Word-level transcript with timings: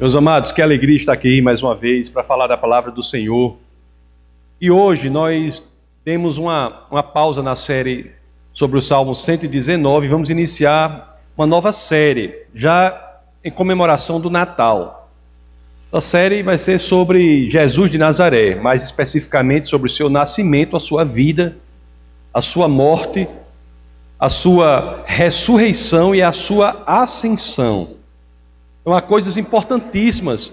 Meus 0.00 0.16
amados, 0.16 0.50
que 0.50 0.62
alegria 0.62 0.96
estar 0.96 1.12
aqui 1.12 1.42
mais 1.42 1.62
uma 1.62 1.74
vez 1.74 2.08
para 2.08 2.24
falar 2.24 2.46
da 2.46 2.56
palavra 2.56 2.90
do 2.90 3.02
Senhor. 3.02 3.58
E 4.58 4.70
hoje 4.70 5.10
nós 5.10 5.62
temos 6.02 6.38
uma, 6.38 6.86
uma 6.90 7.02
pausa 7.02 7.42
na 7.42 7.54
série 7.54 8.10
sobre 8.50 8.78
o 8.78 8.80
Salmo 8.80 9.14
119 9.14 10.06
e 10.06 10.08
vamos 10.08 10.30
iniciar 10.30 11.20
uma 11.36 11.46
nova 11.46 11.70
série, 11.70 12.46
já 12.54 13.18
em 13.44 13.50
comemoração 13.50 14.18
do 14.18 14.30
Natal. 14.30 15.10
A 15.92 16.00
série 16.00 16.42
vai 16.42 16.56
ser 16.56 16.78
sobre 16.78 17.50
Jesus 17.50 17.90
de 17.90 17.98
Nazaré, 17.98 18.54
mais 18.54 18.82
especificamente 18.82 19.68
sobre 19.68 19.90
o 19.90 19.92
seu 19.92 20.08
nascimento, 20.08 20.78
a 20.78 20.80
sua 20.80 21.04
vida, 21.04 21.58
a 22.32 22.40
sua 22.40 22.66
morte, 22.66 23.28
a 24.18 24.30
sua 24.30 25.04
ressurreição 25.04 26.14
e 26.14 26.22
a 26.22 26.32
sua 26.32 26.84
ascensão. 26.86 27.99
Então 28.80 28.94
há 28.94 29.02
coisas 29.02 29.36
importantíssimas 29.36 30.52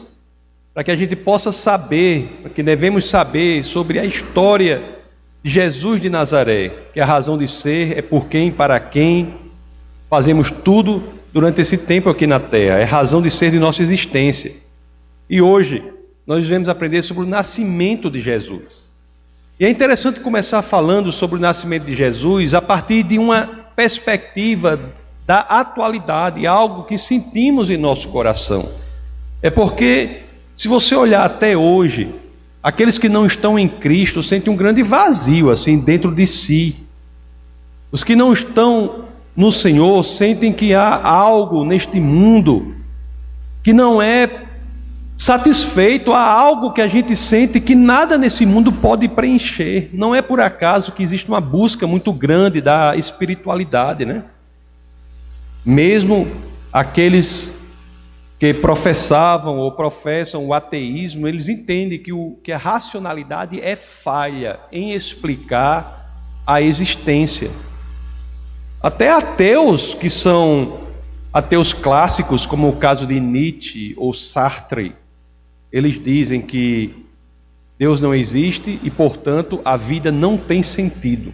para 0.73 0.83
que 0.83 0.91
a 0.91 0.95
gente 0.95 1.15
possa 1.15 1.51
saber, 1.51 2.39
para 2.41 2.51
que 2.51 2.61
devemos 2.61 3.09
saber 3.09 3.63
sobre 3.63 3.99
a 3.99 4.05
história 4.05 4.97
de 5.43 5.49
Jesus 5.49 5.99
de 5.99 6.09
Nazaré, 6.09 6.71
que 6.93 6.99
a 6.99 7.05
razão 7.05 7.37
de 7.37 7.47
ser 7.47 7.97
é 7.97 8.01
por 8.01 8.27
quem, 8.27 8.51
para 8.51 8.79
quem 8.79 9.33
fazemos 10.09 10.51
tudo 10.51 11.01
durante 11.33 11.61
esse 11.61 11.77
tempo 11.77 12.09
aqui 12.09 12.27
na 12.27 12.39
terra, 12.39 12.79
é 12.79 12.83
razão 12.83 13.21
de 13.21 13.31
ser 13.31 13.51
de 13.51 13.59
nossa 13.59 13.81
existência. 13.81 14.51
E 15.29 15.41
hoje 15.41 15.83
nós 16.25 16.43
devemos 16.43 16.69
aprender 16.69 17.01
sobre 17.01 17.23
o 17.23 17.27
nascimento 17.27 18.09
de 18.09 18.19
Jesus. 18.19 18.87
E 19.59 19.65
é 19.65 19.69
interessante 19.69 20.19
começar 20.19 20.61
falando 20.61 21.11
sobre 21.11 21.37
o 21.37 21.39
nascimento 21.39 21.85
de 21.85 21.95
Jesus 21.95 22.53
a 22.53 22.61
partir 22.61 23.01
de 23.01 23.17
uma 23.17 23.47
perspectiva 23.75 24.79
da 25.27 25.41
atualidade, 25.41 26.47
algo 26.47 26.85
que 26.85 26.97
sentimos 26.97 27.69
em 27.69 27.75
nosso 27.75 28.07
coração. 28.07 28.69
É 29.43 29.49
porque, 29.49 30.21
se 30.55 30.69
você 30.69 30.95
olhar 30.95 31.25
até 31.25 31.57
hoje, 31.57 32.15
aqueles 32.63 32.97
que 32.97 33.09
não 33.09 33.25
estão 33.25 33.59
em 33.59 33.67
Cristo 33.67 34.23
sentem 34.23 34.51
um 34.51 34.55
grande 34.55 34.81
vazio 34.81 35.51
assim 35.51 35.79
dentro 35.79 36.15
de 36.15 36.25
si. 36.25 36.77
Os 37.91 38.05
que 38.05 38.15
não 38.15 38.31
estão 38.31 39.03
no 39.35 39.51
Senhor 39.51 40.01
sentem 40.03 40.53
que 40.53 40.73
há 40.73 41.05
algo 41.05 41.65
neste 41.65 41.99
mundo 41.99 42.73
que 43.65 43.73
não 43.73 44.01
é 44.01 44.29
satisfeito, 45.17 46.13
há 46.13 46.23
algo 46.23 46.71
que 46.71 46.79
a 46.79 46.87
gente 46.87 47.17
sente 47.17 47.59
que 47.59 47.75
nada 47.75 48.17
nesse 48.17 48.45
mundo 48.45 48.71
pode 48.71 49.09
preencher. 49.09 49.89
Não 49.91 50.15
é 50.15 50.21
por 50.21 50.39
acaso 50.39 50.93
que 50.93 51.03
existe 51.03 51.27
uma 51.27 51.41
busca 51.41 51.85
muito 51.85 52.13
grande 52.13 52.61
da 52.61 52.95
espiritualidade, 52.95 54.05
né? 54.05 54.23
Mesmo 55.67 56.25
aqueles 56.71 57.51
que 58.39 58.53
professavam 58.53 59.57
ou 59.57 59.69
professam 59.73 60.45
o 60.45 60.53
ateísmo, 60.53 61.27
eles 61.27 61.49
entendem 61.49 61.99
que, 61.99 62.13
o, 62.13 62.39
que 62.41 62.53
a 62.53 62.57
racionalidade 62.57 63.59
é 63.59 63.75
falha 63.75 64.61
em 64.71 64.93
explicar 64.93 66.09
a 66.47 66.61
existência. 66.61 67.51
Até 68.81 69.09
ateus 69.09 69.93
que 69.93 70.09
são 70.09 70.87
ateus 71.33 71.73
clássicos, 71.73 72.45
como 72.45 72.69
o 72.69 72.77
caso 72.77 73.05
de 73.05 73.19
Nietzsche 73.19 73.93
ou 73.97 74.13
Sartre, 74.13 74.95
eles 75.69 76.01
dizem 76.01 76.41
que 76.41 77.05
Deus 77.77 77.99
não 77.99 78.15
existe 78.15 78.79
e, 78.81 78.89
portanto, 78.89 79.59
a 79.65 79.75
vida 79.75 80.13
não 80.13 80.37
tem 80.37 80.63
sentido. 80.63 81.33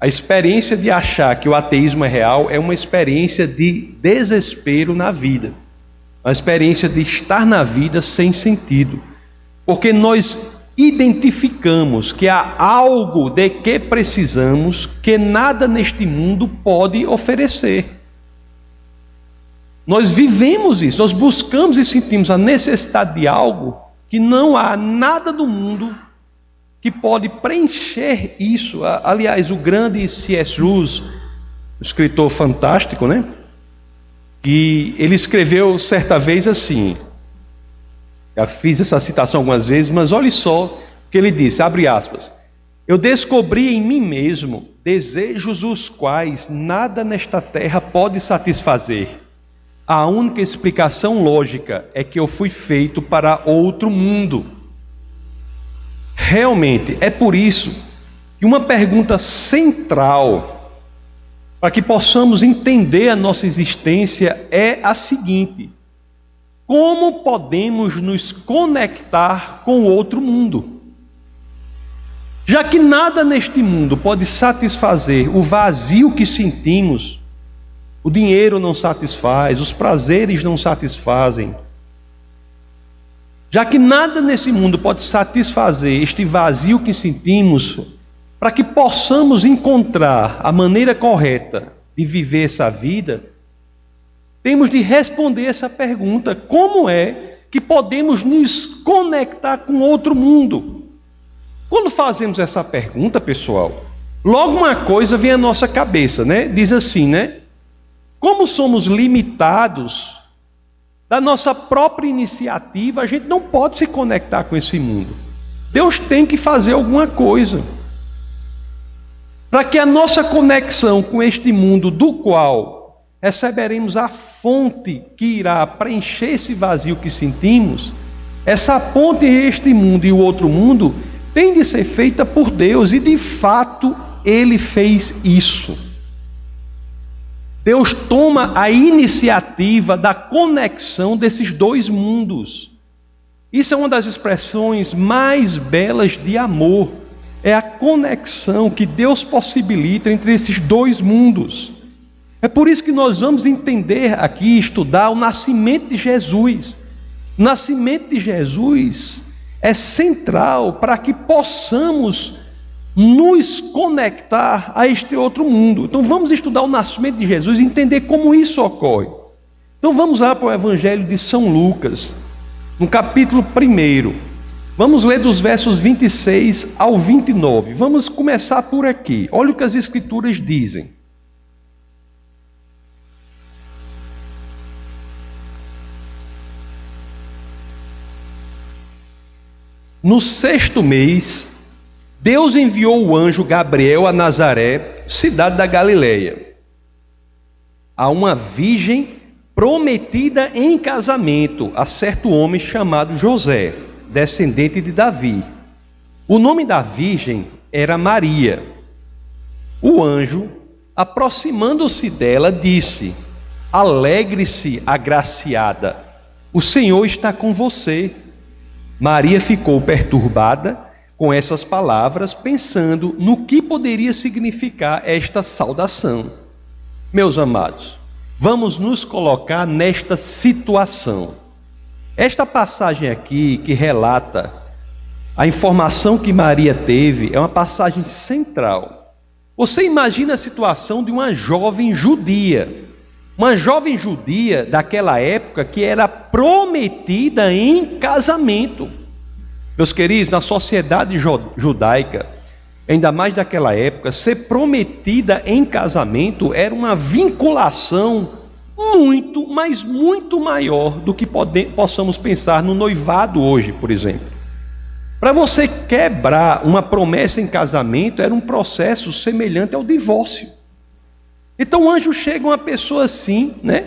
A 0.00 0.06
experiência 0.06 0.76
de 0.76 0.90
achar 0.90 1.34
que 1.36 1.48
o 1.48 1.54
ateísmo 1.54 2.04
é 2.04 2.08
real 2.08 2.50
é 2.50 2.58
uma 2.58 2.74
experiência 2.74 3.46
de 3.46 3.94
desespero 4.00 4.94
na 4.94 5.10
vida, 5.10 5.52
uma 6.22 6.32
experiência 6.32 6.88
de 6.88 7.00
estar 7.00 7.46
na 7.46 7.62
vida 7.62 8.02
sem 8.02 8.32
sentido, 8.32 9.02
porque 9.64 9.94
nós 9.94 10.38
identificamos 10.76 12.12
que 12.12 12.28
há 12.28 12.56
algo 12.58 13.30
de 13.30 13.48
que 13.48 13.78
precisamos 13.78 14.86
que 15.02 15.16
nada 15.16 15.66
neste 15.66 16.04
mundo 16.04 16.46
pode 16.46 17.06
oferecer. 17.06 17.96
Nós 19.86 20.10
vivemos 20.10 20.82
isso, 20.82 21.00
nós 21.00 21.14
buscamos 21.14 21.78
e 21.78 21.84
sentimos 21.84 22.30
a 22.30 22.36
necessidade 22.36 23.18
de 23.18 23.26
algo 23.26 23.78
que 24.10 24.20
não 24.20 24.56
há 24.56 24.76
nada 24.76 25.32
do 25.32 25.46
mundo 25.46 25.96
que 26.86 26.90
pode 26.92 27.28
preencher 27.28 28.36
isso. 28.38 28.84
Aliás, 28.84 29.50
o 29.50 29.56
grande 29.56 30.06
C.S. 30.06 30.60
Lewis, 30.60 31.02
escritor 31.80 32.30
fantástico, 32.30 33.08
né? 33.08 33.24
Que 34.40 34.94
ele 34.96 35.16
escreveu 35.16 35.80
certa 35.80 36.16
vez 36.16 36.46
assim. 36.46 36.96
Já 38.36 38.46
fiz 38.46 38.80
essa 38.80 39.00
citação 39.00 39.40
algumas 39.40 39.66
vezes, 39.66 39.90
mas 39.90 40.12
olhe 40.12 40.30
só 40.30 40.66
o 40.66 40.78
que 41.10 41.18
ele 41.18 41.32
disse, 41.32 41.60
abre 41.60 41.88
aspas. 41.88 42.30
Eu 42.86 42.96
descobri 42.96 43.74
em 43.74 43.82
mim 43.82 44.00
mesmo 44.00 44.68
desejos 44.84 45.64
os 45.64 45.88
quais 45.88 46.48
nada 46.48 47.02
nesta 47.02 47.40
terra 47.40 47.80
pode 47.80 48.20
satisfazer. 48.20 49.08
A 49.84 50.06
única 50.06 50.40
explicação 50.40 51.24
lógica 51.24 51.84
é 51.92 52.04
que 52.04 52.20
eu 52.20 52.28
fui 52.28 52.48
feito 52.48 53.02
para 53.02 53.42
outro 53.44 53.90
mundo 53.90 54.55
Realmente, 56.28 56.98
é 57.00 57.08
por 57.08 57.36
isso 57.36 57.72
que 58.36 58.44
uma 58.44 58.58
pergunta 58.58 59.16
central 59.16 60.72
para 61.60 61.70
que 61.70 61.80
possamos 61.80 62.42
entender 62.42 63.10
a 63.10 63.14
nossa 63.14 63.46
existência 63.46 64.44
é 64.50 64.80
a 64.82 64.92
seguinte: 64.92 65.70
como 66.66 67.22
podemos 67.22 68.00
nos 68.02 68.32
conectar 68.32 69.62
com 69.64 69.82
o 69.82 69.84
outro 69.84 70.20
mundo? 70.20 70.80
Já 72.44 72.64
que 72.64 72.80
nada 72.80 73.22
neste 73.22 73.62
mundo 73.62 73.96
pode 73.96 74.26
satisfazer 74.26 75.28
o 75.28 75.44
vazio 75.44 76.10
que 76.10 76.26
sentimos, 76.26 77.20
o 78.02 78.10
dinheiro 78.10 78.58
não 78.58 78.74
satisfaz, 78.74 79.60
os 79.60 79.72
prazeres 79.72 80.42
não 80.42 80.56
satisfazem, 80.56 81.54
já 83.56 83.64
que 83.64 83.78
nada 83.78 84.20
nesse 84.20 84.52
mundo 84.52 84.78
pode 84.78 85.00
satisfazer 85.00 86.02
este 86.02 86.26
vazio 86.26 86.78
que 86.78 86.92
sentimos, 86.92 87.80
para 88.38 88.50
que 88.50 88.62
possamos 88.62 89.46
encontrar 89.46 90.42
a 90.42 90.52
maneira 90.52 90.94
correta 90.94 91.72
de 91.96 92.04
viver 92.04 92.44
essa 92.44 92.68
vida, 92.68 93.24
temos 94.42 94.68
de 94.68 94.82
responder 94.82 95.46
essa 95.46 95.70
pergunta: 95.70 96.34
como 96.34 96.86
é 96.86 97.38
que 97.50 97.58
podemos 97.58 98.22
nos 98.22 98.66
conectar 98.66 99.56
com 99.56 99.80
outro 99.80 100.14
mundo? 100.14 100.84
Quando 101.70 101.88
fazemos 101.88 102.38
essa 102.38 102.62
pergunta, 102.62 103.18
pessoal, 103.22 103.86
logo 104.22 104.58
uma 104.58 104.76
coisa 104.76 105.16
vem 105.16 105.30
à 105.30 105.38
nossa 105.38 105.66
cabeça, 105.66 106.26
né? 106.26 106.46
Diz 106.46 106.74
assim, 106.74 107.08
né? 107.08 107.38
Como 108.20 108.46
somos 108.46 108.84
limitados 108.84 110.15
da 111.08 111.20
nossa 111.20 111.54
própria 111.54 112.08
iniciativa, 112.08 113.02
a 113.02 113.06
gente 113.06 113.26
não 113.26 113.40
pode 113.40 113.78
se 113.78 113.86
conectar 113.86 114.44
com 114.44 114.56
esse 114.56 114.78
mundo. 114.78 115.14
Deus 115.72 115.98
tem 115.98 116.26
que 116.26 116.36
fazer 116.36 116.72
alguma 116.72 117.06
coisa. 117.06 117.62
Para 119.50 119.64
que 119.64 119.78
a 119.78 119.86
nossa 119.86 120.24
conexão 120.24 121.02
com 121.02 121.22
este 121.22 121.52
mundo, 121.52 121.90
do 121.90 122.14
qual 122.14 123.04
receberemos 123.22 123.96
a 123.96 124.08
fonte 124.08 125.02
que 125.16 125.24
irá 125.24 125.66
preencher 125.66 126.30
esse 126.30 126.54
vazio 126.54 126.96
que 126.96 127.10
sentimos, 127.10 127.92
essa 128.44 128.78
ponte 128.78 129.24
entre 129.26 129.48
este 129.48 129.74
mundo 129.74 130.04
e 130.04 130.12
o 130.12 130.18
outro 130.18 130.48
mundo 130.48 130.94
tem 131.32 131.52
de 131.52 131.64
ser 131.64 131.84
feita 131.84 132.24
por 132.24 132.50
Deus, 132.50 132.92
e 132.92 132.98
de 132.98 133.16
fato 133.16 133.94
ele 134.24 134.58
fez 134.58 135.14
isso. 135.22 135.85
Deus 137.66 137.92
toma 137.92 138.52
a 138.54 138.70
iniciativa 138.70 139.96
da 139.96 140.14
conexão 140.14 141.16
desses 141.16 141.50
dois 141.50 141.90
mundos. 141.90 142.70
Isso 143.52 143.74
é 143.74 143.76
uma 143.76 143.88
das 143.88 144.06
expressões 144.06 144.94
mais 144.94 145.58
belas 145.58 146.12
de 146.12 146.38
amor. 146.38 146.92
É 147.42 147.52
a 147.52 147.60
conexão 147.60 148.70
que 148.70 148.86
Deus 148.86 149.24
possibilita 149.24 150.12
entre 150.12 150.32
esses 150.32 150.60
dois 150.60 151.00
mundos. 151.00 151.72
É 152.40 152.46
por 152.46 152.68
isso 152.68 152.84
que 152.84 152.92
nós 152.92 153.18
vamos 153.18 153.44
entender 153.44 154.16
aqui, 154.16 154.60
estudar 154.60 155.10
o 155.10 155.16
nascimento 155.16 155.88
de 155.88 155.96
Jesus. 155.96 156.76
O 157.36 157.42
nascimento 157.42 158.10
de 158.10 158.20
Jesus 158.20 159.24
é 159.60 159.74
central 159.74 160.74
para 160.74 160.96
que 160.96 161.12
possamos 161.12 162.34
nos 162.96 163.60
conectar 163.60 164.72
a 164.74 164.88
este 164.88 165.14
outro 165.14 165.44
mundo. 165.48 165.84
Então 165.84 166.02
vamos 166.02 166.30
estudar 166.30 166.62
o 166.62 166.68
nascimento 166.68 167.18
de 167.18 167.26
Jesus 167.26 167.58
e 167.58 167.62
entender 167.62 168.02
como 168.02 168.34
isso 168.34 168.62
ocorre. 168.62 169.08
Então 169.78 169.92
vamos 169.92 170.20
lá 170.20 170.34
para 170.34 170.46
o 170.46 170.52
Evangelho 170.52 171.04
de 171.04 171.18
São 171.18 171.48
Lucas, 171.48 172.14
no 172.80 172.88
capítulo 172.88 173.44
1. 173.44 174.14
Vamos 174.78 175.04
ler 175.04 175.20
dos 175.20 175.40
versos 175.40 175.78
26 175.78 176.68
ao 176.78 176.98
29. 176.98 177.74
Vamos 177.74 178.08
começar 178.08 178.62
por 178.62 178.86
aqui. 178.86 179.28
Olha 179.30 179.50
o 179.50 179.54
que 179.54 179.64
as 179.64 179.74
Escrituras 179.74 180.36
dizem. 180.36 180.96
no 190.06 190.20
sexto 190.20 190.84
mês, 190.84 191.50
Deus 192.26 192.56
enviou 192.56 193.06
o 193.06 193.16
anjo 193.16 193.44
Gabriel 193.44 194.04
a 194.04 194.12
Nazaré, 194.12 195.04
cidade 195.06 195.56
da 195.56 195.64
Galileia, 195.64 196.56
a 197.96 198.08
uma 198.08 198.34
virgem 198.34 199.10
prometida 199.54 200.50
em 200.52 200.76
casamento 200.76 201.70
a 201.76 201.86
certo 201.86 202.28
homem 202.30 202.60
chamado 202.60 203.16
José, 203.16 203.74
descendente 204.08 204.80
de 204.80 204.90
Davi. 204.90 205.40
O 206.26 206.40
nome 206.40 206.64
da 206.64 206.82
virgem 206.82 207.46
era 207.70 207.96
Maria. 207.96 208.60
O 209.80 210.02
anjo, 210.02 210.48
aproximando-se 210.96 212.10
dela, 212.10 212.50
disse: 212.50 213.14
Alegre-se, 213.72 214.82
agraciada, 214.84 215.96
o 216.52 216.60
Senhor 216.60 217.06
está 217.06 217.32
com 217.32 217.54
você. 217.54 218.10
Maria 218.98 219.40
ficou 219.40 219.80
perturbada 219.80 220.85
com 221.16 221.32
essas 221.32 221.64
palavras, 221.64 222.34
pensando 222.34 223.14
no 223.18 223.44
que 223.44 223.62
poderia 223.62 224.12
significar 224.12 225.02
esta 225.04 225.42
saudação. 225.42 226.30
Meus 227.12 227.38
amados, 227.38 227.96
vamos 228.38 228.78
nos 228.78 229.04
colocar 229.04 229.66
nesta 229.66 230.16
situação. 230.16 231.34
Esta 232.16 232.44
passagem 232.44 233.08
aqui 233.08 233.58
que 233.58 233.72
relata 233.72 234.52
a 235.36 235.46
informação 235.46 236.18
que 236.18 236.32
Maria 236.32 236.74
teve 236.74 237.30
é 237.32 237.38
uma 237.38 237.48
passagem 237.48 238.04
central. 238.04 239.14
Você 239.56 239.84
imagina 239.84 240.34
a 240.34 240.38
situação 240.38 241.02
de 241.02 241.10
uma 241.10 241.32
jovem 241.32 241.94
judia, 241.94 242.84
uma 243.36 243.56
jovem 243.56 243.96
judia 243.96 244.64
daquela 244.64 245.18
época 245.18 245.64
que 245.64 245.82
era 245.82 246.08
prometida 246.08 247.52
em 247.52 247.98
casamento. 247.98 249.05
Meus 249.76 249.92
queridos, 249.92 250.30
na 250.30 250.40
sociedade 250.40 251.18
judaica, 251.18 252.24
ainda 252.88 253.12
mais 253.12 253.34
daquela 253.34 253.74
época, 253.74 254.10
ser 254.10 254.46
prometida 254.46 255.42
em 255.44 255.64
casamento 255.66 256.54
era 256.54 256.74
uma 256.74 256.96
vinculação 256.96 258.30
muito, 258.74 259.46
mas 259.46 259.84
muito 259.84 260.40
maior 260.40 260.92
do 260.92 261.12
que 261.12 261.26
possamos 261.26 262.16
pensar 262.16 262.62
no 262.62 262.74
noivado 262.74 263.42
hoje, 263.42 263.72
por 263.72 263.90
exemplo. 263.90 264.26
Para 265.20 265.32
você 265.32 265.66
quebrar 265.66 266.64
uma 266.64 266.82
promessa 266.82 267.40
em 267.40 267.46
casamento 267.46 268.22
era 268.22 268.32
um 268.32 268.40
processo 268.40 269.12
semelhante 269.12 269.74
ao 269.74 269.84
divórcio. 269.84 270.48
Então 271.58 271.84
o 271.84 271.90
anjo 271.90 272.12
chega 272.12 272.46
uma 272.46 272.58
pessoa 272.58 273.04
assim, 273.04 273.54
né, 273.62 273.84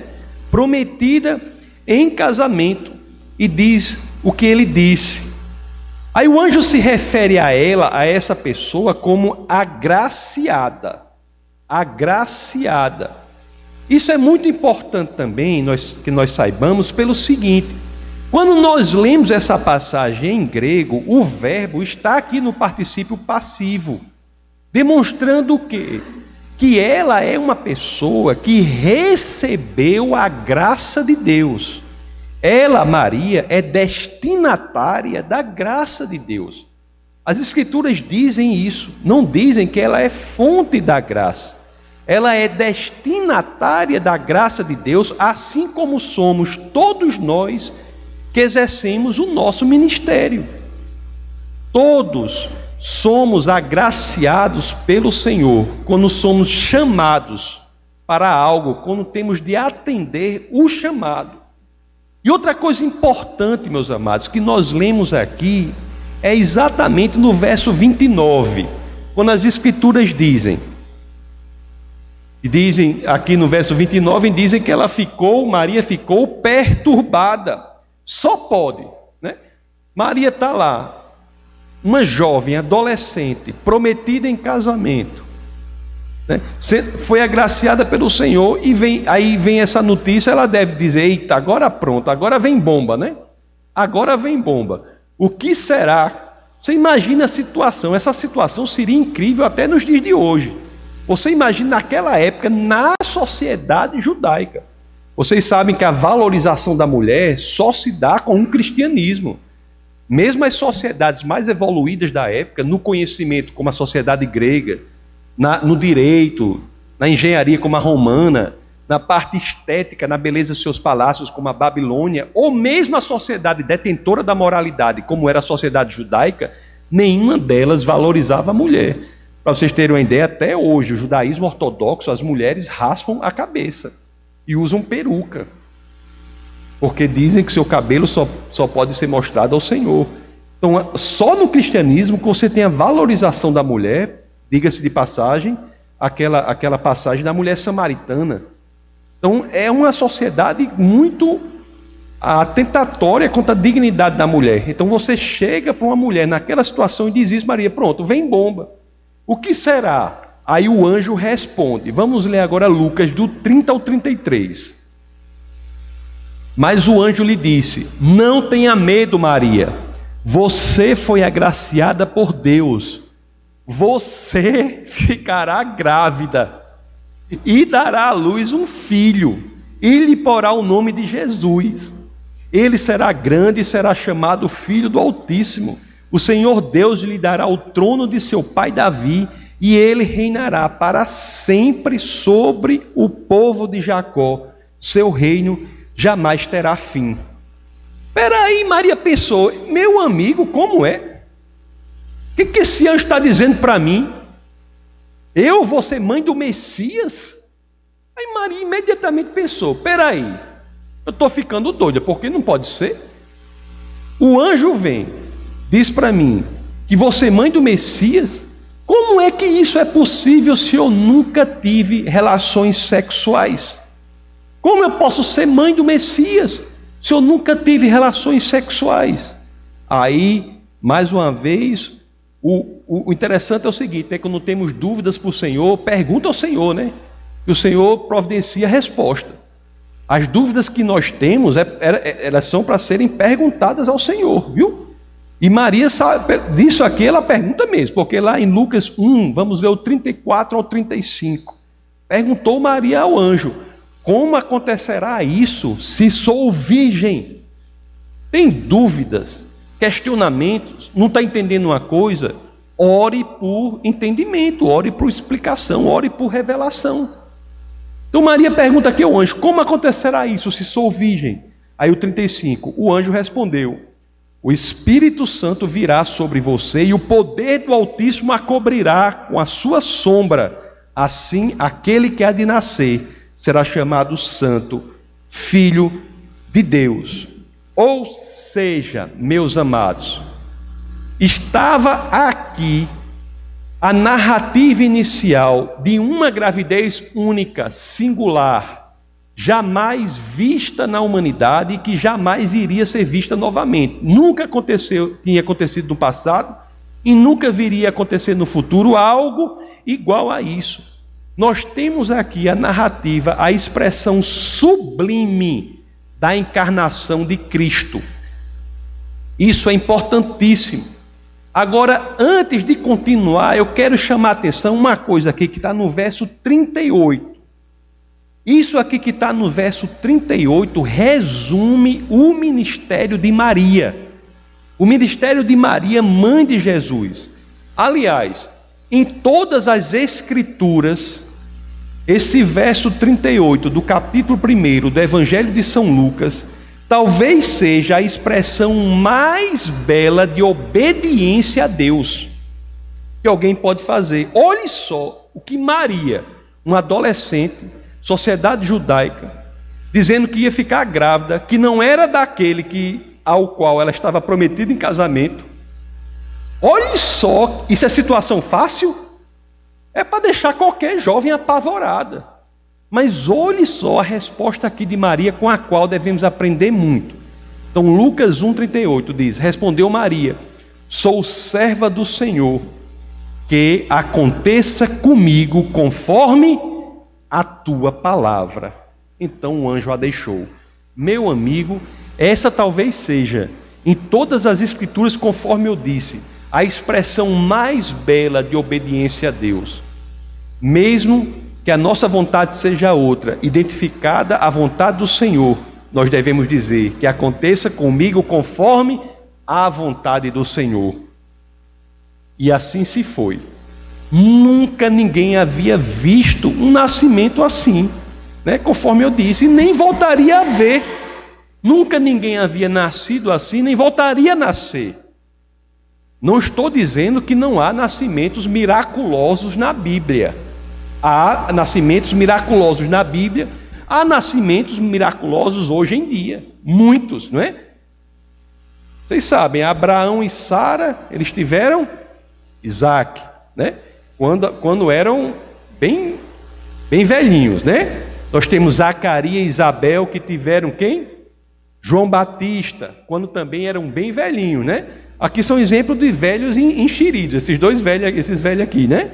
prometida 0.51 1.39
em 1.87 2.09
casamento 2.09 2.91
e 3.37 3.47
diz 3.47 3.99
o 4.23 4.31
que 4.31 4.45
ele 4.45 4.65
disse. 4.65 5.28
Aí 6.13 6.27
o 6.27 6.39
anjo 6.39 6.61
se 6.63 6.79
refere 6.79 7.37
a 7.37 7.51
ela, 7.51 7.89
a 7.93 8.05
essa 8.05 8.35
pessoa 8.35 8.93
como 8.93 9.45
agraciada. 9.47 11.03
Agraciada. 11.67 13.11
Isso 13.89 14.11
é 14.11 14.17
muito 14.17 14.47
importante 14.47 15.13
também 15.13 15.63
nós, 15.63 15.99
que 16.03 16.11
nós 16.11 16.31
saibamos 16.31 16.91
pelo 16.91 17.13
seguinte: 17.15 17.69
quando 18.31 18.55
nós 18.55 18.93
lemos 18.93 19.31
essa 19.31 19.57
passagem 19.57 20.37
em 20.37 20.45
grego, 20.45 21.03
o 21.07 21.23
verbo 21.23 21.83
está 21.83 22.17
aqui 22.17 22.41
no 22.41 22.53
particípio 22.53 23.17
passivo, 23.17 24.01
demonstrando 24.71 25.55
o 25.55 25.59
quê? 25.59 26.01
que 26.59 26.77
ela 26.77 27.21
é 27.23 27.39
uma 27.39 27.55
pessoa 27.55 28.35
que 28.35 28.59
recebeu 28.59 30.13
a 30.13 30.27
graça 30.27 31.01
de 31.01 31.15
Deus. 31.15 31.78
Ela, 32.41 32.85
Maria, 32.85 33.45
é 33.49 33.61
destinatária 33.61 35.21
da 35.21 35.41
graça 35.41 36.07
de 36.07 36.17
Deus. 36.17 36.67
As 37.25 37.39
Escrituras 37.39 37.97
dizem 37.97 38.55
isso, 38.55 38.91
não 39.03 39.23
dizem 39.25 39.67
que 39.67 39.79
ela 39.79 40.01
é 40.01 40.09
fonte 40.09 40.79
da 40.79 40.99
graça. 40.99 41.57
Ela 42.07 42.33
é 42.33 42.47
destinatária 42.47 43.99
da 43.99 44.17
graça 44.17 44.63
de 44.63 44.75
Deus, 44.75 45.13
assim 45.19 45.67
como 45.67 45.99
somos 45.99 46.57
todos 46.57 47.17
nós 47.17 47.71
que 48.33 48.39
exercemos 48.39 49.19
o 49.19 49.27
nosso 49.27 49.65
ministério. 49.65 50.47
Todos 51.71 52.49
somos 52.79 53.47
agraciados 53.47 54.73
pelo 54.73 55.11
Senhor 55.11 55.67
quando 55.85 56.07
somos 56.09 56.47
chamados 56.47 57.61
para 58.07 58.27
algo, 58.27 58.75
quando 58.75 59.05
temos 59.05 59.39
de 59.39 59.55
atender 59.55 60.49
o 60.51 60.67
chamado. 60.67 61.38
E 62.23 62.29
outra 62.29 62.53
coisa 62.53 62.83
importante, 62.83 63.69
meus 63.69 63.89
amados, 63.89 64.27
que 64.27 64.41
nós 64.41 64.71
lemos 64.71 65.13
aqui 65.13 65.73
é 66.21 66.35
exatamente 66.35 67.17
no 67.17 67.33
verso 67.33 67.71
29, 67.71 68.67
quando 69.15 69.31
as 69.31 69.45
escrituras 69.45 70.13
dizem, 70.13 70.59
dizem 72.43 73.03
aqui 73.05 73.37
no 73.37 73.47
verso 73.47 73.73
29, 73.73 74.29
dizem 74.31 74.61
que 74.61 74.71
ela 74.71 74.89
ficou, 74.89 75.45
Maria 75.45 75.81
ficou 75.81 76.27
perturbada. 76.27 77.65
Só 78.05 78.35
pode, 78.35 78.85
né? 79.21 79.35
Maria 79.95 80.27
está 80.27 80.51
lá, 80.51 81.05
uma 81.81 82.03
jovem 82.03 82.57
adolescente 82.57 83.53
prometida 83.53 84.27
em 84.27 84.35
casamento, 84.35 85.23
né, 86.29 86.39
foi 86.99 87.21
agraciada 87.21 87.83
pelo 87.83 88.07
Senhor 88.07 88.59
e 88.61 88.71
vem, 88.73 89.03
aí 89.07 89.35
vem 89.35 89.61
essa 89.61 89.81
notícia, 89.81 90.29
ela 90.29 90.45
deve 90.45 90.75
dizer: 90.75 91.01
eita, 91.01 91.35
agora 91.35 91.69
pronto, 91.69 92.11
agora 92.11 92.37
vem 92.37 92.59
bomba, 92.59 92.95
né? 92.95 93.15
Agora 93.73 94.15
vem 94.15 94.39
bomba. 94.39 94.85
O 95.17 95.29
que 95.29 95.55
será? 95.55 96.35
Você 96.61 96.73
imagina 96.73 97.25
a 97.25 97.27
situação, 97.27 97.95
essa 97.95 98.13
situação 98.13 98.67
seria 98.67 98.95
incrível 98.95 99.43
até 99.43 99.67
nos 99.67 99.85
dias 99.85 100.01
de 100.01 100.13
hoje. 100.13 100.55
Você 101.07 101.31
imagina 101.31 101.71
naquela 101.71 102.19
época, 102.19 102.49
na 102.49 102.93
sociedade 103.03 103.99
judaica. 103.99 104.63
Vocês 105.17 105.43
sabem 105.45 105.75
que 105.75 105.83
a 105.83 105.91
valorização 105.91 106.77
da 106.77 106.85
mulher 106.85 107.39
só 107.39 107.73
se 107.73 107.91
dá 107.91 108.19
com 108.19 108.35
um 108.35 108.45
cristianismo. 108.45 109.39
Mesmo 110.07 110.45
as 110.45 110.53
sociedades 110.53 111.23
mais 111.23 111.47
evoluídas 111.49 112.11
da 112.11 112.31
época, 112.31 112.63
no 112.63 112.77
conhecimento, 112.77 113.53
como 113.53 113.69
a 113.69 113.73
sociedade 113.73 114.25
grega, 114.25 114.79
na, 115.39 115.61
no 115.61 115.77
direito, 115.77 116.61
na 116.99 117.07
engenharia, 117.07 117.57
como 117.57 117.77
a 117.77 117.79
romana, 117.79 118.55
na 118.87 118.99
parte 118.99 119.37
estética, 119.37 120.07
na 120.07 120.17
beleza 120.17 120.53
de 120.53 120.59
seus 120.59 120.77
palácios, 120.77 121.29
como 121.29 121.47
a 121.47 121.53
Babilônia, 121.53 122.27
ou 122.33 122.51
mesmo 122.51 122.97
a 122.97 123.01
sociedade 123.01 123.63
detentora 123.63 124.21
da 124.21 124.35
moralidade, 124.35 125.01
como 125.03 125.29
era 125.29 125.39
a 125.39 125.41
sociedade 125.41 125.95
judaica, 125.95 126.51
nenhuma 126.91 127.37
delas 127.37 127.83
valorizava 127.83 128.51
a 128.51 128.53
mulher. 128.53 128.97
Para 129.43 129.53
vocês 129.53 129.71
terem 129.71 129.95
uma 129.95 130.01
ideia, 130.01 130.25
até 130.25 130.57
hoje, 130.57 130.93
o 130.93 130.97
judaísmo 130.97 131.45
ortodoxo, 131.45 132.11
as 132.11 132.21
mulheres 132.21 132.67
raspam 132.67 133.19
a 133.21 133.31
cabeça 133.31 133.93
e 134.45 134.55
usam 134.55 134.81
peruca 134.81 135.47
porque 136.79 137.07
dizem 137.07 137.43
que 137.43 137.51
seu 137.51 137.65
cabelo 137.65 138.07
só, 138.07 138.27
só 138.49 138.65
pode 138.65 138.93
ser 138.93 139.07
mostrado 139.07 139.53
ao 139.53 139.59
Senhor. 139.59 140.07
Então, 140.57 140.91
só 140.95 141.35
no 141.35 141.49
cristianismo 141.49 142.17
que 142.17 142.23
você 142.23 142.49
tem 142.49 142.63
a 142.63 142.69
valorização 142.69 143.51
da 143.51 143.61
mulher, 143.61 144.18
diga-se 144.49 144.81
de 144.81 144.89
passagem, 144.89 145.57
aquela, 145.99 146.39
aquela 146.39 146.77
passagem 146.77 147.23
da 147.23 147.33
mulher 147.33 147.57
samaritana. 147.57 148.41
Então, 149.17 149.45
é 149.51 149.69
uma 149.69 149.91
sociedade 149.91 150.69
muito 150.77 151.39
atentatória 152.21 153.29
contra 153.29 153.53
a 153.53 153.57
dignidade 153.57 154.17
da 154.17 154.25
mulher. 154.25 154.69
Então, 154.69 154.87
você 154.87 155.15
chega 155.15 155.73
para 155.73 155.87
uma 155.87 155.95
mulher 155.95 156.27
naquela 156.27 156.63
situação 156.63 157.07
e 157.07 157.11
diz 157.11 157.31
isso, 157.31 157.47
Maria, 157.47 157.69
pronto, 157.69 158.05
vem 158.05 158.29
bomba. 158.29 158.69
O 159.25 159.37
que 159.37 159.53
será? 159.53 160.21
Aí 160.45 160.67
o 160.67 160.85
anjo 160.85 161.13
responde. 161.13 161.91
Vamos 161.91 162.25
ler 162.25 162.39
agora 162.39 162.65
Lucas, 162.65 163.11
do 163.11 163.27
30 163.27 163.71
ao 163.71 163.79
33. 163.79 164.73
Mas 166.57 166.87
o 166.87 166.99
anjo 166.99 167.23
lhe 167.23 167.35
disse: 167.35 167.87
Não 168.01 168.49
tenha 168.49 168.75
medo, 168.75 169.19
Maria. 169.19 169.71
Você 170.25 170.95
foi 170.95 171.23
agraciada 171.23 172.05
por 172.05 172.33
Deus. 172.33 173.01
Você 173.71 174.81
ficará 174.87 175.63
grávida 175.63 176.59
e 177.45 177.63
dará 177.65 178.07
à 178.07 178.11
luz 178.11 178.51
um 178.51 178.65
filho, 178.65 179.43
e 179.79 180.05
lhe 180.05 180.15
porá 180.15 180.51
o 180.51 180.63
nome 180.63 180.91
de 180.91 181.05
Jesus. 181.05 181.93
Ele 182.51 182.79
será 182.79 183.13
grande 183.13 183.61
e 183.61 183.63
será 183.63 183.93
chamado 183.93 184.49
Filho 184.49 184.89
do 184.89 184.97
Altíssimo. 184.97 185.79
O 186.11 186.19
Senhor 186.19 186.61
Deus 186.61 187.01
lhe 187.01 187.19
dará 187.19 187.45
o 187.45 187.59
trono 187.59 188.07
de 188.07 188.19
seu 188.19 188.41
pai 188.41 188.71
Davi, 188.71 189.27
e 189.61 189.75
ele 189.75 190.03
reinará 190.03 190.67
para 190.67 191.05
sempre 191.05 191.99
sobre 191.99 192.89
o 192.95 193.07
povo 193.07 193.67
de 193.67 193.79
Jacó. 193.81 194.47
Seu 194.79 195.11
reino 195.11 195.69
jamais 195.95 196.47
terá 196.47 196.75
fim. 196.75 197.19
Peraí, 198.15 198.63
Maria 198.63 198.95
pensou, 198.95 199.53
meu 199.67 199.99
amigo, 199.99 200.47
como 200.47 200.83
é? 200.83 201.08
Que, 202.39 202.45
que 202.45 202.59
esse 202.59 202.87
anjo 202.87 203.03
está 203.03 203.19
dizendo 203.19 203.57
para 203.57 203.77
mim? 203.77 204.09
Eu 205.35 205.65
vou 205.65 205.83
ser 205.83 205.99
mãe 205.99 206.23
do 206.23 206.33
Messias? 206.33 207.37
Aí 208.17 208.33
Maria 208.33 208.61
imediatamente 208.61 209.31
pensou: 209.31 209.75
peraí, 209.75 210.39
eu 211.05 211.09
estou 211.09 211.29
ficando 211.29 211.73
doida, 211.73 211.99
porque 211.99 212.29
não 212.29 212.41
pode 212.41 212.67
ser. 212.67 212.95
O 214.17 214.39
anjo 214.39 214.73
vem, 214.73 215.09
diz 215.69 215.91
para 215.91 216.13
mim 216.13 216.45
que 216.87 216.95
você 216.95 217.27
é 217.27 217.29
mãe 217.29 217.51
do 217.51 217.61
Messias, 217.61 218.41
como 218.85 219.19
é 219.19 219.29
que 219.31 219.45
isso 219.45 219.77
é 219.77 219.83
possível 219.83 220.55
se 220.55 220.77
eu 220.77 220.89
nunca 220.89 221.45
tive 221.45 222.03
relações 222.03 222.77
sexuais? 222.77 223.77
Como 224.61 224.81
eu 224.81 224.91
posso 224.91 225.25
ser 225.25 225.45
mãe 225.45 225.75
do 225.75 225.83
Messias 225.83 226.63
se 227.03 227.13
eu 227.13 227.19
nunca 227.19 227.53
tive 227.53 227.87
relações 227.87 228.45
sexuais? 228.45 229.35
Aí, 229.89 230.57
mais 230.81 231.11
uma 231.11 231.33
vez, 231.33 231.98
o, 232.41 232.81
o, 232.87 233.09
o 233.09 233.13
interessante 233.13 233.65
é 233.65 233.69
o 233.69 233.73
seguinte: 233.73 234.13
é 234.13 234.17
quando 234.17 234.39
temos 234.39 234.71
dúvidas 234.71 235.17
para 235.17 235.29
o 235.29 235.33
Senhor, 235.33 235.77
pergunta 235.77 236.27
ao 236.27 236.33
Senhor, 236.33 236.73
né? 236.73 236.91
E 237.45 237.51
o 237.51 237.55
Senhor 237.55 237.99
providencia 237.99 238.65
a 238.65 238.69
resposta. 238.69 239.29
As 240.07 240.27
dúvidas 240.27 240.69
que 240.69 240.83
nós 240.83 241.11
temos, 241.11 241.55
é, 241.55 241.61
é, 241.79 242.27
elas 242.27 242.45
são 242.45 242.63
para 242.63 242.79
serem 242.79 243.07
perguntadas 243.07 243.87
ao 243.87 243.99
Senhor, 243.99 244.51
viu? 244.51 244.95
E 245.41 245.49
Maria, 245.49 245.89
sabe, 245.89 246.37
disso 246.55 246.83
aqui 246.83 247.05
ela 247.05 247.21
pergunta 247.21 247.65
mesmo, 247.65 247.95
porque 247.95 248.19
lá 248.19 248.39
em 248.39 248.45
Lucas 248.45 248.91
1, 248.97 249.33
vamos 249.33 249.61
ver 249.61 249.67
o 249.67 249.77
34 249.77 250.57
ao 250.57 250.63
35, 250.63 251.57
perguntou 252.07 252.59
Maria 252.59 253.01
ao 253.01 253.17
anjo: 253.17 253.53
Como 254.03 254.35
acontecerá 254.35 255.23
isso 255.23 255.77
se 255.81 256.09
sou 256.09 256.51
virgem? 256.51 257.37
Tem 258.31 258.49
dúvidas, 258.49 259.43
questionamentos, 259.79 260.91
não 260.93 261.07
está 261.07 261.23
entendendo 261.23 261.65
uma 261.65 261.79
coisa? 261.79 262.35
Ore 262.77 263.23
por 263.23 263.79
entendimento, 263.83 264.67
ore 264.67 264.91
por 264.91 265.09
explicação, 265.09 265.87
ore 265.87 266.09
por 266.09 266.27
revelação. 266.27 267.09
Então 268.09 268.21
Maria 268.21 268.51
pergunta 268.51 268.89
aqui 268.89 269.03
ao 269.03 269.17
anjo: 269.17 269.37
Como 269.37 269.61
acontecerá 269.61 270.27
isso 270.27 270.51
se 270.51 270.65
sou 270.65 270.91
virgem? 270.91 271.43
Aí 271.77 271.89
o 271.91 271.95
35, 271.95 272.73
o 272.75 272.93
anjo 272.93 273.11
respondeu: 273.11 273.79
O 274.41 274.51
Espírito 274.51 275.25
Santo 275.25 275.65
virá 275.65 276.03
sobre 276.03 276.41
você 276.41 276.83
e 276.83 276.93
o 276.93 276.99
poder 276.99 277.59
do 277.59 277.73
Altíssimo 277.73 278.31
a 278.33 278.39
cobrirá 278.39 279.11
com 279.11 279.39
a 279.39 279.45
sua 279.45 279.79
sombra. 279.79 280.67
Assim, 280.95 281.55
aquele 281.57 282.09
que 282.09 282.23
há 282.23 282.31
de 282.31 282.45
nascer 282.45 283.31
será 283.33 283.63
chamado 283.63 284.17
Santo, 284.17 284.83
Filho 285.29 286.01
de 286.51 286.61
Deus. 286.61 287.38
Ou 287.81 288.05
seja, 288.05 289.09
meus 289.15 289.57
amados, 289.57 290.21
estava 291.17 292.09
aqui 292.11 292.85
a 293.79 293.93
narrativa 293.93 294.83
inicial 294.83 295.79
de 295.81 295.97
uma 295.97 296.29
gravidez 296.29 297.01
única, 297.15 297.69
singular, 297.69 298.97
jamais 299.33 300.17
vista 300.17 300.85
na 300.85 300.99
humanidade 300.99 301.75
e 301.75 301.77
que 301.77 301.95
jamais 301.95 302.53
iria 302.53 302.85
ser 302.85 303.05
vista 303.05 303.37
novamente. 303.37 303.99
Nunca 304.01 304.43
aconteceu, 304.43 305.15
tinha 305.23 305.39
acontecido 305.39 305.87
no 305.87 305.95
passado 305.95 306.53
e 307.05 307.15
nunca 307.15 307.49
viria 307.49 307.87
a 307.87 307.91
acontecer 307.91 308.35
no 308.35 308.45
futuro 308.45 308.97
algo 308.97 309.59
igual 309.87 310.29
a 310.29 310.41
isso. 310.41 310.83
Nós 311.37 311.63
temos 311.63 312.11
aqui 312.11 312.49
a 312.49 312.55
narrativa, 312.55 313.37
a 313.39 313.53
expressão 313.53 314.21
sublime 314.21 315.78
da 316.19 316.35
encarnação 316.35 317.25
de 317.25 317.37
Cristo. 317.37 318.01
Isso 319.37 319.69
é 319.69 319.73
importantíssimo. 319.73 320.85
Agora, 321.53 322.15
antes 322.19 322.63
de 322.63 322.75
continuar, 322.75 323.57
eu 323.57 323.65
quero 323.67 323.97
chamar 323.97 324.29
a 324.29 324.33
atenção 324.33 324.75
uma 324.75 324.97
coisa 324.97 325.29
aqui 325.29 325.47
que 325.47 325.57
está 325.57 325.73
no 325.73 325.89
verso 325.89 326.27
38. 326.27 327.29
Isso 328.45 328.77
aqui 328.77 328.99
que 328.99 329.11
está 329.11 329.31
no 329.31 329.49
verso 329.49 329.87
38 329.87 330.81
resume 330.81 332.03
o 332.09 332.33
ministério 332.33 333.17
de 333.17 333.31
Maria. 333.31 333.95
O 334.77 334.85
ministério 334.85 335.43
de 335.43 335.55
Maria, 335.55 336.01
mãe 336.01 336.45
de 336.45 336.59
Jesus. 336.59 337.29
Aliás, 337.75 338.49
em 338.91 339.05
todas 339.05 339.67
as 339.67 339.93
Escrituras, 339.93 341.23
esse 342.09 342.41
verso 342.41 342.89
38 342.89 343.69
do 343.69 343.83
capítulo 343.83 344.39
1 344.43 344.89
do 344.89 344.99
Evangelho 344.99 345.51
de 345.51 345.61
São 345.61 345.93
Lucas 345.93 346.43
talvez 346.87 347.45
seja 347.45 347.97
a 347.97 348.01
expressão 348.01 348.73
mais 348.73 349.69
bela 349.69 350.25
de 350.25 350.41
obediência 350.41 351.65
a 351.65 351.67
Deus 351.67 352.27
que 353.21 353.27
alguém 353.27 353.53
pode 353.53 353.83
fazer. 353.83 354.27
Olhe 354.33 354.67
só 354.67 355.29
o 355.35 355.39
que 355.39 355.55
Maria, 355.55 356.25
uma 356.65 356.79
adolescente, 356.79 357.69
sociedade 358.01 358.65
judaica, 358.65 359.31
dizendo 359.93 360.27
que 360.27 360.39
ia 360.39 360.51
ficar 360.51 360.85
grávida, 360.85 361.37
que 361.37 361.59
não 361.59 361.83
era 361.83 362.07
daquele 362.07 362.63
que 362.63 363.19
ao 363.23 363.49
qual 363.49 363.79
ela 363.79 363.91
estava 363.91 364.19
prometida 364.19 364.73
em 364.73 364.77
casamento. 364.77 365.45
Olhe 366.59 366.97
só, 366.97 367.67
isso 367.69 367.85
é 367.85 367.89
situação 367.89 368.41
fácil? 368.41 369.08
É 369.99 370.03
para 370.05 370.23
deixar 370.23 370.53
qualquer 370.53 370.97
jovem 370.97 371.29
apavorada. 371.29 372.25
Mas 372.89 373.27
olhe 373.27 373.65
só 373.65 373.99
a 373.99 374.03
resposta 374.03 374.65
aqui 374.65 374.85
de 374.85 374.95
Maria 374.95 375.33
com 375.33 375.49
a 375.49 375.57
qual 375.57 375.89
devemos 375.89 376.23
aprender 376.23 376.71
muito. 376.71 377.13
Então, 377.69 377.93
Lucas 377.93 378.41
1,38 378.41 379.13
diz: 379.13 379.37
Respondeu 379.37 379.89
Maria: 379.89 380.37
Sou 380.87 381.21
serva 381.21 381.89
do 381.89 382.05
Senhor, 382.05 382.61
que 383.49 383.85
aconteça 383.89 384.87
comigo 384.87 385.65
conforme 385.65 386.57
a 387.29 387.43
tua 387.43 387.91
palavra. 387.91 388.73
Então 389.19 389.63
o 389.63 389.69
anjo 389.69 389.91
a 389.91 389.97
deixou. 389.97 390.47
Meu 390.95 391.29
amigo, 391.29 391.81
essa 392.17 392.49
talvez 392.49 392.95
seja, 392.95 393.51
em 393.85 393.93
todas 393.93 394.45
as 394.45 394.61
Escrituras, 394.61 395.17
conforme 395.17 395.67
eu 395.67 395.75
disse, 395.75 396.21
a 396.49 396.63
expressão 396.63 397.31
mais 397.31 397.91
bela 397.91 398.41
de 398.41 398.55
obediência 398.55 399.27
a 399.27 399.31
Deus. 399.33 399.88
Mesmo 400.61 401.33
que 401.63 401.71
a 401.71 401.77
nossa 401.77 402.07
vontade 402.07 402.55
seja 402.55 402.93
outra, 402.93 403.37
identificada 403.41 404.37
à 404.37 404.49
vontade 404.49 404.97
do 404.97 405.07
Senhor, 405.07 405.57
nós 405.91 406.09
devemos 406.09 406.47
dizer 406.47 406.91
que 406.99 407.07
aconteça 407.07 407.69
comigo 407.69 408.21
conforme 408.21 409.01
a 409.45 409.69
vontade 409.69 410.29
do 410.29 410.45
Senhor. 410.45 410.95
E 412.37 412.51
assim 412.51 412.85
se 412.85 413.03
foi. 413.03 413.39
Nunca 414.11 414.89
ninguém 414.89 415.37
havia 415.37 415.77
visto 415.77 416.49
um 416.49 416.71
nascimento 416.71 417.43
assim, 417.43 417.89
né? 418.43 418.57
conforme 418.57 419.03
eu 419.03 419.11
disse, 419.11 419.45
e 419.45 419.47
nem 419.47 419.73
voltaria 419.73 420.39
a 420.39 420.43
ver. 420.43 420.83
Nunca 421.61 421.99
ninguém 421.99 422.37
havia 422.37 422.69
nascido 422.69 423.31
assim, 423.31 423.61
nem 423.61 423.75
voltaria 423.75 424.33
a 424.33 424.35
nascer. 424.35 424.97
Não 426.21 426.37
estou 426.37 426.69
dizendo 426.69 427.21
que 427.21 427.35
não 427.35 427.61
há 427.61 427.71
nascimentos 427.71 428.45
miraculosos 428.45 429.55
na 429.55 429.71
Bíblia. 429.71 430.35
Há 431.01 431.51
nascimentos 431.53 432.11
miraculosos 432.13 432.87
na 432.89 433.03
Bíblia, 433.03 433.47
há 433.87 434.03
nascimentos 434.03 434.79
miraculosos 434.79 435.69
hoje 435.69 435.95
em 435.95 436.07
dia, 436.07 436.45
muitos, 436.63 437.31
não 437.31 437.39
é? 437.39 437.55
Vocês 439.07 439.23
sabem, 439.23 439.63
Abraão 439.63 440.21
e 440.21 440.29
Sara, 440.29 440.95
eles 441.09 441.31
tiveram 441.31 441.87
Isaac, 442.61 443.21
né? 443.55 443.75
Quando, 444.17 444.51
quando 444.53 444.91
eram 444.91 445.33
bem, 445.79 446.15
bem 446.89 447.05
velhinhos, 447.05 447.63
né? 447.63 448.03
Nós 448.31 448.45
temos 448.45 448.75
Zacarias 448.75 449.45
e 449.45 449.47
Isabel 449.47 450.05
que 450.05 450.19
tiveram 450.19 450.69
quem? 450.69 451.07
João 451.81 452.09
Batista, 452.09 452.93
quando 453.07 453.27
também 453.27 453.67
eram 453.67 453.89
bem 453.89 454.11
velhinhos, 454.11 454.65
né? 454.65 454.85
Aqui 455.17 455.41
são 455.41 455.57
exemplos 455.57 455.97
de 455.97 456.11
velhos 456.11 456.57
enxeridos, 456.57 457.35
esses 457.35 457.57
dois 457.57 457.81
velhos, 457.81 458.15
esses 458.17 458.41
velhos 458.41 458.63
aqui, 458.63 458.85
né? 458.85 459.09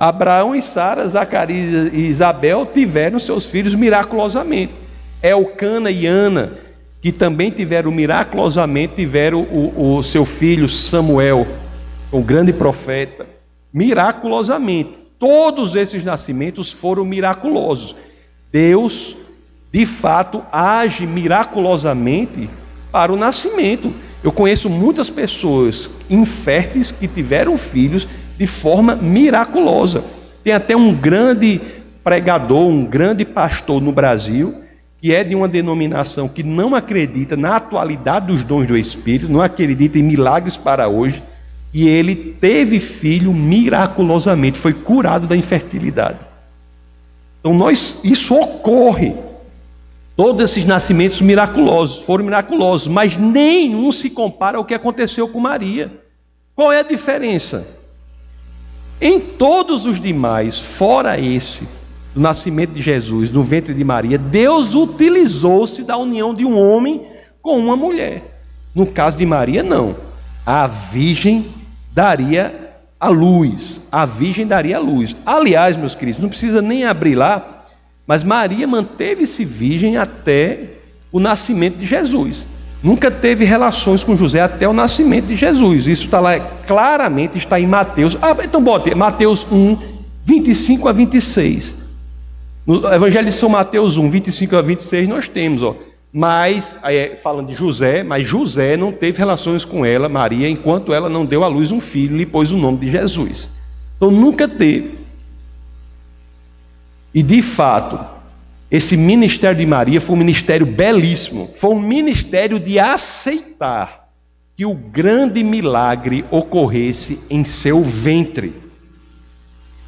Abraão 0.00 0.54
e 0.54 0.62
Sara, 0.62 1.06
Zacarias 1.06 1.92
e 1.92 2.06
Isabel 2.06 2.64
tiveram 2.64 3.18
seus 3.18 3.44
filhos 3.44 3.74
miraculosamente. 3.74 4.72
Elcana 5.22 5.90
e 5.90 6.06
Ana, 6.06 6.54
que 7.02 7.12
também 7.12 7.50
tiveram 7.50 7.90
miraculosamente, 7.90 8.94
tiveram 8.94 9.42
o, 9.42 9.98
o 9.98 10.02
seu 10.02 10.24
filho 10.24 10.66
Samuel, 10.66 11.46
o 12.10 12.22
grande 12.22 12.50
profeta, 12.50 13.26
miraculosamente. 13.70 14.98
Todos 15.18 15.74
esses 15.74 16.02
nascimentos 16.02 16.72
foram 16.72 17.04
miraculosos. 17.04 17.94
Deus, 18.50 19.14
de 19.70 19.84
fato, 19.84 20.42
age 20.50 21.06
miraculosamente 21.06 22.48
para 22.90 23.12
o 23.12 23.16
nascimento. 23.16 23.92
Eu 24.24 24.32
conheço 24.32 24.70
muitas 24.70 25.10
pessoas 25.10 25.90
inférteis 26.08 26.90
que 26.90 27.06
tiveram 27.06 27.58
filhos 27.58 28.08
de 28.40 28.46
forma 28.46 28.96
miraculosa. 28.96 30.02
Tem 30.42 30.54
até 30.54 30.74
um 30.74 30.94
grande 30.94 31.60
pregador, 32.02 32.66
um 32.66 32.86
grande 32.86 33.22
pastor 33.22 33.82
no 33.82 33.92
Brasil, 33.92 34.62
que 34.98 35.12
é 35.12 35.22
de 35.22 35.34
uma 35.34 35.46
denominação 35.46 36.26
que 36.26 36.42
não 36.42 36.74
acredita 36.74 37.36
na 37.36 37.56
atualidade 37.56 38.28
dos 38.28 38.42
dons 38.42 38.66
do 38.66 38.78
Espírito, 38.78 39.30
não 39.30 39.42
acredita 39.42 39.98
em 39.98 40.02
milagres 40.02 40.56
para 40.56 40.88
hoje, 40.88 41.22
e 41.74 41.86
ele 41.86 42.16
teve 42.16 42.80
filho 42.80 43.34
miraculosamente, 43.34 44.58
foi 44.58 44.72
curado 44.72 45.26
da 45.26 45.36
infertilidade. 45.36 46.18
Então 47.40 47.52
nós, 47.52 47.98
isso 48.02 48.34
ocorre. 48.34 49.14
Todos 50.16 50.50
esses 50.50 50.64
nascimentos 50.64 51.20
miraculosos 51.20 52.04
foram 52.04 52.24
miraculosos, 52.24 52.88
mas 52.88 53.18
nenhum 53.18 53.92
se 53.92 54.08
compara 54.08 54.56
ao 54.56 54.64
que 54.64 54.72
aconteceu 54.72 55.28
com 55.28 55.38
Maria. 55.38 55.92
Qual 56.56 56.72
é 56.72 56.80
a 56.80 56.82
diferença? 56.82 57.79
Em 59.00 59.18
todos 59.18 59.86
os 59.86 60.00
demais, 60.00 60.60
fora 60.60 61.18
esse, 61.18 61.66
do 62.14 62.20
nascimento 62.20 62.72
de 62.72 62.82
Jesus, 62.82 63.30
no 63.30 63.42
ventre 63.42 63.72
de 63.72 63.82
Maria, 63.82 64.18
Deus 64.18 64.74
utilizou-se 64.74 65.82
da 65.82 65.96
união 65.96 66.34
de 66.34 66.44
um 66.44 66.58
homem 66.58 67.06
com 67.40 67.58
uma 67.58 67.76
mulher. 67.76 68.22
No 68.74 68.86
caso 68.86 69.16
de 69.16 69.24
Maria, 69.24 69.62
não. 69.62 69.96
A 70.44 70.66
virgem 70.66 71.48
daria 71.92 72.74
a 72.98 73.08
luz. 73.08 73.80
A 73.90 74.04
virgem 74.04 74.46
daria 74.46 74.76
a 74.76 74.80
luz. 74.80 75.16
Aliás, 75.24 75.76
meus 75.76 75.94
queridos, 75.94 76.20
não 76.20 76.28
precisa 76.28 76.60
nem 76.60 76.84
abrir 76.84 77.14
lá, 77.14 77.66
mas 78.06 78.22
Maria 78.22 78.66
manteve-se 78.66 79.44
virgem 79.44 79.96
até 79.96 80.74
o 81.10 81.18
nascimento 81.18 81.78
de 81.78 81.86
Jesus. 81.86 82.44
Nunca 82.82 83.10
teve 83.10 83.44
relações 83.44 84.02
com 84.02 84.16
José 84.16 84.40
até 84.40 84.66
o 84.66 84.72
nascimento 84.72 85.26
de 85.26 85.36
Jesus. 85.36 85.86
Isso 85.86 86.06
está 86.06 86.18
lá 86.18 86.40
claramente, 86.66 87.36
está 87.36 87.60
em 87.60 87.66
Mateus. 87.66 88.16
Ah, 88.22 88.34
então 88.42 88.62
bote 88.62 88.94
Mateus 88.94 89.46
1, 89.50 89.76
25 90.24 90.88
a 90.88 90.92
26. 90.92 91.74
No 92.66 92.92
Evangelho 92.92 93.28
de 93.28 93.34
São 93.34 93.48
Mateus 93.48 93.98
1, 93.98 94.08
25 94.08 94.56
a 94.56 94.62
26, 94.62 95.08
nós 95.08 95.28
temos, 95.28 95.62
ó. 95.62 95.76
Mas, 96.12 96.76
aí, 96.82 97.16
falando 97.22 97.48
de 97.48 97.54
José, 97.54 98.02
mas 98.02 98.26
José 98.26 98.76
não 98.76 98.90
teve 98.90 99.18
relações 99.18 99.64
com 99.64 99.84
ela, 99.84 100.08
Maria, 100.08 100.48
enquanto 100.48 100.92
ela 100.92 101.08
não 101.08 101.24
deu 101.24 101.44
à 101.44 101.48
luz 101.48 101.70
um 101.70 101.80
filho 101.80 102.16
lhe 102.16 102.26
pôs 102.26 102.50
o 102.50 102.56
nome 102.56 102.78
de 102.78 102.90
Jesus. 102.90 103.48
Então 103.96 104.10
nunca 104.10 104.48
teve. 104.48 104.98
E 107.14 107.22
de 107.22 107.42
fato, 107.42 108.00
esse 108.70 108.96
ministério 108.96 109.58
de 109.58 109.66
Maria 109.66 110.00
foi 110.00 110.14
um 110.14 110.18
ministério 110.18 110.64
belíssimo. 110.64 111.50
Foi 111.56 111.70
um 111.74 111.80
ministério 111.80 112.60
de 112.60 112.78
aceitar 112.78 114.08
que 114.56 114.64
o 114.64 114.74
grande 114.74 115.42
milagre 115.42 116.24
ocorresse 116.30 117.18
em 117.28 117.44
seu 117.44 117.82
ventre. 117.82 118.54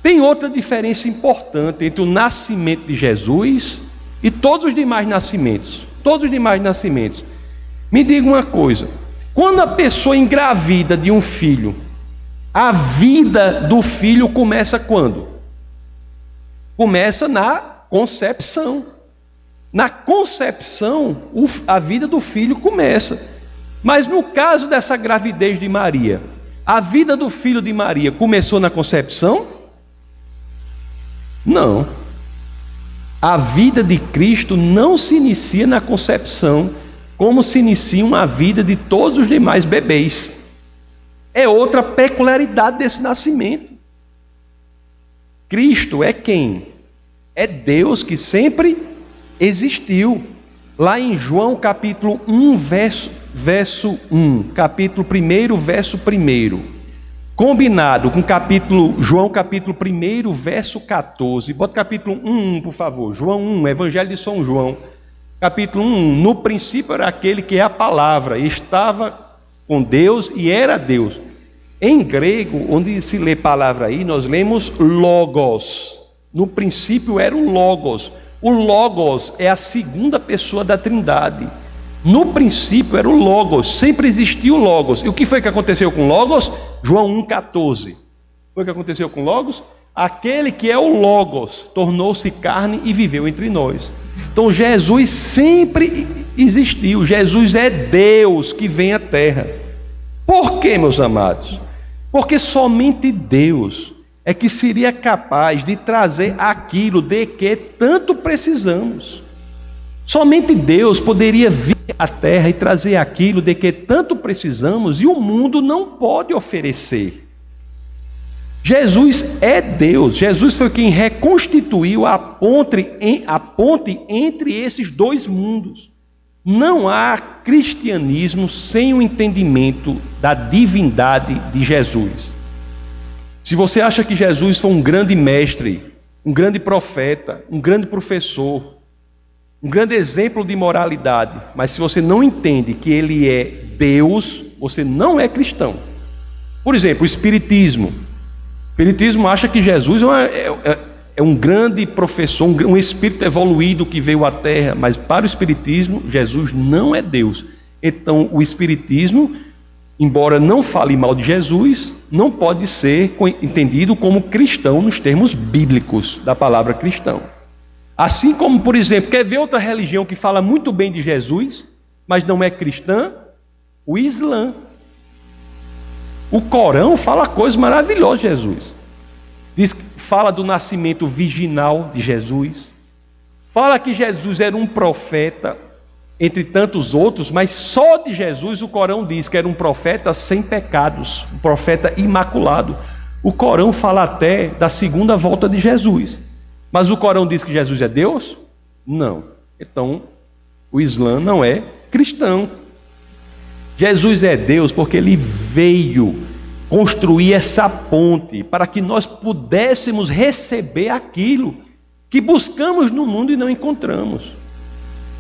Tem 0.03 0.21
outra 0.21 0.51
diferença 0.51 1.07
importante 1.07 1.85
entre 1.85 2.03
o 2.03 2.07
nascimento 2.07 2.85
de 2.87 2.95
Jesus 2.95 3.81
e 4.21 4.33
todos 4.33 4.67
os 4.67 4.75
demais 4.75 5.07
nascimentos. 5.07 5.87
Todos 6.03 6.25
os 6.25 6.31
demais 6.31 6.61
nascimentos. 6.61 7.23
Me 7.91 8.03
diga 8.03 8.27
uma 8.27 8.43
coisa: 8.43 8.89
quando 9.33 9.61
a 9.61 9.67
pessoa 9.69 10.17
engravida 10.17 10.97
de 10.97 11.09
um 11.09 11.21
filho, 11.21 11.73
a 12.53 12.73
vida 12.73 13.61
do 13.61 13.81
filho 13.81 14.29
começa 14.29 14.77
quando? 14.81 15.29
Começa 16.77 17.29
na 17.29 17.73
concepção. 17.93 18.87
Na 19.71 19.91
concepção, 19.91 21.25
a 21.67 21.79
vida 21.79 22.09
do 22.09 22.21
filho 22.21 22.57
começa. 22.57 23.21
Mas 23.83 24.07
no 24.07 24.23
caso 24.23 24.67
dessa 24.67 24.97
gravidez 24.97 25.61
de 25.61 25.69
Maria, 25.69 26.19
a 26.65 26.81
vida 26.81 27.15
do 27.19 27.29
filho 27.29 27.61
de 27.61 27.71
Maria 27.71 28.11
começou 28.11 28.59
na 28.59 28.71
concepção? 28.71 29.47
Não. 31.45 31.87
A 33.21 33.37
vida 33.37 33.85
de 33.85 33.99
Cristo 33.99 34.57
não 34.57 34.97
se 34.97 35.17
inicia 35.17 35.67
na 35.67 35.81
concepção, 35.81 36.71
como 37.19 37.43
se 37.43 37.59
inicia 37.59 38.03
uma 38.03 38.27
vida 38.27 38.65
de 38.65 38.75
todos 38.75 39.19
os 39.19 39.29
demais 39.29 39.67
bebês. 39.67 40.33
É 41.35 41.47
outra 41.47 41.83
peculiaridade 41.83 42.79
desse 42.79 43.03
nascimento. 43.03 43.71
Cristo 45.47 46.03
é 46.03 46.15
quem? 46.15 46.72
É 47.35 47.47
Deus 47.47 48.03
que 48.03 48.17
sempre 48.17 48.77
existiu. 49.41 50.23
Lá 50.79 50.99
em 50.99 51.17
João 51.17 51.57
capítulo 51.57 52.21
1, 52.27 52.57
verso, 52.57 53.11
verso 53.33 53.99
1, 54.11 54.45
capítulo 54.55 55.07
1, 55.07 55.57
verso 55.57 55.97
1 55.97 56.83
combinado 57.35 58.11
com 58.11 58.23
capítulo 58.23 59.03
João 59.03 59.29
capítulo 59.29 59.77
1, 59.77 60.33
verso 60.33 60.79
14. 60.79 61.53
Bota 61.53 61.75
capítulo 61.75 62.21
1, 62.25 62.61
por 62.61 62.73
favor. 62.73 63.13
João 63.13 63.43
1, 63.43 63.69
Evangelho 63.69 64.09
de 64.09 64.17
São 64.17 64.45
João. 64.45 64.77
Capítulo 65.41 65.85
1, 65.85 66.17
no 66.17 66.37
princípio 66.37 66.95
era 66.95 67.09
aquele 67.09 67.43
que 67.43 67.57
é 67.57 67.63
a 67.63 67.71
palavra, 67.71 68.39
estava 68.39 69.19
com 69.67 69.83
Deus 69.83 70.33
e 70.37 70.51
era 70.51 70.79
Deus. 70.79 71.19
Em 71.81 72.05
grego, 72.05 72.65
onde 72.73 73.03
se 73.03 73.19
lê 73.19 73.35
palavra 73.35 73.87
aí, 73.87 74.05
nós 74.05 74.25
lemos 74.25 74.71
logos. 74.79 76.02
No 76.33 76.47
princípio 76.47 77.21
era 77.21 77.37
o 77.37 77.51
logos. 77.51 78.13
O 78.41 78.51
logos 78.51 79.33
é 79.39 79.49
a 79.49 79.57
segunda 79.57 80.19
pessoa 80.19 80.65
da 80.65 80.77
Trindade. 80.77 81.49
No 82.05 82.27
princípio 82.27 82.99
era 82.99 83.09
o 83.09 83.17
Logos, 83.17 83.79
sempre 83.79 84.09
existiu 84.09 84.57
o 84.57 84.59
Logos. 84.59 85.03
E 85.03 85.09
o 85.09 85.13
que 85.13 85.25
foi 85.25 85.41
que 85.41 85.47
aconteceu 85.47 85.93
com 85.93 86.09
Logos? 86.09 86.51
João 86.83 87.09
1,14. 87.23 87.97
Foi 88.53 88.63
o 88.63 88.65
que 88.65 88.71
aconteceu 88.71 89.09
com 89.09 89.23
Logos? 89.23 89.63
Aquele 89.95 90.51
que 90.51 90.69
é 90.69 90.77
o 90.77 91.01
Logos 91.01 91.65
tornou-se 91.73 92.29
carne 92.31 92.81
e 92.83 92.93
viveu 92.93 93.29
entre 93.29 93.49
nós. 93.49 93.93
Então 94.33 94.51
Jesus 94.51 95.11
sempre 95.11 96.09
existiu. 96.37 97.05
Jesus 97.05 97.55
é 97.55 97.71
Deus 97.71 98.53
que 98.53 98.67
vem 98.67 98.93
à 98.93 98.99
terra. 98.99 99.47
Por 100.27 100.59
quê, 100.59 100.77
meus 100.77 100.99
amados? 100.99 101.61
Porque 102.11 102.39
somente 102.39 103.13
Deus 103.13 103.93
é 104.25 104.33
que 104.33 104.49
seria 104.49 104.93
capaz 104.93 105.65
de 105.65 105.77
trazer 105.77 106.35
aquilo 106.39 107.03
de 107.03 107.27
que 107.27 107.57
tanto 107.57 108.15
precisamos. 108.15 109.23
Somente 110.07 110.55
Deus 110.55 111.01
poderia 111.01 111.51
vir 111.51 111.77
à 111.99 112.07
terra 112.07 112.49
e 112.49 112.53
trazer 112.53 112.97
aquilo 112.97 113.41
de 113.41 113.55
que 113.55 113.73
tanto 113.73 114.15
precisamos 114.15 115.01
e 115.01 115.07
o 115.07 115.21
mundo 115.21 115.61
não 115.61 115.87
pode 115.93 116.33
oferecer. 116.33 117.29
Jesus 118.65 119.25
é 119.41 119.61
Deus, 119.61 120.17
Jesus 120.17 120.55
foi 120.55 120.71
quem 120.71 120.89
reconstituiu 120.89 122.07
a 122.07 122.17
ponte, 122.17 122.93
a 123.27 123.41
ponte 123.41 124.01
entre 124.09 124.55
esses 124.55 124.91
dois 124.91 125.27
mundos. 125.27 125.91
Não 126.45 126.89
há 126.89 127.19
cristianismo 127.19 128.49
sem 128.49 128.95
o 128.95 129.03
entendimento 129.03 129.97
da 130.21 130.35
divindade 130.35 131.41
de 131.53 131.65
Jesus. 131.65 132.31
Se 133.45 133.55
você 133.55 133.81
acha 133.81 134.05
que 134.05 134.15
Jesus 134.15 134.59
foi 134.59 134.71
um 134.71 134.81
grande 134.81 135.17
mestre, 135.17 135.93
um 136.25 136.33
grande 136.33 136.59
profeta, 136.59 137.45
um 137.51 137.61
grande 137.61 137.87
professor, 137.87 138.77
um 139.63 139.69
grande 139.69 139.95
exemplo 139.95 140.45
de 140.45 140.55
moralidade, 140.55 141.41
mas 141.55 141.73
se 141.73 141.81
você 141.81 142.01
não 142.01 142.23
entende 142.23 142.75
que 142.75 142.91
ele 142.91 143.29
é 143.29 143.45
Deus, 143.77 144.45
você 144.59 144.85
não 144.85 145.19
é 145.19 145.29
cristão. 145.29 145.75
Por 146.63 146.75
exemplo, 146.75 147.03
o 147.03 147.07
Espiritismo. 147.07 147.89
O 147.89 148.71
Espiritismo 148.71 149.27
acha 149.27 149.49
que 149.49 149.61
Jesus 149.61 150.03
é, 150.03 150.07
é, 150.07 150.71
é, 150.71 150.79
é 151.17 151.23
um 151.23 151.35
grande 151.35 151.85
professor, 151.85 152.47
um, 152.47 152.71
um 152.71 152.77
espírito 152.77 153.25
evoluído 153.25 153.85
que 153.85 154.01
veio 154.01 154.25
à 154.25 154.31
Terra, 154.31 154.75
mas 154.75 154.97
para 154.97 155.25
o 155.25 155.27
Espiritismo, 155.27 156.03
Jesus 156.09 156.53
não 156.53 156.95
é 156.95 157.03
Deus. 157.03 157.45
Então, 157.83 158.29
o 158.33 158.41
Espiritismo, 158.41 159.35
embora 160.03 160.41
não 160.41 160.65
fale 160.65 160.97
mal 160.97 161.15
de 161.15 161.23
Jesus, 161.23 161.95
não 162.11 162.29
pode 162.29 162.67
ser 162.67 163.15
entendido 163.41 163.95
como 163.95 164.21
cristão 164.21 164.83
nos 164.83 164.99
termos 164.99 165.33
bíblicos 165.33 166.19
da 166.25 166.35
palavra 166.35 166.75
cristão. 166.75 167.23
Assim 167.97 168.35
como, 168.35 168.59
por 168.59 168.75
exemplo, 168.75 169.13
quer 169.13 169.25
ver 169.25 169.39
outra 169.39 169.61
religião 169.61 170.05
que 170.05 170.17
fala 170.17 170.43
muito 170.43 170.73
bem 170.73 170.91
de 170.91 171.01
Jesus, 171.01 171.69
mas 172.05 172.25
não 172.25 172.43
é 172.43 172.51
cristã? 172.51 173.13
O 173.87 173.97
Islã. 173.97 174.53
O 176.33 176.41
Corão 176.41 176.97
fala 176.97 177.29
coisas 177.29 177.57
maravilhosas 177.57 178.23
de 178.23 178.29
Jesus. 178.29 178.75
Diz, 179.57 179.73
fala 179.97 180.33
do 180.33 180.43
nascimento 180.43 181.07
virginal 181.07 181.93
de 181.95 182.03
Jesus. 182.03 182.75
Fala 183.53 183.79
que 183.79 183.95
Jesus 183.95 184.41
era 184.41 184.57
um 184.57 184.67
profeta, 184.67 185.57
entre 186.25 186.45
tantos 186.45 186.95
outros, 186.95 187.33
mas 187.33 187.51
só 187.51 187.97
de 187.97 188.13
Jesus 188.13 188.63
o 188.63 188.69
Corão 188.69 189.05
diz 189.05 189.29
que 189.29 189.37
era 189.37 189.49
um 189.49 189.53
profeta 189.53 190.15
sem 190.15 190.41
pecados, 190.41 191.27
um 191.35 191.39
profeta 191.39 191.93
imaculado. 191.97 192.77
O 193.25 193.33
Corão 193.33 193.73
fala 193.73 194.05
até 194.05 194.47
da 194.47 194.69
segunda 194.69 195.17
volta 195.17 195.49
de 195.49 195.59
Jesus. 195.59 196.21
Mas 196.71 196.91
o 196.91 196.97
Corão 196.97 197.27
diz 197.27 197.43
que 197.43 197.53
Jesus 197.53 197.83
é 197.83 197.89
Deus? 197.89 198.39
Não. 198.87 199.25
Então, 199.59 200.03
o 200.71 200.81
Islã 200.81 201.19
não 201.19 201.45
é 201.45 201.61
cristão. 201.91 202.49
Jesus 203.77 204.23
é 204.23 204.37
Deus 204.37 204.71
porque 204.71 204.99
ele 204.99 205.17
veio 205.17 206.17
construir 206.69 207.33
essa 207.33 207.69
ponte 207.69 208.45
para 208.45 208.69
que 208.69 208.81
nós 208.81 209.07
pudéssemos 209.07 210.09
receber 210.09 210.89
aquilo 210.89 211.57
que 212.09 212.21
buscamos 212.21 212.93
no 212.93 213.09
mundo 213.09 213.33
e 213.33 213.37
não 213.37 213.51
encontramos. 213.51 214.41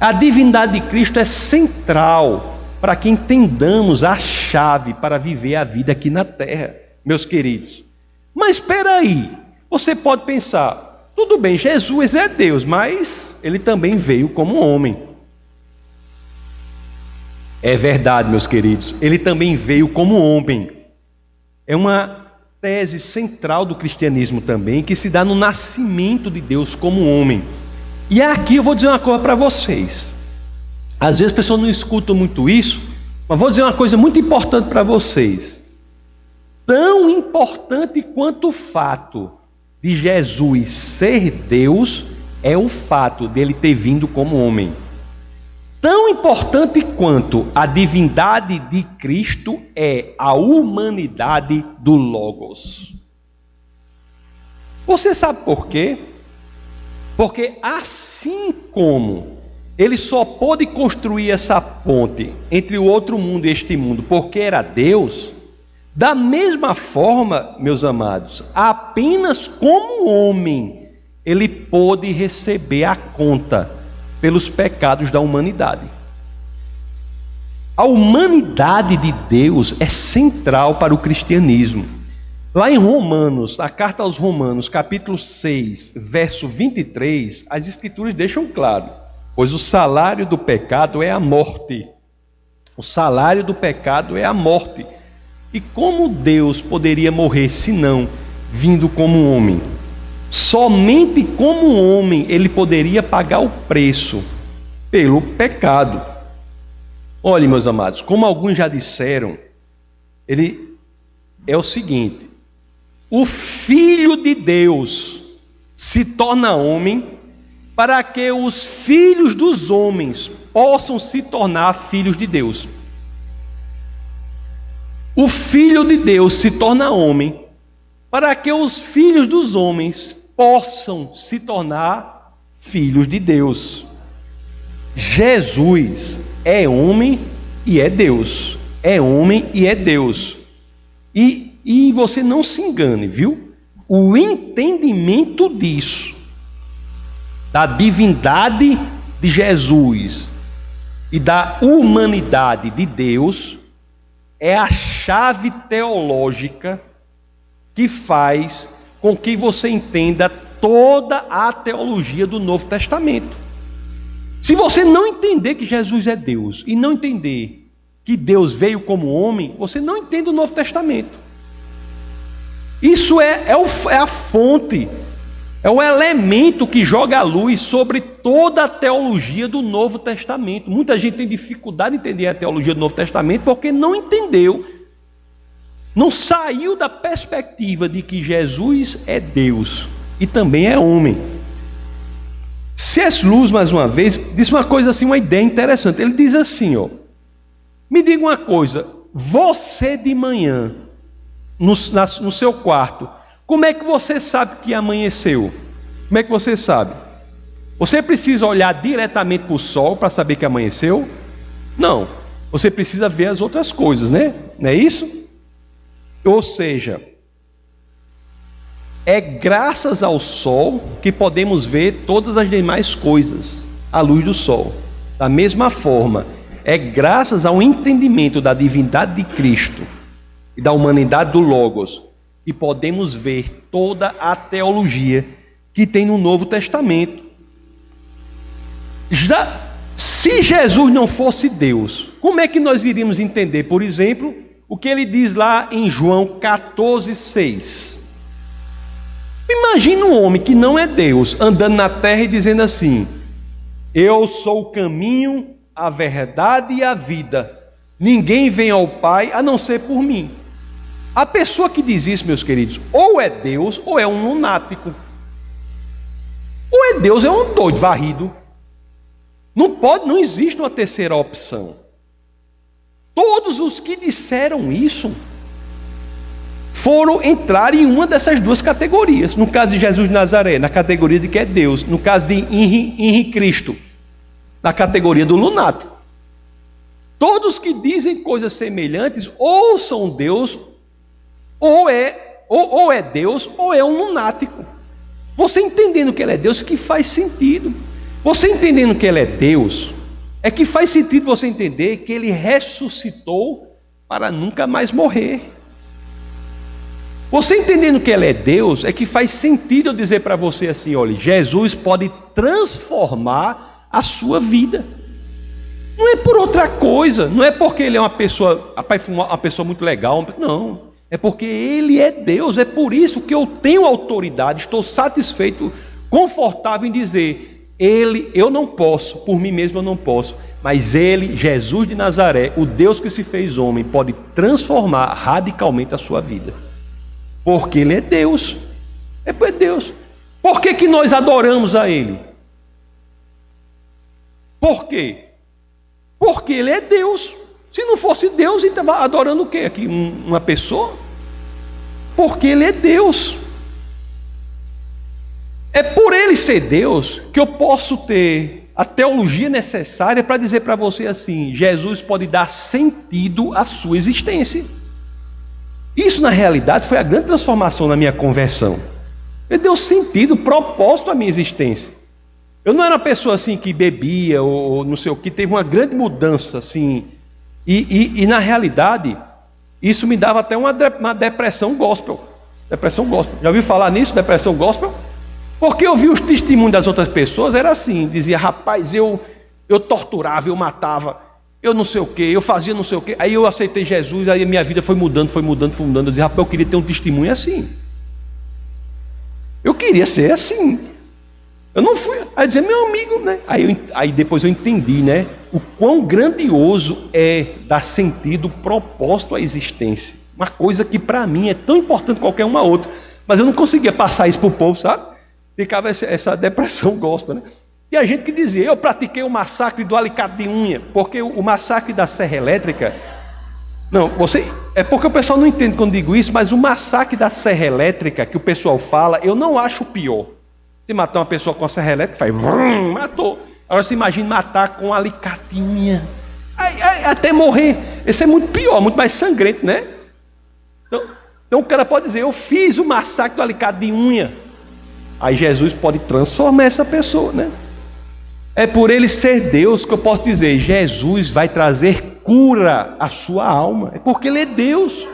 A 0.03 0.11
divindade 0.11 0.73
de 0.73 0.81
Cristo 0.89 1.21
é 1.21 1.25
central 1.25 2.59
para 2.81 2.97
que 2.97 3.09
entendamos 3.09 4.03
a 4.03 4.19
chave 4.19 4.95
para 4.95 5.17
viver 5.17 5.55
a 5.55 5.63
vida 5.63 5.93
aqui 5.93 6.11
na 6.11 6.25
terra, 6.25 6.75
meus 7.05 7.25
queridos. 7.25 7.85
Mas 8.35 8.57
espera 8.57 8.97
aí, 8.97 9.31
você 9.71 9.95
pode 9.95 10.25
pensar, 10.25 11.13
Tudo 11.15 11.39
bem, 11.39 11.57
Jesus 11.57 12.17
é 12.17 12.29
Deus, 12.29 12.65
mas 12.65 13.37
ele 13.45 13.61
também 13.61 13.97
veio 13.97 14.29
como 14.29 14.57
homem. 14.57 14.99
É 17.63 17.77
verdade, 17.77 18.29
meus 18.29 18.49
queridos, 18.49 18.97
ele 19.01 19.21
também 19.21 19.55
veio 19.55 19.87
como 19.87 20.17
homem. 20.17 20.69
É 21.65 21.77
uma 21.77 22.27
tese 22.61 22.99
central 22.99 23.65
do 23.65 23.77
cristianismo 23.77 24.41
também, 24.41 24.83
que 24.83 24.97
se 24.97 25.09
dá 25.09 25.25
no 25.25 25.37
nascimento 25.37 26.29
de 26.29 26.41
Deus 26.41 26.75
como 26.75 27.07
homem. 27.07 27.45
E 28.13 28.21
aqui 28.21 28.57
eu 28.57 28.63
vou 28.63 28.75
dizer 28.75 28.89
uma 28.89 28.99
coisa 28.99 29.21
para 29.21 29.35
vocês. 29.35 30.13
Às 31.01 31.19
vezes 31.19 31.33
as 31.33 31.33
pessoas 31.33 31.59
não 31.59 31.71
escutam 31.71 32.15
muito 32.15 32.47
isso, 32.47 32.79
mas 33.27 33.41
vou 33.41 33.49
dizer 33.49 33.63
uma 33.63 33.73
coisa 33.73 33.97
muito 33.97 34.19
importante 34.19 34.69
para 34.69 34.83
vocês. 34.83 35.59
Tão 36.67 37.09
importante 37.09 38.03
quanto 38.03 38.49
o 38.49 38.53
fato 38.53 39.31
de 39.83 39.95
Jesus 39.95 40.69
ser 40.69 41.31
Deus 41.31 42.05
é 42.43 42.55
o 42.55 42.69
fato 42.69 43.27
dele 43.27 43.55
ter 43.55 43.73
vindo 43.73 44.07
como 44.07 44.37
homem. 44.37 44.75
Tão 45.81 46.11
importante 46.11 46.83
quanto 46.83 47.47
a 47.55 47.65
divindade 47.65 48.59
de 48.59 48.83
Cristo 48.99 49.59
é 49.75 50.13
a 50.19 50.35
humanidade 50.35 51.65
do 51.79 51.97
Logos. 51.97 52.95
Você 54.87 55.15
sabe 55.15 55.39
por 55.47 55.67
quê? 55.67 56.12
Porque 57.17 57.59
assim 57.63 58.53
como 58.71 59.39
ele 59.77 59.97
só 59.97 60.25
pôde 60.25 60.67
construir 60.67 61.31
essa 61.31 61.61
ponte 61.61 62.33
entre 62.51 62.79
o 62.79 62.85
outro 62.85 63.19
mundo 63.19 63.47
e 63.47 63.51
este 63.51 63.77
mundo 63.77 64.03
porque 64.03 64.39
era 64.39 64.63
Deus, 64.63 65.33
da 65.95 66.15
mesma 66.15 66.75
forma, 66.75 67.57
meus 67.59 67.85
amados, 67.85 68.45
apenas 68.55 69.47
como 69.49 70.09
homem 70.09 70.89
ele 71.25 71.49
pôde 71.49 72.11
receber 72.13 72.85
a 72.85 72.97
conta 72.97 73.71
pelos 74.21 74.49
pecados 74.49 75.11
da 75.11 75.21
humanidade. 75.21 75.83
A 77.77 77.85
humanidade 77.85 78.97
de 78.97 79.13
Deus 79.29 79.75
é 79.81 79.87
central 79.87 80.77
para 80.77 80.95
o 80.95 80.99
cristianismo. 80.99 81.85
Lá 82.55 82.71
em 82.71 82.77
Romanos, 82.77 83.59
a 83.59 83.71
carta 83.71 84.03
aos 84.03 84.19
Romanos, 84.19 84.69
capítulo 84.69 85.17
6, 85.17 85.95
verso 85.97 86.47
23, 86.47 87.47
as 87.49 87.67
escrituras 87.67 88.13
deixam 88.13 88.47
claro: 88.47 88.91
pois 89.35 89.55
o 89.55 89.59
salário 89.59 90.27
do 90.27 90.37
pecado 90.37 91.03
é 91.03 91.11
a 91.11 91.19
morte. 91.19 91.89
O 92.77 92.83
salário 92.83 93.43
do 93.43 93.55
pecado 93.55 94.19
é 94.19 94.25
a 94.25 94.35
morte. 94.35 94.87
E 95.51 95.61
como 95.61 96.11
Deus 96.11 96.61
poderia 96.61 97.11
morrer 97.11 97.49
se 97.49 97.73
não 97.73 98.07
vindo 98.51 98.87
como 98.87 99.33
homem? 99.35 99.59
Somente 100.31 101.25
como 101.25 101.75
homem 101.75 102.27
ele 102.29 102.51
poderia 102.51 103.03
pagar 103.03 103.39
o 103.39 103.49
preço 103.49 104.23
pelo 104.91 105.23
pecado. 105.23 106.03
Olhe, 107.23 107.49
meus 107.49 107.67
amados, 107.67 108.03
como 108.03 108.27
alguns 108.27 108.59
já 108.59 108.69
disseram, 108.69 109.39
ele 110.29 110.77
é 111.47 111.57
o 111.57 111.63
seguinte: 111.63 112.32
o 113.15 113.27
Filho 113.27 114.17
de 114.17 114.35
Deus 114.35 115.21
se 115.77 116.03
torna 116.03 116.55
homem 116.55 117.19
para 117.77 118.03
que 118.03 118.33
os 118.33 118.65
filhos 118.65 119.35
dos 119.35 119.69
homens 119.69 120.31
possam 120.51 120.99
se 120.99 121.21
tornar 121.21 121.75
filhos 121.75 122.17
de 122.17 122.27
Deus. 122.27 122.67
O 125.15 125.29
Filho 125.29 125.85
de 125.85 125.99
Deus 125.99 126.33
se 126.41 126.53
torna 126.53 126.91
homem 126.91 127.45
para 128.11 128.35
que 128.35 128.51
os 128.51 128.81
filhos 128.81 129.27
dos 129.27 129.55
homens 129.55 130.17
possam 130.35 131.15
se 131.15 131.39
tornar 131.39 132.35
filhos 132.59 133.07
de 133.07 133.19
Deus. 133.19 133.85
Jesus 134.97 136.19
é 136.47 136.67
homem 136.67 137.21
e 137.67 137.79
é 137.79 137.91
Deus. 137.91 138.57
É 138.83 138.99
homem 138.99 139.51
e 139.53 139.67
é 139.67 139.75
Deus. 139.75 140.39
E, 141.15 141.52
e 141.65 141.93
você 141.93 142.23
não 142.23 142.43
se 142.43 142.61
engane, 142.61 143.07
viu? 143.07 143.53
O 143.89 144.17
entendimento 144.17 145.49
disso, 145.49 146.15
da 147.53 147.67
divindade 147.67 148.79
de 149.21 149.29
Jesus 149.29 150.29
e 151.11 151.21
da 151.21 151.59
humanidade 151.61 152.71
de 152.71 152.87
Deus, 152.87 153.59
é 154.41 154.57
a 154.57 154.71
chave 154.71 155.51
teológica 155.69 156.81
que 157.75 157.87
faz 157.87 158.69
com 159.01 159.17
que 159.17 159.37
você 159.37 159.69
entenda 159.69 160.29
toda 160.29 161.19
a 161.29 161.53
teologia 161.53 162.27
do 162.27 162.41
Novo 162.41 162.67
Testamento. 162.67 163.37
Se 164.41 164.57
você 164.57 164.85
não 164.85 165.07
entender 165.07 165.55
que 165.55 165.65
Jesus 165.65 166.07
é 166.07 166.17
Deus 166.17 166.65
e 166.67 166.75
não 166.75 166.93
entender 166.93 167.69
que 168.05 168.17
Deus 168.17 168.53
veio 168.53 168.81
como 168.81 169.13
homem, 169.13 169.55
você 169.59 169.81
não 169.81 169.99
entende 169.99 170.31
o 170.31 170.33
Novo 170.33 170.53
Testamento. 170.53 171.22
Isso 172.83 173.21
é, 173.21 173.45
é, 173.47 173.57
o, 173.57 173.65
é 173.89 173.97
a 173.97 174.07
fonte 174.07 174.89
é 175.63 175.71
o 175.71 175.81
elemento 175.81 176.67
que 176.67 176.85
joga 176.85 177.21
a 177.21 177.23
luz 177.23 177.61
sobre 177.61 178.01
toda 178.01 178.65
a 178.65 178.69
teologia 178.69 179.47
do 179.47 179.63
Novo 179.63 179.97
Testamento. 179.97 180.69
Muita 180.69 180.99
gente 180.99 181.17
tem 181.17 181.29
dificuldade 181.29 181.95
em 181.95 181.99
entender 182.01 182.27
a 182.27 182.35
teologia 182.35 182.75
do 182.75 182.81
Novo 182.81 182.95
Testamento 182.95 183.43
porque 183.43 183.71
não 183.71 183.95
entendeu, 183.95 184.67
não 185.95 186.11
saiu 186.11 186.75
da 186.75 186.89
perspectiva 186.89 187.89
de 187.89 188.03
que 188.03 188.21
Jesus 188.21 188.99
é 189.07 189.21
Deus 189.21 189.87
e 190.19 190.27
também 190.27 190.67
é 190.67 190.77
homem. 190.77 191.17
C.S. 192.75 193.25
Luz, 193.25 193.53
mais 193.53 193.73
uma 193.73 193.87
vez, 193.87 194.19
disse 194.35 194.51
uma 194.51 194.65
coisa 194.65 194.91
assim, 194.91 195.05
uma 195.05 195.19
ideia 195.19 195.43
interessante. 195.43 196.03
Ele 196.03 196.15
diz 196.15 196.35
assim: 196.35 196.75
ó, 196.75 196.89
me 197.89 198.03
diga 198.03 198.25
uma 198.25 198.37
coisa, 198.37 198.87
você 199.15 199.97
de 199.97 200.13
manhã, 200.13 200.75
no, 201.63 201.75
na, 201.93 202.07
no 202.21 202.33
seu 202.33 202.53
quarto, 202.53 203.09
como 203.47 203.65
é 203.65 203.73
que 203.73 203.85
você 203.85 204.19
sabe 204.19 204.57
que 204.63 204.75
amanheceu? 204.75 205.53
Como 206.09 206.19
é 206.19 206.23
que 206.25 206.29
você 206.29 206.57
sabe? 206.57 206.93
Você 207.79 208.03
precisa 208.03 208.45
olhar 208.45 208.73
diretamente 208.83 209.45
para 209.45 209.55
o 209.55 209.59
sol 209.61 209.97
para 209.97 210.11
saber 210.11 210.35
que 210.35 210.45
amanheceu? 210.45 211.09
Não. 211.79 212.09
Você 212.51 212.69
precisa 212.69 213.09
ver 213.09 213.27
as 213.27 213.41
outras 213.41 213.71
coisas, 213.71 214.11
né? 214.11 214.35
Não 214.59 214.71
é 214.71 214.75
isso? 214.75 215.09
Ou 216.25 216.43
seja, 216.43 217.01
é 219.07 219.21
graças 219.21 220.03
ao 220.03 220.19
sol 220.19 220.83
que 221.01 221.13
podemos 221.13 221.65
ver 221.65 222.03
todas 222.09 222.37
as 222.37 222.51
demais 222.51 222.97
coisas 222.97 223.63
à 223.93 224.01
luz 224.01 224.25
do 224.25 224.35
sol. 224.35 224.75
Da 225.17 225.29
mesma 225.29 225.71
forma, 225.71 226.27
é 226.65 226.77
graças 226.77 227.47
ao 227.47 227.63
entendimento 227.63 228.41
da 228.41 228.53
divindade 228.53 229.15
de 229.15 229.23
Cristo 229.23 230.02
e 230.57 230.61
da 230.63 230.73
humanidade 230.73 231.33
do 231.33 231.41
Logos 231.41 232.03
e 232.47 232.53
podemos 232.53 233.15
ver 233.15 233.67
toda 233.71 234.09
a 234.19 234.35
teologia 234.35 235.25
que 235.73 235.87
tem 235.87 236.05
no 236.05 236.19
Novo 236.19 236.45
Testamento. 236.45 237.23
Já, 239.11 239.61
se 239.97 240.43
Jesus 240.43 240.93
não 240.93 241.07
fosse 241.07 241.49
Deus, 241.49 242.09
como 242.21 242.41
é 242.41 242.49
que 242.49 242.61
nós 242.61 242.85
iríamos 242.85 243.21
entender, 243.21 243.65
por 243.65 243.83
exemplo, 243.83 244.35
o 244.69 244.77
que 244.77 244.89
ele 244.89 245.05
diz 245.05 245.35
lá 245.35 245.69
em 245.71 245.89
João 245.89 246.39
14,6? 246.41 247.99
Imagina 249.49 250.07
um 250.07 250.23
homem 250.23 250.41
que 250.41 250.55
não 250.55 250.79
é 250.79 250.87
Deus 250.87 251.39
andando 251.41 251.75
na 251.75 251.89
terra 251.89 252.23
e 252.23 252.29
dizendo 252.29 252.63
assim: 252.63 253.07
Eu 253.95 254.27
sou 254.27 254.63
o 254.63 254.65
caminho, 254.67 255.49
a 255.75 255.91
verdade 255.91 256.73
e 256.75 256.83
a 256.83 256.95
vida. 256.95 257.59
Ninguém 257.99 258.49
vem 258.49 258.71
ao 258.71 258.89
Pai 258.89 259.31
a 259.33 259.43
não 259.43 259.59
ser 259.59 259.81
por 259.81 260.03
mim. 260.03 260.31
A 261.15 261.27
pessoa 261.27 261.69
que 261.69 261.83
diz 261.83 262.07
isso, 262.07 262.27
meus 262.27 262.43
queridos, 262.43 262.81
ou 262.93 263.21
é 263.21 263.29
Deus 263.29 263.81
ou 263.85 263.99
é 263.99 264.07
um 264.07 264.29
lunático. 264.29 264.95
Ou 266.71 266.85
é 266.87 267.01
Deus, 267.01 267.25
é 267.25 267.31
um 267.31 267.55
doido 267.55 267.79
varrido. 267.79 268.33
Não 269.55 269.77
pode, 269.77 270.07
não 270.07 270.19
existe 270.19 270.59
uma 270.59 270.71
terceira 270.71 271.15
opção. 271.15 271.77
Todos 273.15 273.61
os 273.61 273.79
que 273.79 273.95
disseram 273.95 274.73
isso 274.73 275.13
foram 276.73 277.23
entrar 277.23 277.75
em 277.75 277.85
uma 277.85 278.07
dessas 278.07 278.41
duas 278.41 278.63
categorias. 278.63 279.37
No 279.37 279.47
caso 279.47 279.73
de 279.73 279.79
Jesus 279.79 280.09
de 280.09 280.15
Nazaré, 280.15 280.59
na 280.59 280.71
categoria 280.71 281.21
de 281.21 281.29
que 281.29 281.39
é 281.39 281.45
Deus. 281.45 281.85
No 281.85 281.99
caso 281.99 282.27
de 282.27 282.35
Henri 282.35 283.31
Cristo, 283.31 283.77
na 284.63 284.73
categoria 284.73 285.27
do 285.27 285.37
lunático. 285.37 285.93
Todos 287.19 287.59
que 287.59 287.75
dizem 287.75 288.23
coisas 288.23 288.55
semelhantes 288.55 289.31
ou 289.39 289.79
são 289.79 290.09
Deus 290.09 290.59
ou 291.63 291.89
é, 291.89 292.43
ou, 292.49 292.69
ou 292.71 292.93
é 292.93 293.01
Deus 293.01 293.49
ou 293.57 293.73
é 293.73 293.85
um 293.85 293.97
lunático. 293.97 294.67
Você 295.37 295.61
entendendo 295.61 296.13
que 296.13 296.21
ele 296.21 296.33
é 296.33 296.37
Deus, 296.37 296.61
que 296.61 296.77
faz 296.77 297.07
sentido. 297.07 297.73
Você 298.25 298.49
entendendo 298.49 298.97
que 298.97 299.07
ele 299.07 299.21
é 299.21 299.27
Deus, 299.27 299.95
é 300.43 300.51
que 300.51 300.65
faz 300.65 300.91
sentido 300.91 301.27
você 301.27 301.47
entender 301.47 301.99
que 301.99 302.13
ele 302.13 302.33
ressuscitou 302.33 303.79
para 304.09 304.33
nunca 304.33 304.67
mais 304.67 304.91
morrer. 304.91 305.41
Você 307.31 307.57
entendendo 307.57 307.99
que 307.99 308.11
Ele 308.11 308.27
é 308.27 308.35
Deus, 308.35 308.85
é 308.85 308.93
que 308.93 309.07
faz 309.07 309.31
sentido 309.31 309.89
eu 309.89 309.95
dizer 309.95 310.21
para 310.21 310.37
você 310.37 310.69
assim: 310.69 310.95
olha, 310.95 311.15
Jesus 311.15 311.75
pode 311.75 312.13
transformar 312.35 313.89
a 313.91 314.03
sua 314.03 314.39
vida. 314.39 314.85
Não 315.97 316.13
é 316.13 316.17
por 316.17 316.37
outra 316.37 316.69
coisa, 316.69 317.29
não 317.29 317.43
é 317.43 317.51
porque 317.51 317.83
ele 317.83 317.97
é 317.97 318.01
uma 318.01 318.11
pessoa, 318.11 318.75
uma 319.09 319.39
pessoa 319.39 319.65
muito 319.65 319.83
legal, 319.83 320.27
não. 320.39 320.92
É 321.13 321.19
porque 321.19 321.45
ele 321.45 322.01
é 322.01 322.11
Deus, 322.11 322.57
é 322.57 322.65
por 322.65 322.95
isso 322.95 323.21
que 323.21 323.35
eu 323.35 323.47
tenho 323.47 323.85
autoridade, 323.85 324.61
estou 324.61 324.83
satisfeito, 324.83 325.71
confortável 326.09 326.89
em 326.89 326.91
dizer: 326.91 327.71
ele, 327.79 328.31
eu 328.33 328.49
não 328.49 328.67
posso, 328.67 329.19
por 329.19 329.39
mim 329.39 329.53
mesmo 329.53 329.81
eu 329.81 329.83
não 329.83 329.95
posso, 329.95 330.35
mas 330.63 330.95
ele, 330.95 331.37
Jesus 331.37 331.87
de 331.87 331.95
Nazaré, 331.95 332.51
o 332.57 332.65
Deus 332.65 332.99
que 332.99 333.11
se 333.11 333.23
fez 333.23 333.59
homem, 333.59 333.85
pode 333.85 334.15
transformar 334.35 335.13
radicalmente 335.13 335.95
a 335.95 335.99
sua 335.99 336.23
vida. 336.23 336.55
Porque 337.45 337.81
ele 337.81 337.93
é 337.93 338.01
Deus. 338.01 338.57
É 339.27 339.35
por 339.35 339.53
Deus. 339.53 339.93
Por 340.41 340.63
que, 340.63 340.73
que 340.73 340.89
nós 340.89 341.13
adoramos 341.13 341.75
a 341.75 341.91
ele? 341.91 342.19
Por 344.59 344.87
quê? 344.87 345.25
Porque 346.19 346.55
ele 346.55 346.71
é 346.71 346.81
Deus. 346.81 347.35
Se 347.71 347.85
não 347.85 347.99
fosse 347.99 348.31
Deus, 348.31 348.63
ele 348.63 348.71
estava 348.71 349.05
adorando 349.05 349.43
o 349.43 349.47
quê 349.47 349.59
aqui? 349.67 349.87
Um, 349.87 350.29
uma 350.29 350.41
pessoa? 350.41 351.02
Porque 352.17 352.47
ele 352.47 352.65
é 352.65 352.73
Deus. 352.73 353.37
É 355.73 355.83
por 355.83 356.13
ele 356.13 356.37
ser 356.37 356.61
Deus 356.61 357.21
que 357.33 357.41
eu 357.41 357.47
posso 357.47 357.97
ter 357.97 358.71
a 358.75 358.85
teologia 358.85 359.49
necessária 359.49 360.23
para 360.23 360.37
dizer 360.37 360.61
para 360.61 360.77
você 360.77 361.07
assim: 361.07 361.55
Jesus 361.55 362.03
pode 362.03 362.27
dar 362.27 362.49
sentido 362.49 363.57
à 363.57 363.65
sua 363.65 363.97
existência. 363.97 364.65
Isso, 365.97 366.23
na 366.23 366.31
realidade, 366.31 366.87
foi 366.87 366.99
a 366.99 367.03
grande 367.03 367.27
transformação 367.27 367.87
na 367.87 367.97
minha 367.97 368.13
conversão. 368.13 368.79
Ele 369.49 369.63
deu 369.63 369.77
sentido, 369.77 370.37
propósito 370.37 371.11
à 371.11 371.15
minha 371.15 371.29
existência. 371.29 371.91
Eu 372.65 372.73
não 372.73 372.85
era 372.85 372.95
uma 372.95 373.01
pessoa 373.01 373.35
assim 373.35 373.57
que 373.57 373.73
bebia 373.73 374.43
ou, 374.43 374.51
ou 374.51 374.85
não 374.85 374.97
sei 374.97 375.11
o 375.13 375.17
que, 375.17 375.31
teve 375.31 375.53
uma 375.53 375.63
grande 375.63 375.95
mudança 375.95 376.59
assim. 376.59 377.05
E, 377.67 377.87
e, 377.91 378.23
e, 378.23 378.27
na 378.27 378.39
realidade, 378.39 379.17
isso 379.83 380.07
me 380.07 380.17
dava 380.17 380.41
até 380.41 380.57
uma, 380.57 380.73
uma 380.99 381.13
depressão 381.13 381.75
gospel. 381.75 382.21
Depressão 382.71 383.05
gospel. 383.07 383.35
Já 383.43 383.49
ouviu 383.49 383.63
falar 383.63 383.91
nisso, 383.91 384.15
depressão 384.15 384.55
gospel? 384.55 384.95
Porque 385.59 385.87
eu 385.87 385.97
vi 385.97 386.09
os 386.09 386.21
testemunhos 386.21 386.73
das 386.73 386.87
outras 386.87 387.09
pessoas, 387.09 387.55
era 387.55 387.71
assim, 387.71 388.09
dizia, 388.09 388.39
rapaz, 388.39 388.95
eu, 388.95 389.21
eu 389.69 389.79
torturava, 389.79 390.49
eu 390.49 390.57
matava, 390.57 391.21
eu 391.63 391.75
não 391.75 391.85
sei 391.85 392.01
o 392.01 392.07
que, 392.07 392.23
eu 392.23 392.41
fazia 392.41 392.75
não 392.75 392.83
sei 392.83 392.99
o 392.99 393.01
que. 393.01 393.15
Aí 393.19 393.35
eu 393.35 393.47
aceitei 393.47 393.85
Jesus, 393.85 394.29
aí 394.29 394.43
a 394.43 394.47
minha 394.47 394.65
vida 394.65 394.83
foi 394.83 394.95
mudando, 394.95 395.31
foi 395.31 395.43
mudando, 395.43 395.73
foi 395.73 395.87
mudando. 395.87 396.07
Eu 396.07 396.11
dizia, 396.13 396.25
rapaz, 396.25 396.39
eu 396.39 396.47
queria 396.47 396.67
ter 396.67 396.77
um 396.77 396.83
testemunho 396.83 397.31
assim. 397.31 397.69
Eu 399.63 399.75
queria 399.75 400.07
ser 400.07 400.33
assim. 400.33 400.89
Eu 401.75 401.83
não 401.83 401.97
fui. 401.97 402.19
Aí 402.35 402.49
dizer, 402.49 402.63
meu 402.63 402.87
amigo, 402.87 403.21
né? 403.21 403.39
Aí, 403.47 403.71
eu, 403.71 403.77
aí 403.95 404.11
depois 404.11 404.43
eu 404.43 404.51
entendi, 404.51 405.03
né? 405.03 405.27
O 405.53 405.61
quão 405.61 406.03
grandioso 406.03 407.11
é 407.13 407.47
dar 407.67 407.85
sentido, 407.85 408.49
propósito 408.49 409.35
à 409.35 409.41
existência. 409.41 410.17
Uma 410.35 410.47
coisa 410.47 410.85
que 410.85 410.99
para 410.99 411.27
mim 411.27 411.51
é 411.51 411.55
tão 411.55 411.77
importante 411.77 412.21
qualquer 412.21 412.45
uma 412.45 412.63
outra. 412.63 412.91
Mas 413.27 413.39
eu 413.39 413.45
não 413.45 413.53
conseguia 413.53 413.93
passar 413.93 414.29
isso 414.29 414.39
para 414.39 414.49
o 414.49 414.53
povo, 414.53 414.79
sabe? 414.79 415.05
Ficava 415.55 415.91
essa, 415.91 416.07
essa 416.07 416.35
depressão 416.37 416.97
gospel, 416.97 417.35
né? 417.35 417.43
E 417.91 417.97
a 417.97 418.05
gente 418.05 418.25
que 418.25 418.33
dizia, 418.33 418.65
eu 418.65 418.77
pratiquei 418.77 419.23
o 419.23 419.29
massacre 419.29 419.85
do 419.85 419.95
alicate 419.95 420.37
de 420.39 420.49
unha, 420.49 420.81
porque 420.95 421.21
o, 421.21 421.43
massacre 421.43 421.93
da 421.93 422.07
serra 422.07 422.39
elétrica. 422.39 422.95
Não, 423.91 424.09
você. 424.09 424.51
É 424.75 424.83
porque 424.83 425.07
o 425.07 425.11
pessoal 425.11 425.39
não 425.39 425.47
entende 425.47 425.77
quando 425.77 425.93
digo 425.93 426.17
isso, 426.17 426.33
mas 426.33 426.53
o 426.53 426.57
massacre 426.57 427.19
da 427.19 427.29
serra 427.29 427.67
elétrica 427.67 428.25
que 428.25 428.39
o 428.39 428.41
pessoal 428.41 428.79
fala, 428.79 429.21
eu 429.23 429.35
não 429.35 429.59
acho 429.59 429.85
pior. 429.85 430.25
Se 430.87 430.95
matar 430.95 431.19
uma 431.19 431.27
pessoa 431.27 431.55
com 431.55 431.67
a 431.67 431.69
serra 431.69 431.93
elétrica, 431.93 432.19
faz 432.19 432.35
vrum, 432.35 432.93
matou. 432.93 433.39
Agora 433.73 433.85
você 433.85 433.95
imagina 433.95 434.29
matar 434.29 434.77
com 434.77 434.93
alicatinha. 434.93 436.03
Ai, 436.59 436.83
ai, 436.83 437.05
até 437.07 437.33
morrer. 437.33 437.79
Esse 438.05 438.23
é 438.23 438.27
muito 438.27 438.49
pior, 438.49 438.83
muito 438.83 438.99
mais 438.99 439.13
sangrento, 439.13 439.65
né? 439.65 439.87
Então, 440.87 441.03
então 441.47 441.61
o 441.61 441.65
cara 441.65 441.83
pode 441.83 442.05
dizer, 442.05 442.21
eu 442.21 442.33
fiz 442.33 442.77
o 442.77 442.85
massacre 442.85 443.35
do 443.35 443.41
alicate 443.41 443.79
de 443.79 443.91
unha. 443.91 444.31
Aí 445.19 445.35
Jesus 445.35 445.73
pode 445.73 446.01
transformar 446.01 446.65
essa 446.65 446.85
pessoa, 446.85 447.33
né? 447.33 447.51
É 448.55 448.67
por 448.67 448.91
ele 448.91 449.09
ser 449.09 449.49
Deus 449.49 449.87
que 449.87 449.95
eu 449.95 449.97
posso 449.97 450.23
dizer, 450.23 450.59
Jesus 450.59 451.31
vai 451.31 451.49
trazer 451.49 452.21
cura 452.23 452.95
à 453.01 453.09
sua 453.09 453.49
alma. 453.49 453.93
É 453.95 453.99
porque 453.99 454.29
ele 454.29 454.41
é 454.41 454.45
Deus. 454.45 455.09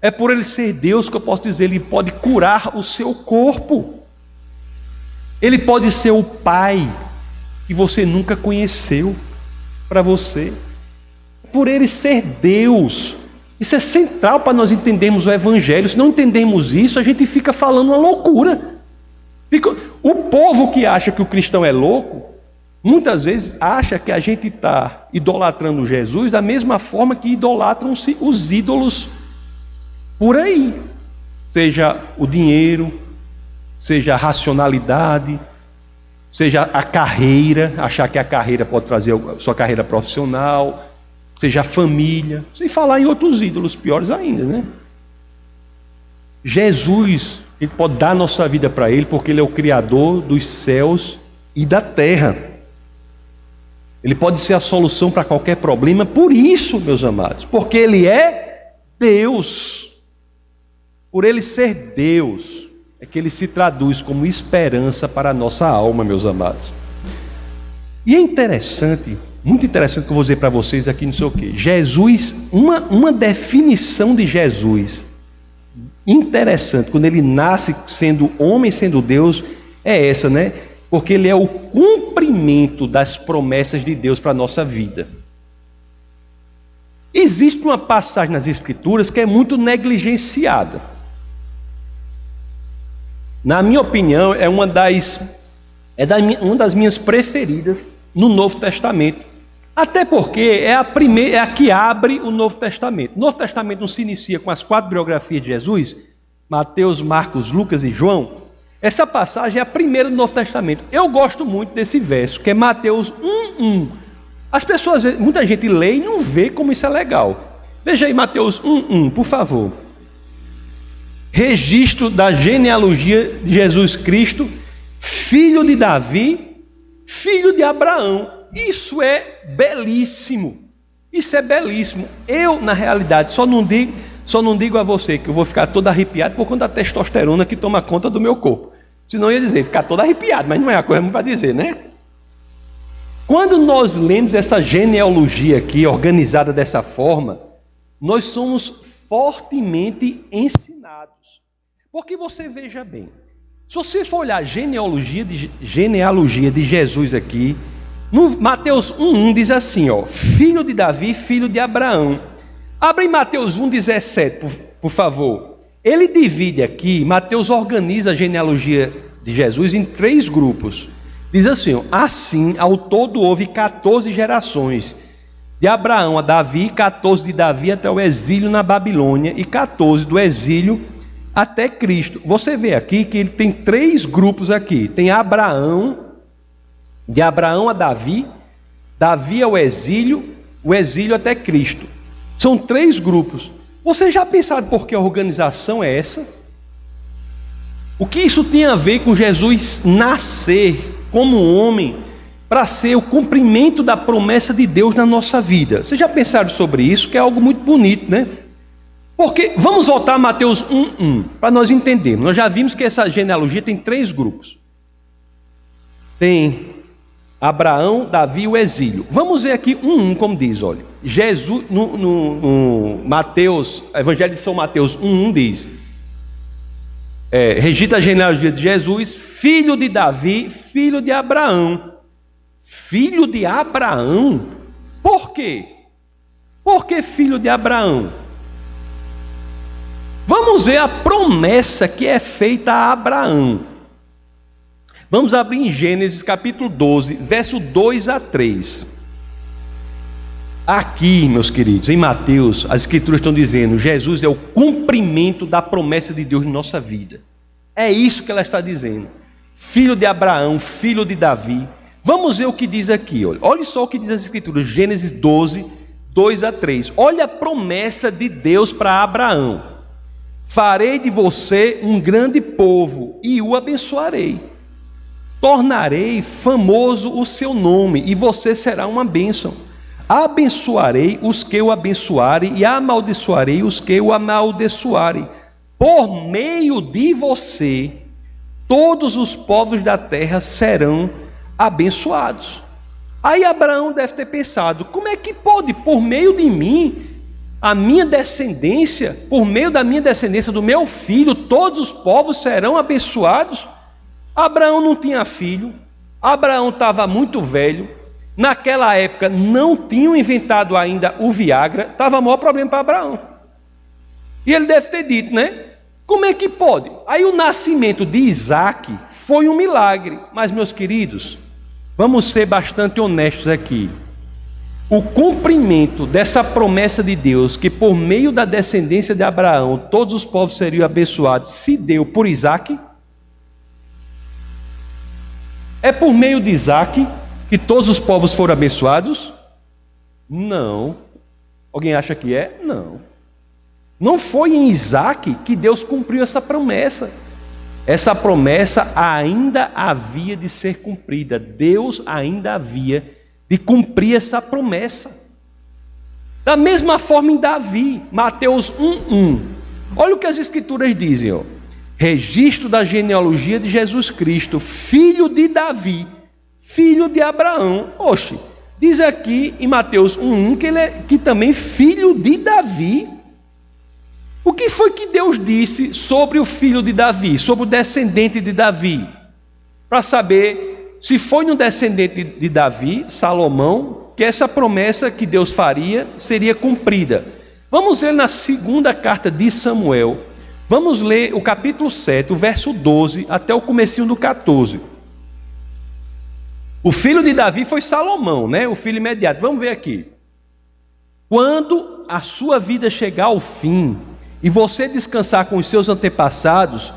É 0.00 0.10
por 0.10 0.32
ele 0.32 0.42
ser 0.42 0.72
Deus 0.72 1.08
que 1.08 1.14
eu 1.14 1.20
posso 1.20 1.44
dizer, 1.44 1.66
ele 1.66 1.78
pode 1.78 2.10
curar 2.10 2.76
o 2.76 2.82
seu 2.82 3.14
corpo. 3.14 4.02
Ele 5.40 5.56
pode 5.56 5.92
ser 5.92 6.10
o 6.10 6.24
pai 6.24 6.90
que 7.72 7.74
você 7.74 8.04
nunca 8.04 8.36
conheceu 8.36 9.16
para 9.88 10.02
você. 10.02 10.52
Por 11.50 11.66
ele 11.66 11.88
ser 11.88 12.20
Deus. 12.20 13.16
Isso 13.58 13.74
é 13.74 13.80
central 13.80 14.40
para 14.40 14.52
nós 14.52 14.70
entendermos 14.70 15.24
o 15.24 15.32
Evangelho. 15.32 15.88
Se 15.88 15.96
não 15.96 16.08
entendemos 16.08 16.74
isso, 16.74 16.98
a 16.98 17.02
gente 17.02 17.24
fica 17.24 17.50
falando 17.50 17.88
uma 17.88 17.96
loucura. 17.96 18.60
Fica... 19.48 19.74
O 20.02 20.14
povo 20.24 20.70
que 20.70 20.84
acha 20.84 21.10
que 21.10 21.22
o 21.22 21.26
cristão 21.26 21.64
é 21.64 21.72
louco, 21.72 22.26
muitas 22.82 23.24
vezes 23.24 23.56
acha 23.58 23.98
que 23.98 24.12
a 24.12 24.18
gente 24.18 24.48
está 24.48 25.06
idolatrando 25.12 25.86
Jesus 25.86 26.32
da 26.32 26.42
mesma 26.42 26.78
forma 26.78 27.16
que 27.16 27.30
idolatram-se 27.30 28.18
os 28.20 28.52
ídolos 28.52 29.08
por 30.18 30.36
aí. 30.36 30.74
Seja 31.44 32.00
o 32.18 32.26
dinheiro, 32.26 33.00
seja 33.78 34.14
a 34.14 34.16
racionalidade, 34.16 35.40
seja 36.32 36.62
a 36.62 36.82
carreira, 36.82 37.74
achar 37.76 38.08
que 38.08 38.18
a 38.18 38.24
carreira 38.24 38.64
pode 38.64 38.86
trazer 38.86 39.14
sua 39.38 39.54
carreira 39.54 39.84
profissional, 39.84 40.90
seja 41.36 41.60
a 41.60 41.64
família, 41.64 42.44
sem 42.54 42.68
falar 42.68 43.00
em 43.00 43.06
outros 43.06 43.40
ídolos 43.40 43.76
piores 43.76 44.10
ainda, 44.10 44.42
né? 44.42 44.64
Jesus, 46.44 47.38
gente 47.62 47.74
pode 47.76 47.94
dar 47.94 48.14
nossa 48.14 48.48
vida 48.48 48.68
para 48.68 48.90
Ele, 48.90 49.06
porque 49.06 49.30
Ele 49.30 49.40
é 49.40 49.42
o 49.42 49.48
Criador 49.48 50.20
dos 50.20 50.46
céus 50.46 51.18
e 51.54 51.64
da 51.64 51.80
terra. 51.80 52.36
Ele 54.02 54.14
pode 54.16 54.40
ser 54.40 54.54
a 54.54 54.60
solução 54.60 55.10
para 55.10 55.24
qualquer 55.24 55.56
problema, 55.56 56.04
por 56.04 56.32
isso, 56.32 56.80
meus 56.80 57.04
amados, 57.04 57.44
porque 57.44 57.78
Ele 57.78 58.06
é 58.06 58.72
Deus. 58.98 59.92
Por 61.10 61.24
Ele 61.24 61.40
ser 61.40 61.92
Deus, 61.94 62.68
é 63.02 63.04
que 63.04 63.18
ele 63.18 63.30
se 63.30 63.48
traduz 63.48 64.00
como 64.00 64.24
esperança 64.24 65.08
para 65.08 65.30
a 65.30 65.34
nossa 65.34 65.66
alma, 65.66 66.04
meus 66.04 66.24
amados. 66.24 66.72
E 68.06 68.14
é 68.14 68.20
interessante, 68.20 69.18
muito 69.42 69.66
interessante 69.66 70.04
que 70.04 70.10
eu 70.12 70.14
vou 70.14 70.22
dizer 70.22 70.36
para 70.36 70.48
vocês 70.48 70.86
aqui, 70.86 71.04
não 71.04 71.12
sei 71.12 71.26
o 71.26 71.30
quê. 71.32 71.50
Jesus, 71.52 72.46
uma, 72.52 72.78
uma 72.78 73.12
definição 73.12 74.14
de 74.14 74.24
Jesus 74.24 75.04
interessante, 76.06 76.92
quando 76.92 77.06
ele 77.06 77.20
nasce 77.20 77.74
sendo 77.88 78.30
homem, 78.38 78.70
sendo 78.70 79.02
Deus, 79.02 79.42
é 79.84 80.06
essa, 80.06 80.30
né? 80.30 80.52
Porque 80.88 81.14
ele 81.14 81.26
é 81.26 81.34
o 81.34 81.48
cumprimento 81.48 82.86
das 82.86 83.16
promessas 83.16 83.84
de 83.84 83.96
Deus 83.96 84.20
para 84.20 84.30
a 84.30 84.34
nossa 84.34 84.64
vida. 84.64 85.08
Existe 87.12 87.60
uma 87.60 87.78
passagem 87.78 88.32
nas 88.32 88.46
Escrituras 88.46 89.10
que 89.10 89.18
é 89.18 89.26
muito 89.26 89.58
negligenciada 89.58 90.91
na 93.44 93.60
minha 93.60 93.80
opinião, 93.80 94.32
é 94.32 94.48
uma 94.48 94.66
das, 94.66 95.18
é 95.96 96.06
da, 96.06 96.16
uma 96.18 96.54
das 96.54 96.74
minhas 96.74 96.96
preferidas 96.96 97.76
no 98.14 98.28
Novo 98.28 98.60
Testamento. 98.60 99.20
Até 99.74 100.04
porque 100.04 100.60
é 100.62 100.74
a 100.74 100.84
primeira, 100.84 101.36
é 101.36 101.38
a 101.40 101.46
que 101.46 101.70
abre 101.70 102.20
o 102.20 102.30
Novo 102.30 102.54
Testamento. 102.54 103.16
O 103.16 103.18
Novo 103.18 103.36
Testamento 103.36 103.80
não 103.80 103.86
se 103.86 104.02
inicia 104.02 104.38
com 104.38 104.50
as 104.50 104.62
quatro 104.62 104.90
biografias 104.90 105.42
de 105.42 105.48
Jesus, 105.48 105.96
Mateus, 106.48 107.02
Marcos, 107.02 107.50
Lucas 107.50 107.82
e 107.82 107.90
João. 107.90 108.42
Essa 108.80 109.06
passagem 109.06 109.58
é 109.58 109.62
a 109.62 109.66
primeira 109.66 110.08
do 110.08 110.14
Novo 110.14 110.32
Testamento. 110.32 110.84
Eu 110.92 111.08
gosto 111.08 111.44
muito 111.44 111.74
desse 111.74 111.98
verso, 111.98 112.40
que 112.40 112.50
é 112.50 112.54
Mateus 112.54 113.12
1:1. 113.20 113.88
As 114.52 114.62
pessoas, 114.62 115.04
muita 115.18 115.44
gente 115.44 115.66
lê 115.66 115.94
e 115.94 116.00
não 116.00 116.20
vê 116.20 116.48
como 116.48 116.70
isso 116.70 116.86
é 116.86 116.88
legal. 116.88 117.60
Veja 117.84 118.06
aí 118.06 118.14
Mateus 118.14 118.60
1:1, 118.60 119.10
por 119.10 119.24
favor 119.24 119.81
registro 121.32 122.10
da 122.10 122.30
genealogia 122.30 123.38
de 123.42 123.54
Jesus 123.54 123.96
Cristo, 123.96 124.48
filho 125.00 125.64
de 125.64 125.74
Davi, 125.74 126.58
filho 127.06 127.56
de 127.56 127.62
Abraão. 127.62 128.30
Isso 128.52 129.00
é 129.00 129.40
belíssimo. 129.56 130.68
Isso 131.10 131.34
é 131.34 131.40
belíssimo. 131.40 132.06
Eu, 132.28 132.60
na 132.60 132.74
realidade, 132.74 133.32
só 133.32 133.46
não 133.46 133.64
digo, 133.64 133.94
só 134.26 134.42
não 134.42 134.56
digo 134.56 134.76
a 134.76 134.82
você 134.82 135.16
que 135.16 135.28
eu 135.28 135.34
vou 135.34 135.46
ficar 135.46 135.66
todo 135.66 135.88
arrepiado 135.88 136.34
por 136.34 136.46
conta 136.46 136.68
da 136.68 136.74
testosterona 136.74 137.46
que 137.46 137.56
toma 137.56 137.80
conta 137.80 138.10
do 138.10 138.20
meu 138.20 138.36
corpo. 138.36 138.72
Senão 139.08 139.30
eu 139.30 139.38
ia 139.38 139.40
dizer, 139.40 139.64
ficar 139.64 139.82
todo 139.82 140.00
arrepiado, 140.00 140.48
mas 140.48 140.60
não 140.60 140.70
é 140.70 140.76
a 140.76 140.82
coisa 140.82 141.02
para 141.08 141.22
dizer, 141.22 141.54
né? 141.54 141.76
Quando 143.26 143.56
nós 143.56 143.96
lemos 143.96 144.34
essa 144.34 144.60
genealogia 144.60 145.56
aqui, 145.56 145.86
organizada 145.86 146.52
dessa 146.52 146.82
forma, 146.82 147.40
nós 148.00 148.24
somos 148.24 148.74
fortemente 149.08 150.24
ensinados 150.30 151.21
Porque 151.92 152.16
você 152.16 152.48
veja 152.48 152.82
bem, 152.82 153.10
se 153.68 153.74
você 153.74 154.02
for 154.02 154.20
olhar 154.20 154.38
a 154.38 154.42
genealogia 154.42 155.26
de, 155.26 155.50
genealogia 155.60 156.50
de 156.50 156.64
Jesus 156.64 157.12
aqui, 157.12 157.54
no 158.10 158.30
Mateus 158.30 158.90
1,1 158.90 159.34
diz 159.34 159.50
assim, 159.50 159.90
ó, 159.90 160.06
filho 160.06 160.64
de 160.64 160.72
Davi, 160.72 161.12
filho 161.12 161.50
de 161.50 161.60
Abraão. 161.60 162.18
Abre 162.80 163.04
em 163.04 163.10
Mateus 163.10 163.58
1,17, 163.58 164.38
por, 164.38 164.50
por 164.80 164.90
favor. 164.90 165.58
Ele 165.84 166.08
divide 166.08 166.62
aqui, 166.62 167.04
Mateus 167.04 167.50
organiza 167.50 168.12
a 168.12 168.14
genealogia 168.14 168.90
de 169.22 169.34
Jesus 169.34 169.74
em 169.74 169.84
três 169.84 170.30
grupos. 170.30 170.88
Diz 171.30 171.44
assim: 171.44 171.74
ó, 171.74 171.82
assim, 171.92 172.54
ao 172.56 172.78
todo 172.78 173.20
houve 173.20 173.46
14 173.46 174.10
gerações. 174.14 174.96
De 175.60 175.68
Abraão 175.68 176.16
a 176.16 176.22
Davi, 176.22 176.70
14 176.70 177.22
de 177.22 177.34
Davi 177.34 177.70
até 177.70 177.90
o 177.90 178.00
exílio 178.00 178.48
na 178.48 178.62
Babilônia, 178.62 179.34
e 179.36 179.44
14 179.44 180.06
do 180.06 180.18
exílio 180.18 180.80
até 181.34 181.68
Cristo. 181.68 182.20
Você 182.24 182.56
vê 182.56 182.74
aqui 182.74 183.04
que 183.04 183.18
ele 183.18 183.30
tem 183.30 183.52
três 183.52 184.04
grupos 184.04 184.50
aqui: 184.50 184.88
tem 184.88 185.10
Abraão, 185.10 185.98
de 187.08 187.20
Abraão 187.22 187.68
a 187.68 187.72
Davi, 187.72 188.26
Davi 188.98 189.42
ao 189.42 189.56
exílio, 189.56 190.24
o 190.62 190.74
exílio 190.74 191.14
até 191.14 191.34
Cristo. 191.34 191.86
São 192.38 192.56
três 192.56 192.98
grupos. 192.98 193.50
Você 193.84 194.10
já 194.10 194.24
pensaram 194.24 194.66
por 194.66 194.86
que 194.86 194.94
a 194.94 195.00
organização 195.00 195.82
é 195.82 195.96
essa? 195.96 196.24
O 197.98 198.06
que 198.06 198.20
isso 198.20 198.44
tem 198.44 198.64
a 198.64 198.74
ver 198.74 199.00
com 199.00 199.14
Jesus 199.14 199.80
nascer 199.84 201.06
como 201.10 201.36
homem 201.36 201.96
para 202.48 202.66
ser 202.66 202.96
o 202.96 203.02
cumprimento 203.02 203.82
da 203.82 203.96
promessa 203.96 204.52
de 204.52 204.66
Deus 204.66 204.94
na 204.94 205.06
nossa 205.06 205.40
vida? 205.40 205.82
Vocês 205.82 205.98
já 205.98 206.08
pensaram 206.08 206.48
sobre 206.48 206.82
isso? 206.82 207.08
Que 207.08 207.16
é 207.16 207.20
algo 207.20 207.40
muito 207.40 207.62
bonito, 207.62 208.10
né? 208.10 208.26
Porque 209.22 209.52
vamos 209.56 209.86
voltar 209.86 210.14
a 210.14 210.18
Mateus 210.18 210.64
1:1 210.64 211.22
para 211.40 211.48
nós 211.48 211.70
entendermos. 211.70 212.24
Nós 212.24 212.36
já 212.36 212.48
vimos 212.48 212.74
que 212.74 212.82
essa 212.82 213.08
genealogia 213.08 213.62
tem 213.62 213.76
três 213.76 214.10
grupos. 214.10 214.58
Tem 216.18 216.74
Abraão, 217.40 218.04
Davi 218.04 218.42
e 218.42 218.48
o 218.48 218.56
exílio. 218.56 219.06
Vamos 219.08 219.44
ver 219.44 219.52
aqui 219.52 219.78
um, 219.80 220.10
um 220.10 220.14
como 220.16 220.34
diz, 220.34 220.60
olha. 220.60 220.84
Jesus, 221.04 221.64
no, 221.70 221.96
no, 221.96 222.34
no 222.34 223.04
Mateus, 223.04 223.84
Evangelho 223.94 224.34
de 224.34 224.40
São 224.40 224.54
Mateus 224.54 224.96
1,1 224.96 225.32
diz: 225.32 225.70
é, 227.30 227.60
a 227.94 228.00
genealogia 228.00 228.50
de 228.50 228.60
Jesus, 228.60 229.14
filho 229.14 229.76
de 229.76 229.88
Davi, 229.88 230.50
filho 230.50 231.00
de 231.00 231.12
Abraão. 231.12 231.92
Filho 232.60 233.28
de 233.28 233.46
Abraão? 233.46 234.48
Por 235.00 235.30
quê? 235.30 235.66
Por 236.64 236.86
que 236.86 237.02
filho 237.02 237.38
de 237.38 237.48
Abraão? 237.48 238.21
Vamos 240.26 240.66
ver 240.66 240.78
a 240.78 240.88
promessa 240.88 241.88
que 241.88 242.06
é 242.06 242.18
feita 242.18 242.72
a 242.72 242.92
Abraão. 242.92 243.60
Vamos 245.10 245.34
abrir 245.34 245.58
em 245.58 245.70
Gênesis 245.70 246.22
capítulo 246.22 246.70
12, 246.70 247.14
verso 247.16 247.58
2 247.58 248.08
a 248.08 248.18
3. 248.18 248.86
Aqui, 250.66 251.28
meus 251.28 251.50
queridos, 251.50 251.88
em 251.88 251.96
Mateus, 251.96 252.66
as 252.70 252.82
escrituras 252.82 253.18
estão 253.18 253.34
dizendo: 253.34 253.78
Jesus 253.78 254.22
é 254.22 254.28
o 254.28 254.34
cumprimento 254.34 255.44
da 255.44 255.60
promessa 255.60 256.14
de 256.14 256.24
Deus 256.24 256.44
em 256.44 256.50
nossa 256.50 256.80
vida. 256.80 257.20
É 257.74 257.90
isso 257.90 258.22
que 258.22 258.30
ela 258.30 258.42
está 258.42 258.60
dizendo. 258.60 259.08
Filho 259.56 259.96
de 259.96 260.06
Abraão, 260.06 260.58
filho 260.58 261.04
de 261.04 261.16
Davi. 261.16 261.66
Vamos 262.02 262.38
ver 262.38 262.46
o 262.46 262.52
que 262.52 262.66
diz 262.66 262.90
aqui. 262.90 263.26
Olha, 263.26 263.38
olha 263.42 263.64
só 263.64 263.82
o 263.82 263.88
que 263.88 263.98
diz 263.98 264.10
as 264.10 264.22
escrituras, 264.22 264.64
Gênesis 264.66 265.10
12, 265.10 265.66
2 266.10 266.44
a 266.44 266.52
3. 266.52 266.92
Olha 266.96 267.24
a 267.24 267.28
promessa 267.28 268.10
de 268.10 268.28
Deus 268.28 268.72
para 268.72 269.02
Abraão: 269.02 269.71
Farei 270.52 270.98
de 270.98 271.08
você 271.08 271.80
um 271.82 271.98
grande 271.98 272.38
povo 272.38 273.18
e 273.22 273.40
o 273.40 273.56
abençoarei. 273.56 274.38
Tornarei 275.40 276.20
famoso 276.20 277.10
o 277.10 277.24
seu 277.24 277.54
nome 277.54 278.02
e 278.04 278.14
você 278.14 278.54
será 278.54 278.86
uma 278.86 279.02
bênção. 279.02 279.54
Abençoarei 280.06 281.18
os 281.22 281.42
que 281.42 281.62
o 281.62 281.70
abençoarem 281.70 282.58
e 282.58 282.66
amaldiçoarei 282.66 283.62
os 283.62 283.80
que 283.80 283.98
o 283.98 284.12
amaldiçoarem. 284.12 285.26
Por 285.78 286.28
meio 286.28 286.82
de 286.82 287.14
você, 287.14 287.90
todos 288.68 289.16
os 289.16 289.34
povos 289.34 289.82
da 289.82 289.96
terra 289.96 290.38
serão 290.42 291.08
abençoados. 291.56 292.60
Aí 293.22 293.42
Abraão 293.42 293.90
deve 293.90 294.12
ter 294.12 294.26
pensado: 294.26 294.84
como 294.84 295.08
é 295.08 295.16
que 295.16 295.32
pode, 295.32 295.72
por 295.72 295.98
meio 295.98 296.36
de 296.36 296.50
mim, 296.50 297.11
a 297.62 297.74
minha 297.74 298.04
descendência, 298.04 299.16
por 299.30 299.46
meio 299.46 299.70
da 299.70 299.82
minha 299.82 300.02
descendência, 300.02 300.52
do 300.52 300.60
meu 300.60 300.84
filho, 300.84 301.34
todos 301.34 301.78
os 301.78 301.92
povos 301.92 302.42
serão 302.42 302.76
abençoados? 302.76 303.66
Abraão 304.36 304.80
não 304.80 304.96
tinha 304.96 305.24
filho, 305.24 305.72
Abraão 306.20 306.70
estava 306.70 307.06
muito 307.06 307.40
velho, 307.40 307.88
Naquela 308.36 308.96
época 308.96 309.28
não 309.28 309.76
tinham 309.76 310.16
inventado 310.16 310.76
ainda 310.76 311.14
o 311.18 311.30
Viagra, 311.30 311.88
estava 311.92 312.20
maior 312.20 312.38
problema 312.38 312.70
para 312.70 312.80
Abraão. 312.80 313.18
E 314.46 314.54
ele 314.54 314.66
deve 314.66 314.88
ter 314.88 315.02
dito, 315.02 315.34
né? 315.34 315.66
Como 316.06 316.24
é 316.24 316.32
que 316.32 316.48
pode? 316.48 316.90
Aí 317.06 317.24
o 317.24 317.34
nascimento 317.34 318.04
de 318.06 318.18
Isaac 318.18 318.92
foi 319.26 319.48
um 319.48 319.56
milagre. 319.56 320.18
Mas, 320.32 320.50
meus 320.50 320.72
queridos, 320.72 321.38
vamos 321.96 322.32
ser 322.32 322.46
bastante 322.46 323.00
honestos 323.00 323.46
aqui. 323.46 323.90
O 324.92 325.00
cumprimento 325.00 326.06
dessa 326.06 326.44
promessa 326.44 327.02
de 327.02 327.16
Deus, 327.16 327.56
que 327.56 327.70
por 327.70 327.94
meio 327.94 328.30
da 328.30 328.44
descendência 328.44 329.14
de 329.14 329.22
Abraão 329.22 329.78
todos 329.90 330.12
os 330.12 330.26
povos 330.26 330.58
seriam 330.58 330.84
abençoados, 330.84 331.50
se 331.50 331.78
deu 331.78 332.04
por 332.04 332.26
Isaac? 332.26 332.78
É 335.82 335.92
por 335.92 336.12
meio 336.12 336.42
de 336.42 336.50
Isaac 336.50 337.08
que 337.48 337.56
todos 337.56 337.88
os 337.88 337.98
povos 337.98 338.34
foram 338.34 338.52
abençoados? 338.52 339.32
Não. 340.28 340.98
Alguém 341.72 341.94
acha 341.94 342.14
que 342.14 342.34
é? 342.34 342.60
Não. 342.62 343.00
Não 343.98 344.18
foi 344.18 344.54
em 344.54 344.68
Isaac 344.68 345.34
que 345.36 345.56
Deus 345.56 345.82
cumpriu 345.82 346.22
essa 346.22 346.38
promessa. 346.38 347.10
Essa 347.86 348.14
promessa 348.14 348.92
ainda 348.94 349.72
havia 349.74 350.36
de 350.36 350.50
ser 350.50 350.82
cumprida. 350.82 351.38
Deus 351.38 352.02
ainda 352.04 352.56
havia 352.56 353.00
de 353.00 353.21
cumprir 353.58 354.16
essa 354.16 354.40
promessa. 354.40 355.20
Da 356.44 356.56
mesma 356.56 356.98
forma 356.98 357.30
em 357.30 357.36
Davi, 357.36 358.02
Mateus 358.10 358.70
1:1. 358.70 359.40
Olha 359.96 360.14
o 360.14 360.18
que 360.18 360.26
as 360.26 360.38
escrituras 360.38 360.96
dizem, 360.96 361.32
ó. 361.32 361.42
Registro 361.96 362.68
da 362.68 362.84
genealogia 362.84 363.60
de 363.60 363.68
Jesus 363.68 364.10
Cristo, 364.10 364.58
filho 364.58 365.28
de 365.28 365.48
Davi 365.48 366.06
filho 366.62 367.08
de 367.08 367.20
Abraão. 367.20 367.90
Oxe, 367.98 368.38
diz 368.80 369.00
aqui 369.00 369.54
em 369.60 369.66
Mateus 369.66 370.16
1,1 370.16 370.56
que 370.56 370.66
ele 370.68 370.78
é 370.78 371.02
que 371.06 371.18
também 371.18 371.52
filho 371.52 372.14
de 372.14 372.38
Davi. 372.38 373.08
O 374.44 374.52
que 374.52 374.70
foi 374.70 374.90
que 374.92 375.08
Deus 375.08 375.38
disse 375.38 375.92
sobre 375.92 376.38
o 376.38 376.44
filho 376.44 376.82
de 376.82 376.92
Davi, 376.92 377.38
sobre 377.38 377.64
o 377.64 377.66
descendente 377.66 378.40
de 378.40 378.52
Davi? 378.52 379.06
Para 379.88 380.02
saber 380.02 380.71
se 381.02 381.18
foi 381.18 381.44
no 381.44 381.56
descendente 381.56 382.22
de 382.22 382.48
Davi, 382.48 383.04
Salomão, 383.08 384.12
que 384.16 384.22
essa 384.22 384.46
promessa 384.46 385.10
que 385.10 385.26
Deus 385.26 385.50
faria 385.50 386.06
seria 386.16 386.54
cumprida. 386.54 387.24
Vamos 387.68 388.00
ver 388.00 388.12
na 388.12 388.28
segunda 388.28 388.94
carta 388.94 389.28
de 389.28 389.50
Samuel. 389.50 390.16
Vamos 390.68 391.02
ler 391.02 391.34
o 391.34 391.42
capítulo 391.42 391.90
7, 391.90 392.32
o 392.32 392.36
verso 392.36 392.72
12 392.72 393.26
até 393.28 393.52
o 393.52 393.60
comecinho 393.60 394.06
do 394.06 394.14
14. 394.14 394.80
O 396.84 396.92
filho 396.92 397.22
de 397.22 397.32
Davi 397.32 397.64
foi 397.64 397.82
Salomão, 397.82 398.46
né? 398.46 398.68
O 398.68 398.76
filho 398.76 398.98
imediato. 398.98 399.40
Vamos 399.40 399.58
ver 399.60 399.70
aqui. 399.70 400.06
Quando 401.28 402.04
a 402.08 402.20
sua 402.20 402.60
vida 402.60 402.88
chegar 402.88 403.24
ao 403.24 403.40
fim 403.40 403.98
e 404.40 404.48
você 404.48 404.86
descansar 404.86 405.46
com 405.46 405.56
os 405.56 405.66
seus 405.66 405.88
antepassados, 405.88 406.92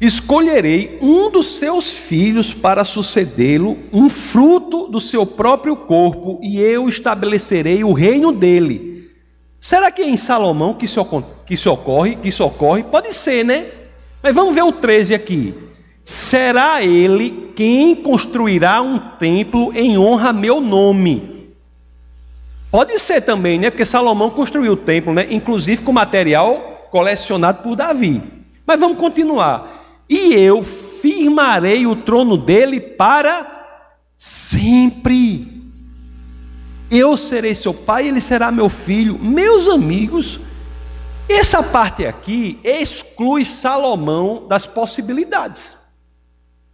escolherei 0.00 0.98
um 1.02 1.30
dos 1.30 1.58
seus 1.58 1.92
filhos 1.92 2.54
para 2.54 2.84
sucedê-lo, 2.84 3.76
um 3.92 4.08
fruto 4.08 4.86
do 4.88 4.98
seu 4.98 5.26
próprio 5.26 5.76
corpo, 5.76 6.38
e 6.42 6.58
eu 6.58 6.88
estabelecerei 6.88 7.84
o 7.84 7.92
reino 7.92 8.32
dele. 8.32 9.10
Será 9.58 9.90
que 9.90 10.00
é 10.00 10.08
em 10.08 10.16
Salomão 10.16 10.74
que 10.74 10.86
isso, 10.86 11.04
que 11.46 11.54
isso 11.54 11.70
ocorre? 11.70 12.16
Que 12.16 12.28
isso 12.28 12.44
ocorre? 12.44 12.82
Pode 12.82 13.12
ser, 13.12 13.44
né? 13.44 13.66
Mas 14.22 14.34
vamos 14.34 14.54
ver 14.54 14.62
o 14.62 14.72
13 14.72 15.14
aqui 15.14 15.54
será 16.02 16.82
ele 16.82 17.52
quem 17.54 17.94
construirá 17.94 18.80
um 18.82 18.98
templo 18.98 19.72
em 19.74 19.98
honra 19.98 20.30
a 20.30 20.32
meu 20.32 20.60
nome. 20.60 21.52
Pode 22.70 22.98
ser 22.98 23.20
também, 23.20 23.58
né? 23.58 23.70
Porque 23.70 23.84
Salomão 23.84 24.30
construiu 24.30 24.72
o 24.72 24.76
templo, 24.76 25.12
né? 25.12 25.26
Inclusive 25.30 25.82
com 25.82 25.92
material 25.92 26.88
colecionado 26.90 27.62
por 27.62 27.76
Davi. 27.76 28.22
Mas 28.66 28.78
vamos 28.78 28.98
continuar. 28.98 29.79
E 30.10 30.34
eu 30.34 30.64
firmarei 30.64 31.86
o 31.86 31.94
trono 31.94 32.36
dele 32.36 32.80
para 32.80 33.46
sempre. 34.16 35.62
Eu 36.90 37.16
serei 37.16 37.54
seu 37.54 37.72
pai, 37.72 38.08
ele 38.08 38.20
será 38.20 38.50
meu 38.50 38.68
filho. 38.68 39.16
Meus 39.16 39.68
amigos, 39.68 40.40
Essa 41.30 41.62
parte 41.62 42.04
aqui 42.04 42.58
exclui 42.64 43.44
Salomão 43.44 44.48
das 44.48 44.66
possibilidades. 44.66 45.76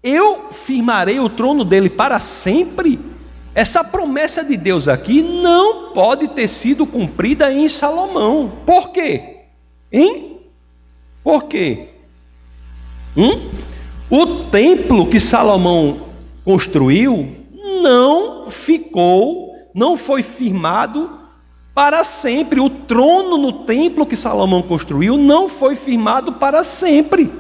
Eu 0.02 0.50
firmarei 0.50 1.20
o 1.20 1.28
trono 1.28 1.62
dele 1.62 1.90
para 1.90 2.18
sempre. 2.18 2.98
Essa 3.54 3.84
promessa 3.84 4.42
de 4.42 4.56
Deus 4.56 4.88
aqui 4.88 5.20
não 5.20 5.92
pode 5.92 6.28
ter 6.28 6.48
sido 6.48 6.86
cumprida 6.86 7.52
em 7.52 7.68
Salomão. 7.68 8.50
Por 8.64 8.92
quê? 8.92 9.40
Hein? 9.92 10.38
Por 11.22 11.44
quê? 11.44 11.90
Hum? 13.16 13.40
O 14.10 14.26
templo 14.50 15.06
que 15.06 15.18
Salomão 15.18 15.98
construiu 16.44 17.34
não 17.82 18.50
ficou, 18.50 19.54
não 19.74 19.96
foi 19.96 20.22
firmado 20.22 21.10
para 21.74 22.04
sempre. 22.04 22.60
O 22.60 22.70
trono 22.70 23.36
no 23.36 23.52
templo 23.52 24.06
que 24.06 24.16
Salomão 24.16 24.62
construiu 24.62 25.16
não 25.16 25.48
foi 25.48 25.74
firmado 25.74 26.32
para 26.32 26.62
sempre. 26.62 27.30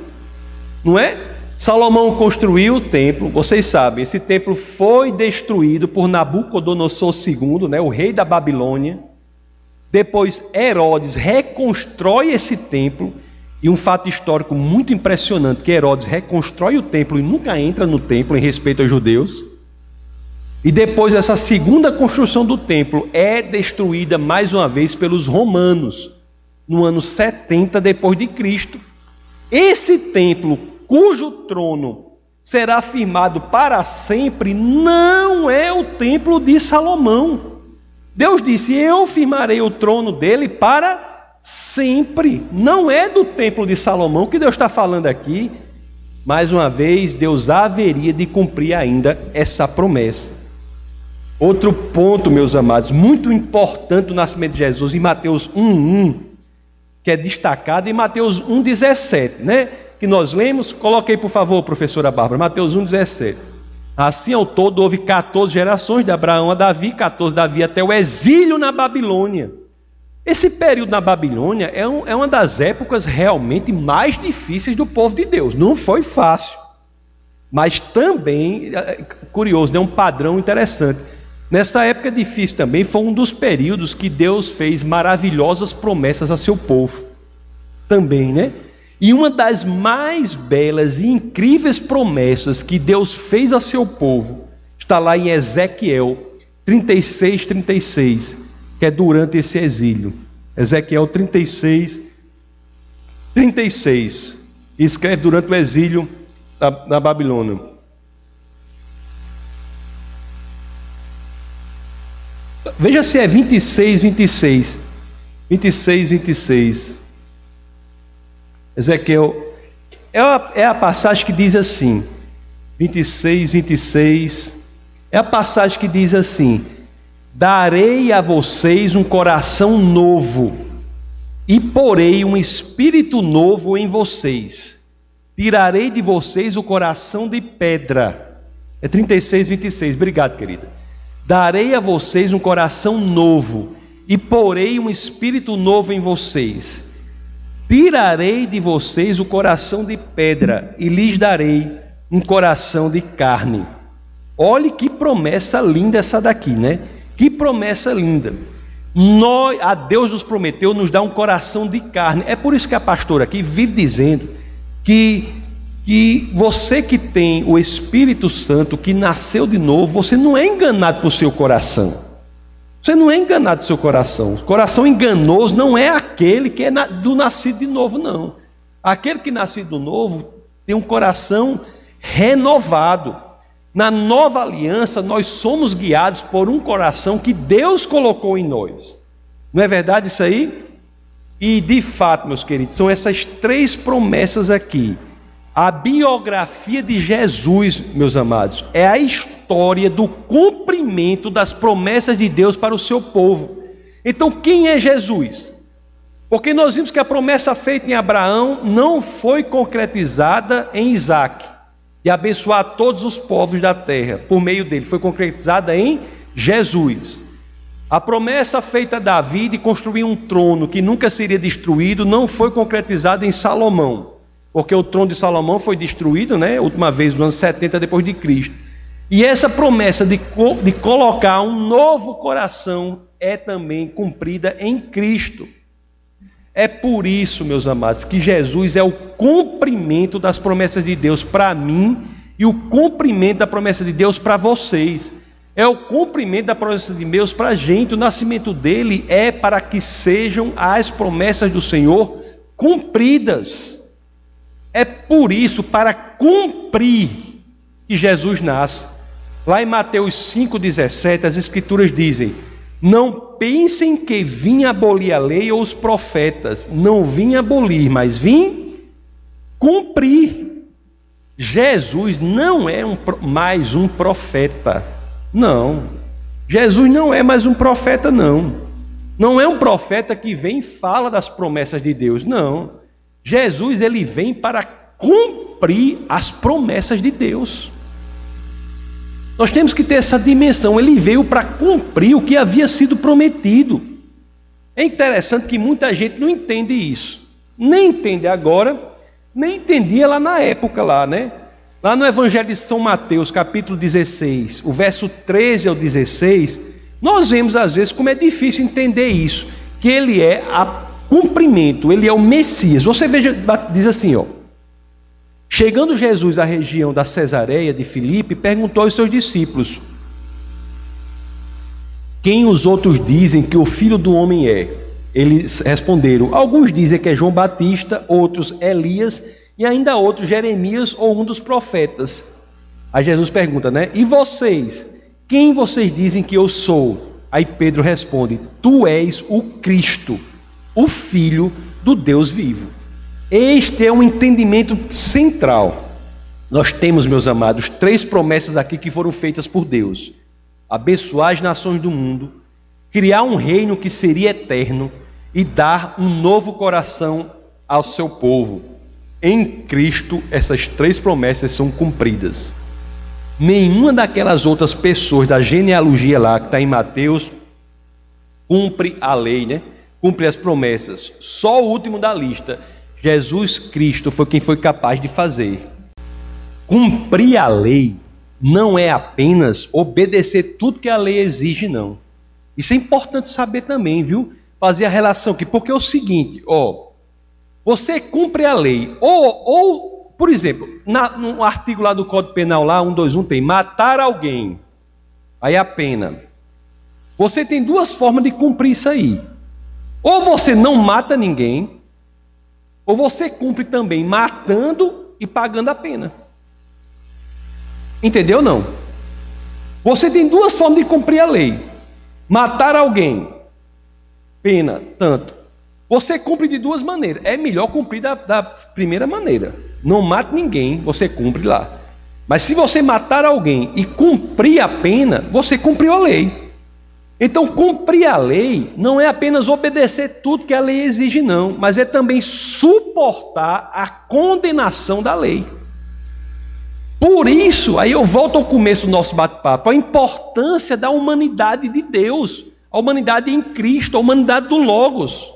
Não 0.84 0.98
é? 0.98 1.16
Salomão 1.58 2.14
construiu 2.16 2.76
o 2.76 2.80
templo, 2.80 3.30
vocês 3.30 3.64
sabem, 3.64 4.02
esse 4.02 4.20
templo 4.20 4.54
foi 4.54 5.10
destruído 5.10 5.88
por 5.88 6.06
Nabucodonosor 6.06 7.14
II, 7.26 7.66
né, 7.66 7.80
o 7.80 7.88
rei 7.88 8.12
da 8.12 8.26
Babilônia. 8.26 8.98
Depois 9.90 10.42
Herodes 10.54 11.14
reconstrói 11.14 12.32
esse 12.32 12.58
templo, 12.58 13.14
e 13.62 13.68
um 13.68 13.76
fato 13.76 14.08
histórico 14.08 14.54
muito 14.54 14.92
impressionante, 14.92 15.62
que 15.62 15.72
Herodes 15.72 16.06
reconstrói 16.06 16.76
o 16.76 16.82
templo 16.82 17.18
e 17.18 17.22
nunca 17.22 17.58
entra 17.58 17.86
no 17.86 17.98
templo 17.98 18.36
em 18.36 18.40
respeito 18.40 18.82
aos 18.82 18.90
judeus. 18.90 19.44
E 20.64 20.72
depois 20.72 21.14
essa 21.14 21.36
segunda 21.36 21.92
construção 21.92 22.44
do 22.44 22.58
templo 22.58 23.08
é 23.12 23.40
destruída 23.40 24.18
mais 24.18 24.52
uma 24.52 24.68
vez 24.68 24.94
pelos 24.94 25.26
romanos 25.26 26.10
no 26.66 26.84
ano 26.84 27.00
70 27.00 27.80
depois 27.80 28.18
de 28.18 28.26
Cristo. 28.26 28.80
Esse 29.50 29.98
templo, 29.98 30.58
cujo 30.86 31.30
trono 31.30 32.06
será 32.42 32.82
firmado 32.82 33.40
para 33.40 33.84
sempre, 33.84 34.52
não 34.52 35.48
é 35.48 35.72
o 35.72 35.84
templo 35.84 36.40
de 36.40 36.58
Salomão. 36.58 37.58
Deus 38.14 38.42
disse: 38.42 38.74
"Eu 38.74 39.06
firmarei 39.06 39.60
o 39.60 39.70
trono 39.70 40.10
dele 40.10 40.48
para 40.48 41.15
sempre". 41.46 42.42
Não 42.50 42.90
é 42.90 43.08
do 43.08 43.24
templo 43.24 43.64
de 43.64 43.76
Salomão 43.76 44.26
que 44.26 44.38
Deus 44.38 44.54
está 44.54 44.68
falando 44.68 45.06
aqui. 45.06 45.50
Mais 46.24 46.52
uma 46.52 46.68
vez, 46.68 47.14
Deus 47.14 47.48
haveria 47.48 48.12
de 48.12 48.26
cumprir 48.26 48.74
ainda 48.74 49.16
essa 49.32 49.68
promessa. 49.68 50.34
Outro 51.38 51.72
ponto, 51.72 52.30
meus 52.30 52.56
amados, 52.56 52.90
muito 52.90 53.30
importante 53.30 54.06
do 54.06 54.14
nascimento 54.14 54.52
de 54.52 54.58
Jesus 54.58 54.92
em 54.92 54.98
Mateus 54.98 55.48
1:1, 55.54 56.14
que 57.04 57.12
é 57.12 57.16
destacado 57.16 57.88
em 57.88 57.92
Mateus 57.92 58.40
1:17, 58.40 59.44
né? 59.44 59.68
Que 60.00 60.06
nós 60.08 60.32
lemos, 60.32 60.72
coloquei 60.72 61.16
por 61.16 61.30
favor, 61.30 61.62
professora 61.62 62.10
Bárbara, 62.10 62.38
Mateus 62.38 62.74
1:17. 62.74 63.36
Assim 63.96 64.32
ao 64.32 64.44
todo 64.44 64.82
houve 64.82 64.98
14 64.98 65.52
gerações 65.52 66.04
de 66.04 66.10
Abraão 66.10 66.50
a 66.50 66.54
Davi, 66.54 66.90
14 66.90 67.34
Davi 67.34 67.62
até 67.62 67.84
o 67.84 67.92
exílio 67.92 68.58
na 68.58 68.72
Babilônia. 68.72 69.52
Esse 70.26 70.50
período 70.50 70.90
na 70.90 71.00
Babilônia 71.00 71.70
é, 71.72 71.86
um, 71.86 72.04
é 72.04 72.14
uma 72.14 72.26
das 72.26 72.58
épocas 72.58 73.04
realmente 73.04 73.72
mais 73.72 74.18
difíceis 74.18 74.74
do 74.74 74.84
povo 74.84 75.14
de 75.14 75.24
Deus. 75.24 75.54
Não 75.54 75.76
foi 75.76 76.02
fácil. 76.02 76.58
Mas 77.50 77.78
também, 77.78 78.72
é, 78.74 79.04
curioso, 79.30 79.76
é 79.76 79.78
um 79.78 79.86
padrão 79.86 80.36
interessante. 80.36 80.98
Nessa 81.48 81.84
época 81.84 82.10
difícil 82.10 82.56
também 82.56 82.82
foi 82.82 83.02
um 83.02 83.12
dos 83.12 83.32
períodos 83.32 83.94
que 83.94 84.08
Deus 84.08 84.50
fez 84.50 84.82
maravilhosas 84.82 85.72
promessas 85.72 86.28
a 86.28 86.36
seu 86.36 86.56
povo. 86.56 87.04
Também, 87.88 88.32
né? 88.32 88.50
E 89.00 89.14
uma 89.14 89.30
das 89.30 89.64
mais 89.64 90.34
belas 90.34 90.98
e 90.98 91.06
incríveis 91.06 91.78
promessas 91.78 92.64
que 92.64 92.80
Deus 92.80 93.14
fez 93.14 93.52
a 93.52 93.60
seu 93.60 93.86
povo 93.86 94.48
está 94.76 94.98
lá 94.98 95.16
em 95.16 95.28
Ezequiel 95.28 96.18
36, 96.64 97.46
36, 97.46 98.36
que 98.78 98.86
é 98.86 98.90
durante 98.90 99.38
esse 99.38 99.58
exílio. 99.58 100.12
Ezequiel 100.56 101.06
36, 101.06 102.00
36. 103.34 104.36
Escreve 104.78 105.22
durante 105.22 105.50
o 105.50 105.54
exílio 105.54 106.08
da, 106.58 106.70
da 106.70 107.00
Babilônia. 107.00 107.58
Veja 112.78 113.02
se 113.02 113.18
é 113.18 113.26
26, 113.26 114.02
26. 114.02 114.78
26, 115.48 116.10
26. 116.10 117.00
Ezequiel. 118.76 119.54
É 120.12 120.20
a, 120.20 120.52
é 120.54 120.64
a 120.66 120.74
passagem 120.74 121.24
que 121.24 121.32
diz 121.32 121.54
assim. 121.54 122.04
26, 122.78 123.50
26. 123.50 124.56
É 125.10 125.18
a 125.18 125.24
passagem 125.24 125.78
que 125.78 125.88
diz 125.88 126.14
assim: 126.14 126.64
Darei 127.38 128.12
a 128.12 128.22
vocês 128.22 128.94
um 128.94 129.04
coração 129.04 129.76
novo, 129.76 130.56
e 131.46 131.60
porei 131.60 132.24
um 132.24 132.34
espírito 132.34 133.20
novo 133.20 133.76
em 133.76 133.86
vocês. 133.86 134.80
Tirarei 135.36 135.90
de 135.90 136.00
vocês 136.00 136.56
o 136.56 136.62
coração 136.62 137.28
de 137.28 137.42
pedra. 137.42 138.40
É 138.80 138.88
36, 138.88 139.48
26. 139.48 139.96
Obrigado, 139.96 140.38
querida. 140.38 140.66
Darei 141.26 141.74
a 141.74 141.78
vocês 141.78 142.32
um 142.32 142.38
coração 142.38 142.98
novo 142.98 143.76
e 144.08 144.16
porei 144.16 144.80
um 144.80 144.88
espírito 144.88 145.58
novo 145.58 145.92
em 145.92 146.00
vocês. 146.00 146.82
Tirarei 147.68 148.46
de 148.46 148.60
vocês 148.60 149.20
o 149.20 149.26
coração 149.26 149.84
de 149.84 149.98
pedra 149.98 150.74
e 150.78 150.88
lhes 150.88 151.18
darei 151.18 151.70
um 152.10 152.18
coração 152.18 152.90
de 152.90 153.02
carne. 153.02 153.66
Olhe 154.38 154.70
que 154.70 154.88
promessa 154.88 155.60
linda 155.60 155.98
essa 155.98 156.18
daqui, 156.18 156.52
né? 156.52 156.78
Que 157.16 157.30
promessa 157.30 157.92
linda. 157.92 158.34
Nós, 158.94 159.58
a 159.60 159.74
Deus 159.74 160.12
nos 160.12 160.22
prometeu 160.22 160.72
nos 160.72 160.90
dar 160.90 161.02
um 161.02 161.10
coração 161.10 161.66
de 161.66 161.80
carne. 161.80 162.24
É 162.26 162.34
por 162.34 162.54
isso 162.54 162.68
que 162.68 162.74
a 162.74 162.80
pastora 162.80 163.24
aqui 163.24 163.42
vive 163.42 163.72
dizendo 163.72 164.28
que 164.82 165.28
que 165.86 166.28
você 166.34 166.82
que 166.82 166.98
tem 166.98 167.44
o 167.44 167.56
Espírito 167.56 168.28
Santo, 168.28 168.76
que 168.76 168.92
nasceu 168.92 169.46
de 169.46 169.56
novo, 169.56 170.02
você 170.02 170.16
não 170.16 170.36
é 170.36 170.44
enganado 170.44 171.00
por 171.00 171.12
seu 171.12 171.30
coração. 171.30 171.98
Você 172.82 172.96
não 172.96 173.08
é 173.08 173.16
enganado 173.16 173.60
do 173.60 173.66
seu 173.66 173.78
coração. 173.78 174.34
O 174.34 174.42
coração 174.42 174.84
enganoso 174.84 175.54
não 175.54 175.78
é 175.78 175.88
aquele 175.88 176.50
que 176.50 176.64
é 176.64 176.70
do 176.70 177.14
nascido 177.14 177.60
de 177.60 177.68
novo, 177.68 177.98
não. 177.98 178.34
Aquele 178.82 179.20
que 179.20 179.30
nascido 179.30 179.78
de 179.78 179.84
novo 179.84 180.34
tem 180.66 180.74
um 180.74 180.82
coração 180.82 181.60
renovado. 182.00 183.16
Na 183.76 183.92
nova 183.92 184.42
aliança, 184.42 185.00
nós 185.00 185.28
somos 185.28 185.72
guiados 185.72 186.22
por 186.22 186.48
um 186.48 186.58
coração 186.58 187.16
que 187.18 187.32
Deus 187.32 187.86
colocou 187.86 188.36
em 188.36 188.48
nós. 188.48 188.98
Não 189.54 189.62
é 189.62 189.68
verdade 189.68 190.08
isso 190.08 190.22
aí? 190.22 190.64
E 191.40 191.60
de 191.60 191.80
fato, 191.80 192.26
meus 192.26 192.42
queridos, 192.42 192.74
são 192.74 192.90
essas 192.90 193.24
três 193.24 193.76
promessas 193.76 194.50
aqui 194.50 194.96
a 195.56 195.70
biografia 195.70 196.82
de 196.82 196.98
Jesus, 196.98 197.82
meus 197.94 198.14
amados, 198.14 198.62
é 198.74 198.86
a 198.86 198.98
história 198.98 199.88
do 199.88 200.06
cumprimento 200.06 201.30
das 201.30 201.54
promessas 201.54 202.18
de 202.18 202.28
Deus 202.28 202.58
para 202.58 202.74
o 202.74 202.78
seu 202.78 203.00
povo. 203.00 203.62
Então, 204.04 204.30
quem 204.30 204.68
é 204.68 204.78
Jesus? 204.78 205.50
Porque 206.28 206.52
nós 206.52 206.74
vimos 206.74 206.90
que 206.90 206.98
a 206.98 207.04
promessa 207.06 207.54
feita 207.54 207.90
em 207.90 207.94
Abraão 207.94 208.60
não 208.64 209.00
foi 209.00 209.42
concretizada 209.42 210.68
em 210.74 210.90
Isaac, 210.90 211.46
e 212.06 212.10
abençoar 212.10 212.76
todos 212.76 213.04
os 213.04 213.18
povos 213.18 213.60
da 213.60 213.74
terra 213.74 214.18
por 214.28 214.40
meio 214.40 214.64
dele, 214.64 214.86
foi 214.86 214.98
concretizada 214.98 215.76
em 215.76 216.00
Jesus. 216.34 217.22
A 217.90 218.00
promessa 218.00 218.62
feita 218.62 218.96
a 218.96 219.00
Davi 219.00 219.48
de 219.48 219.58
construir 219.58 220.04
um 220.04 220.16
trono 220.16 220.66
que 220.66 220.80
nunca 220.80 221.10
seria 221.10 221.38
destruído 221.38 222.06
não 222.06 222.26
foi 222.26 222.50
concretizada 222.50 223.26
em 223.26 223.32
Salomão 223.32 224.16
porque 224.56 224.74
o 224.74 224.82
trono 224.82 225.08
de 225.08 225.14
Salomão 225.14 225.58
foi 225.58 225.76
destruído, 225.76 226.38
né, 226.38 226.58
última 226.58 226.90
vez 226.90 227.12
no 227.12 227.24
ano 227.24 227.32
70 227.32 227.78
depois 227.78 228.02
de 228.02 228.14
Cristo. 228.14 228.54
E 229.10 229.22
essa 229.22 229.50
promessa 229.50 230.06
de, 230.06 230.18
de 230.62 230.72
colocar 230.72 231.42
um 231.42 231.68
novo 231.68 232.14
coração 232.14 233.02
é 233.20 233.36
também 233.36 233.86
cumprida 233.86 234.56
em 234.58 234.80
Cristo. 234.80 235.46
É 236.58 236.66
por 236.66 237.06
isso, 237.06 237.44
meus 237.44 237.66
amados, 237.66 238.02
que 238.02 238.18
Jesus 238.18 238.76
é 238.76 238.82
o 238.82 238.90
cumprimento 238.90 240.18
das 240.18 240.38
promessas 240.38 240.82
de 240.82 240.96
Deus 240.96 241.22
para 241.22 241.54
mim 241.54 241.98
e 242.38 242.46
o 242.46 242.54
cumprimento 242.54 243.40
da 243.40 243.46
promessa 243.46 243.84
de 243.84 243.92
Deus 243.92 244.18
para 244.18 244.38
vocês. 244.38 245.12
É 245.54 245.66
o 245.66 245.76
cumprimento 245.76 246.46
da 246.46 246.54
promessa 246.54 246.94
de 246.94 247.04
Deus 247.04 247.34
para 247.34 247.48
a 247.48 247.54
gente. 247.54 247.92
O 247.92 247.98
nascimento 247.98 248.54
dele 248.54 249.04
é 249.06 249.30
para 249.30 249.60
que 249.60 249.82
sejam 249.82 250.54
as 250.56 250.90
promessas 250.90 251.52
do 251.52 251.60
Senhor 251.60 252.24
cumpridas. 252.56 253.78
É 254.72 254.82
por 254.82 255.32
isso, 255.32 255.62
para 255.62 255.92
cumprir, 255.92 257.10
que 257.86 257.94
Jesus 257.94 258.40
nasce. 258.40 258.88
Lá 259.46 259.62
em 259.62 259.66
Mateus 259.66 260.14
5,17, 260.34 261.24
as 261.24 261.36
Escrituras 261.36 261.92
dizem: 261.92 262.34
Não 262.86 263.10
pensem 263.10 263.96
que 263.96 264.22
vim 264.22 264.62
abolir 264.62 265.12
a 265.12 265.18
lei 265.18 265.50
ou 265.50 265.60
os 265.60 265.74
profetas. 265.74 266.70
Não 266.72 267.04
vim 267.04 267.34
abolir, 267.34 267.90
mas 267.90 268.16
vim 268.16 268.76
cumprir. 269.58 270.68
Jesus 271.36 272.20
não 272.20 272.68
é 272.68 272.86
um, 272.86 272.96
mais 273.22 273.74
um 273.74 273.88
profeta. 273.88 274.84
Não. 275.34 275.82
Jesus 276.48 276.88
não 276.88 277.12
é 277.12 277.24
mais 277.24 277.44
um 277.44 277.54
profeta, 277.54 278.12
não. 278.12 278.52
Não 279.18 279.40
é 279.40 279.48
um 279.48 279.58
profeta 279.58 280.14
que 280.14 280.32
vem 280.36 280.60
e 280.60 280.62
fala 280.62 281.10
das 281.10 281.28
promessas 281.28 281.82
de 281.82 281.92
Deus. 281.92 282.22
Não. 282.22 282.70
Jesus, 283.24 283.80
ele 283.80 284.04
vem 284.04 284.32
para 284.32 284.62
cumprir 284.62 285.98
as 286.08 286.30
promessas 286.30 287.02
de 287.02 287.10
Deus. 287.10 287.72
Nós 289.38 289.50
temos 289.50 289.74
que 289.74 289.84
ter 289.84 289.96
essa 289.96 290.18
dimensão. 290.18 290.78
Ele 290.78 290.98
veio 290.98 291.22
para 291.24 291.44
cumprir 291.44 292.14
o 292.14 292.22
que 292.22 292.36
havia 292.36 292.66
sido 292.66 292.96
prometido. 292.96 293.82
É 294.74 294.84
interessante 294.84 295.46
que 295.46 295.58
muita 295.58 295.92
gente 295.94 296.18
não 296.18 296.28
entende 296.28 296.74
isso. 296.74 297.26
Nem 297.56 297.88
entende 297.88 298.26
agora, 298.26 298.78
nem 299.34 299.56
entendia 299.56 300.06
lá 300.06 300.20
na 300.20 300.40
época 300.40 300.82
lá, 300.82 301.06
né? 301.06 301.32
Lá 301.82 301.94
no 301.94 302.04
Evangelho 302.04 302.48
de 302.48 302.56
São 302.56 302.78
Mateus, 302.78 303.30
capítulo 303.30 303.78
16, 303.78 304.62
o 304.64 304.72
verso 304.72 305.08
13 305.08 305.68
ao 305.68 305.74
16, 305.74 306.58
nós 307.00 307.30
vemos 307.30 307.54
às 307.54 307.74
vezes 307.74 307.92
como 307.92 308.08
é 308.08 308.14
difícil 308.14 308.64
entender 308.64 309.06
isso, 309.06 309.46
que 309.80 309.88
ele 309.88 310.20
é 310.20 310.42
a 310.50 310.66
cumprimento, 311.08 311.92
ele 311.92 312.08
é 312.08 312.12
o 312.12 312.18
Messias. 312.18 312.84
Você 312.84 313.06
veja, 313.06 313.34
diz 313.72 313.86
assim, 313.86 314.16
ó: 314.16 314.24
Chegando 315.48 315.96
Jesus 315.96 316.38
à 316.38 316.44
região 316.44 316.92
da 316.92 317.04
Cesareia 317.04 317.72
de 317.72 317.84
Filipe, 317.84 318.34
perguntou 318.34 318.82
aos 318.82 318.94
seus 318.94 319.10
discípulos: 319.10 319.80
Quem 322.22 322.46
os 322.46 322.66
outros 322.66 323.04
dizem 323.04 323.42
que 323.42 323.56
o 323.56 323.64
filho 323.64 323.96
do 323.96 324.14
homem 324.14 324.48
é? 324.48 324.68
Eles 325.14 325.60
responderam: 325.60 326.34
Alguns 326.34 326.72
dizem 326.72 326.98
que 326.98 327.08
é 327.08 327.16
João 327.16 327.32
Batista, 327.32 328.04
outros 328.08 328.54
Elias 328.60 329.22
e 329.56 329.64
ainda 329.64 329.96
outros 329.96 330.28
Jeremias 330.28 330.94
ou 330.98 331.18
um 331.18 331.24
dos 331.24 331.40
profetas. 331.40 332.24
Aí 332.92 333.04
Jesus 333.04 333.30
pergunta, 333.30 333.70
né? 333.70 333.90
E 333.94 334.04
vocês? 334.04 334.86
Quem 335.28 335.54
vocês 335.54 335.94
dizem 335.94 336.22
que 336.22 336.36
eu 336.36 336.48
sou? 336.48 337.20
Aí 337.30 337.44
Pedro 337.44 337.82
responde: 337.82 338.38
Tu 338.60 338.86
és 338.86 339.24
o 339.28 339.42
Cristo, 339.42 340.18
o 340.74 340.86
Filho 340.86 341.52
do 341.82 341.94
Deus 341.94 342.30
vivo. 342.30 342.75
Este 343.30 343.84
é 343.84 343.92
um 343.92 344.04
entendimento 344.04 344.78
central. 344.94 345.90
Nós 346.48 346.70
temos, 346.72 347.08
meus 347.08 347.26
amados, 347.26 347.68
três 347.68 348.04
promessas 348.04 348.56
aqui 348.56 348.78
que 348.78 348.88
foram 348.88 349.10
feitas 349.10 349.48
por 349.48 349.64
Deus: 349.64 350.12
abençoar 350.70 351.32
as 351.32 351.40
nações 351.40 351.82
do 351.82 351.90
mundo, 351.90 352.32
criar 352.92 353.24
um 353.24 353.34
reino 353.34 353.76
que 353.76 353.90
seria 353.90 354.30
eterno 354.30 354.92
e 355.34 355.42
dar 355.42 355.96
um 355.98 356.08
novo 356.08 356.52
coração 356.52 357.32
ao 357.66 357.82
seu 357.82 358.08
povo. 358.08 358.62
Em 359.20 359.44
Cristo, 359.44 360.22
essas 360.30 360.68
três 360.68 361.00
promessas 361.00 361.50
são 361.50 361.68
cumpridas. 361.68 362.54
Nenhuma 363.40 363.92
daquelas 363.92 364.46
outras 364.46 364.72
pessoas 364.72 365.26
da 365.26 365.40
genealogia 365.40 366.18
lá, 366.18 366.38
que 366.38 366.46
está 366.46 366.60
em 366.60 366.66
Mateus, 366.66 367.32
cumpre 368.46 368.96
a 369.00 369.14
lei, 369.14 369.44
né? 369.44 369.62
Cumpre 370.00 370.28
as 370.28 370.36
promessas. 370.36 371.12
Só 371.18 371.60
o 371.60 371.68
último 371.68 371.98
da 371.98 372.14
lista 372.14 372.60
Jesus 373.06 373.60
Cristo 373.60 374.10
foi 374.10 374.26
quem 374.26 374.40
foi 374.40 374.56
capaz 374.56 375.00
de 375.00 375.06
fazer. 375.06 375.64
Cumprir 376.66 377.36
a 377.36 377.46
lei 377.46 377.94
não 378.40 378.76
é 378.76 378.90
apenas 378.90 379.68
obedecer 379.72 380.56
tudo 380.58 380.80
que 380.80 380.88
a 380.88 380.96
lei 380.96 381.18
exige, 381.18 381.68
não. 381.68 381.98
Isso 382.56 382.72
é 382.72 382.76
importante 382.76 383.28
saber 383.28 383.60
também, 383.62 384.02
viu? 384.02 384.32
Fazer 384.58 384.86
a 384.86 384.88
relação 384.88 385.34
aqui, 385.34 385.46
porque 385.46 385.70
é 385.70 385.74
o 385.74 385.80
seguinte, 385.80 386.42
ó, 386.48 386.88
você 387.64 388.00
cumpre 388.00 388.44
a 388.44 388.54
lei, 388.54 388.96
ou, 389.00 389.24
ou 389.44 390.12
por 390.18 390.28
exemplo, 390.28 390.68
na, 390.84 391.10
no 391.10 391.44
artigo 391.44 391.82
lá 391.82 391.94
do 391.94 392.04
Código 392.04 392.34
Penal, 392.34 392.64
lá, 392.64 392.82
121, 392.82 393.22
tem 393.22 393.40
matar 393.40 394.00
alguém, 394.00 394.58
aí 395.40 395.56
a 395.56 395.64
pena. 395.64 396.22
Você 397.16 397.44
tem 397.44 397.62
duas 397.62 397.94
formas 397.94 398.24
de 398.24 398.32
cumprir 398.32 398.72
isso 398.72 398.88
aí. 398.88 399.20
Ou 400.02 400.24
você 400.24 400.56
não 400.56 400.74
mata 400.74 401.16
ninguém, 401.16 401.75
ou 402.86 402.96
você 402.96 403.28
cumpre 403.28 403.64
também 403.64 404.04
matando 404.04 405.06
e 405.18 405.26
pagando 405.26 405.68
a 405.68 405.74
pena. 405.74 406.12
Entendeu 408.00 408.40
não? 408.40 408.64
Você 409.82 410.08
tem 410.08 410.28
duas 410.28 410.56
formas 410.56 410.78
de 410.78 410.84
cumprir 410.84 411.18
a 411.18 411.26
lei: 411.26 411.58
matar 412.28 412.76
alguém, 412.76 413.28
pena, 414.42 414.80
tanto. 414.98 415.34
Você 415.88 416.18
cumpre 416.18 416.48
de 416.48 416.58
duas 416.58 416.82
maneiras. 416.82 417.22
É 417.24 417.36
melhor 417.36 417.68
cumprir 417.68 418.00
da, 418.00 418.14
da 418.14 418.42
primeira 418.42 419.06
maneira. 419.06 419.54
Não 419.84 420.02
mate 420.02 420.34
ninguém, 420.34 420.78
você 420.80 421.08
cumpre 421.08 421.42
lá. 421.42 421.70
Mas 422.26 422.42
se 422.42 422.54
você 422.54 422.82
matar 422.82 423.24
alguém 423.24 423.72
e 423.76 423.84
cumprir 423.84 424.60
a 424.60 424.68
pena, 424.68 425.24
você 425.30 425.56
cumpriu 425.56 425.92
a 425.92 425.98
lei. 425.98 426.45
Então, 427.18 427.46
cumprir 427.46 428.06
a 428.06 428.16
lei 428.18 428.74
não 428.76 429.00
é 429.00 429.06
apenas 429.06 429.48
obedecer 429.48 430.20
tudo 430.22 430.44
que 430.44 430.52
a 430.52 430.60
lei 430.60 430.82
exige, 430.82 431.22
não, 431.22 431.56
mas 431.58 431.78
é 431.78 431.84
também 431.84 432.20
suportar 432.20 433.70
a 433.72 433.88
condenação 433.88 435.02
da 435.02 435.14
lei. 435.14 435.46
Por 437.00 437.28
isso, 437.28 437.78
aí 437.78 437.92
eu 437.92 438.04
volto 438.04 438.36
ao 438.36 438.44
começo 438.44 438.86
do 438.86 438.92
nosso 438.92 439.14
bate-papo, 439.14 439.70
a 439.70 439.74
importância 439.74 440.76
da 440.76 440.90
humanidade 440.90 441.68
de 441.68 441.82
Deus, 441.82 442.44
a 442.70 442.78
humanidade 442.78 443.30
em 443.30 443.40
Cristo, 443.40 443.96
a 443.96 444.00
humanidade 444.00 444.48
do 444.48 444.56
Logos. 444.56 445.32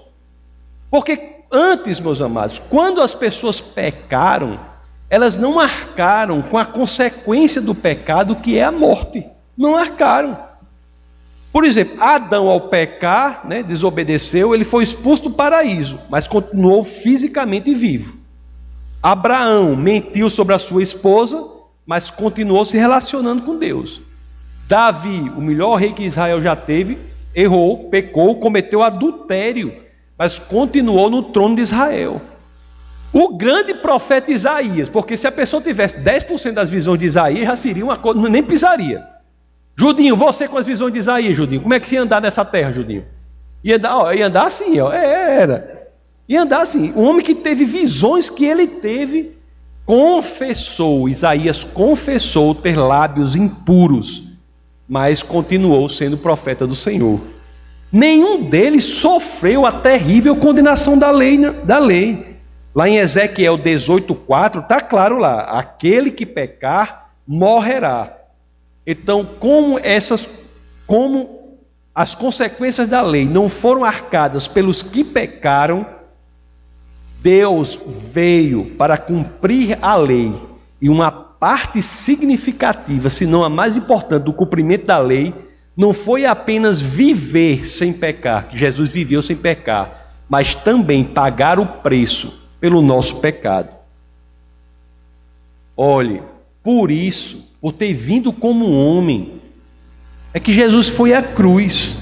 Porque 0.90 1.44
antes, 1.50 2.00
meus 2.00 2.20
amados, 2.20 2.58
quando 2.58 3.00
as 3.00 3.14
pessoas 3.14 3.60
pecaram, 3.60 4.60
elas 5.08 5.36
não 5.36 5.58
arcaram 5.58 6.42
com 6.42 6.58
a 6.58 6.64
consequência 6.64 7.60
do 7.60 7.74
pecado, 7.74 8.36
que 8.36 8.58
é 8.58 8.64
a 8.64 8.72
morte. 8.72 9.26
Não 9.56 9.76
arcaram. 9.76 10.49
Por 11.52 11.64
exemplo, 11.64 12.00
Adão, 12.00 12.48
ao 12.48 12.60
pecar, 12.62 13.46
né, 13.46 13.62
desobedeceu, 13.62 14.54
ele 14.54 14.64
foi 14.64 14.84
expulso 14.84 15.24
do 15.24 15.30
paraíso, 15.30 15.98
mas 16.08 16.28
continuou 16.28 16.84
fisicamente 16.84 17.74
vivo. 17.74 18.18
Abraão 19.02 19.74
mentiu 19.74 20.30
sobre 20.30 20.54
a 20.54 20.58
sua 20.58 20.82
esposa, 20.82 21.44
mas 21.84 22.10
continuou 22.10 22.64
se 22.64 22.76
relacionando 22.76 23.42
com 23.42 23.56
Deus. 23.56 24.00
Davi, 24.68 25.32
o 25.36 25.40
melhor 25.40 25.74
rei 25.76 25.92
que 25.92 26.04
Israel 26.04 26.40
já 26.40 26.54
teve, 26.54 26.98
errou, 27.34 27.88
pecou, 27.88 28.36
cometeu 28.36 28.82
adultério, 28.82 29.74
mas 30.16 30.38
continuou 30.38 31.10
no 31.10 31.24
trono 31.24 31.56
de 31.56 31.62
Israel. 31.62 32.20
O 33.12 33.36
grande 33.36 33.74
profeta 33.74 34.30
Isaías, 34.30 34.88
porque 34.88 35.16
se 35.16 35.26
a 35.26 35.32
pessoa 35.32 35.60
tivesse 35.60 35.96
10% 35.96 36.52
das 36.52 36.70
visões 36.70 37.00
de 37.00 37.06
Isaías, 37.06 37.44
já 37.44 37.56
seria 37.56 37.84
uma 37.84 37.96
coisa, 37.96 38.20
nem 38.28 38.42
pisaria. 38.42 39.04
Judinho, 39.80 40.14
você 40.14 40.46
com 40.46 40.58
as 40.58 40.66
visões 40.66 40.92
de 40.92 40.98
Isaías, 40.98 41.34
Judinho, 41.34 41.62
como 41.62 41.72
é 41.72 41.80
que 41.80 41.88
você 41.88 41.94
ia 41.94 42.02
andar 42.02 42.20
nessa 42.20 42.44
terra, 42.44 42.70
Judinho? 42.70 43.02
Ia 43.64 43.76
andar, 43.76 43.96
ó, 43.96 44.12
ia 44.12 44.26
andar 44.26 44.42
assim, 44.42 44.78
ó, 44.78 44.92
é, 44.92 45.40
era. 45.40 45.88
Ia 46.28 46.42
andar 46.42 46.60
assim. 46.60 46.92
O 46.94 47.00
homem 47.00 47.24
que 47.24 47.34
teve 47.34 47.64
visões 47.64 48.28
que 48.28 48.44
ele 48.44 48.66
teve, 48.66 49.38
confessou, 49.86 51.08
Isaías 51.08 51.64
confessou 51.64 52.54
ter 52.54 52.76
lábios 52.76 53.34
impuros, 53.34 54.22
mas 54.86 55.22
continuou 55.22 55.88
sendo 55.88 56.18
profeta 56.18 56.66
do 56.66 56.74
Senhor. 56.74 57.18
Nenhum 57.90 58.50
deles 58.50 58.84
sofreu 58.84 59.64
a 59.64 59.72
terrível 59.72 60.36
condenação 60.36 60.98
da 60.98 61.10
lei, 61.10 61.38
né, 61.38 61.54
da 61.64 61.78
lei. 61.78 62.36
Lá 62.74 62.86
em 62.86 62.98
Ezequiel 62.98 63.56
18:4 63.56 64.60
está 64.60 64.82
claro 64.82 65.16
lá: 65.16 65.44
aquele 65.44 66.10
que 66.10 66.26
pecar 66.26 67.12
morrerá. 67.26 68.19
Então, 68.86 69.24
como 69.24 69.78
essas 69.78 70.26
como 70.86 71.58
as 71.94 72.14
consequências 72.14 72.88
da 72.88 73.02
lei 73.02 73.24
não 73.24 73.48
foram 73.48 73.84
arcadas 73.84 74.48
pelos 74.48 74.82
que 74.82 75.04
pecaram, 75.04 75.86
Deus 77.22 77.78
veio 77.86 78.74
para 78.76 78.96
cumprir 78.96 79.78
a 79.82 79.94
lei. 79.94 80.34
E 80.80 80.88
uma 80.88 81.10
parte 81.10 81.82
significativa, 81.82 83.10
se 83.10 83.26
não 83.26 83.44
a 83.44 83.48
mais 83.48 83.76
importante 83.76 84.24
do 84.24 84.32
cumprimento 84.32 84.86
da 84.86 84.98
lei, 84.98 85.34
não 85.76 85.92
foi 85.92 86.26
apenas 86.26 86.80
viver 86.80 87.66
sem 87.66 87.92
pecar, 87.92 88.48
que 88.48 88.56
Jesus 88.56 88.90
viveu 88.90 89.22
sem 89.22 89.36
pecar, 89.36 90.14
mas 90.28 90.54
também 90.54 91.04
pagar 91.04 91.58
o 91.58 91.66
preço 91.66 92.40
pelo 92.60 92.82
nosso 92.82 93.16
pecado. 93.16 93.68
Olhe, 95.76 96.22
por 96.62 96.90
isso, 96.90 97.44
por 97.60 97.72
ter 97.72 97.92
vindo 97.92 98.32
como 98.32 98.70
homem, 98.72 99.40
é 100.32 100.40
que 100.40 100.52
Jesus 100.52 100.88
foi 100.88 101.12
à 101.12 101.22
cruz. 101.22 101.96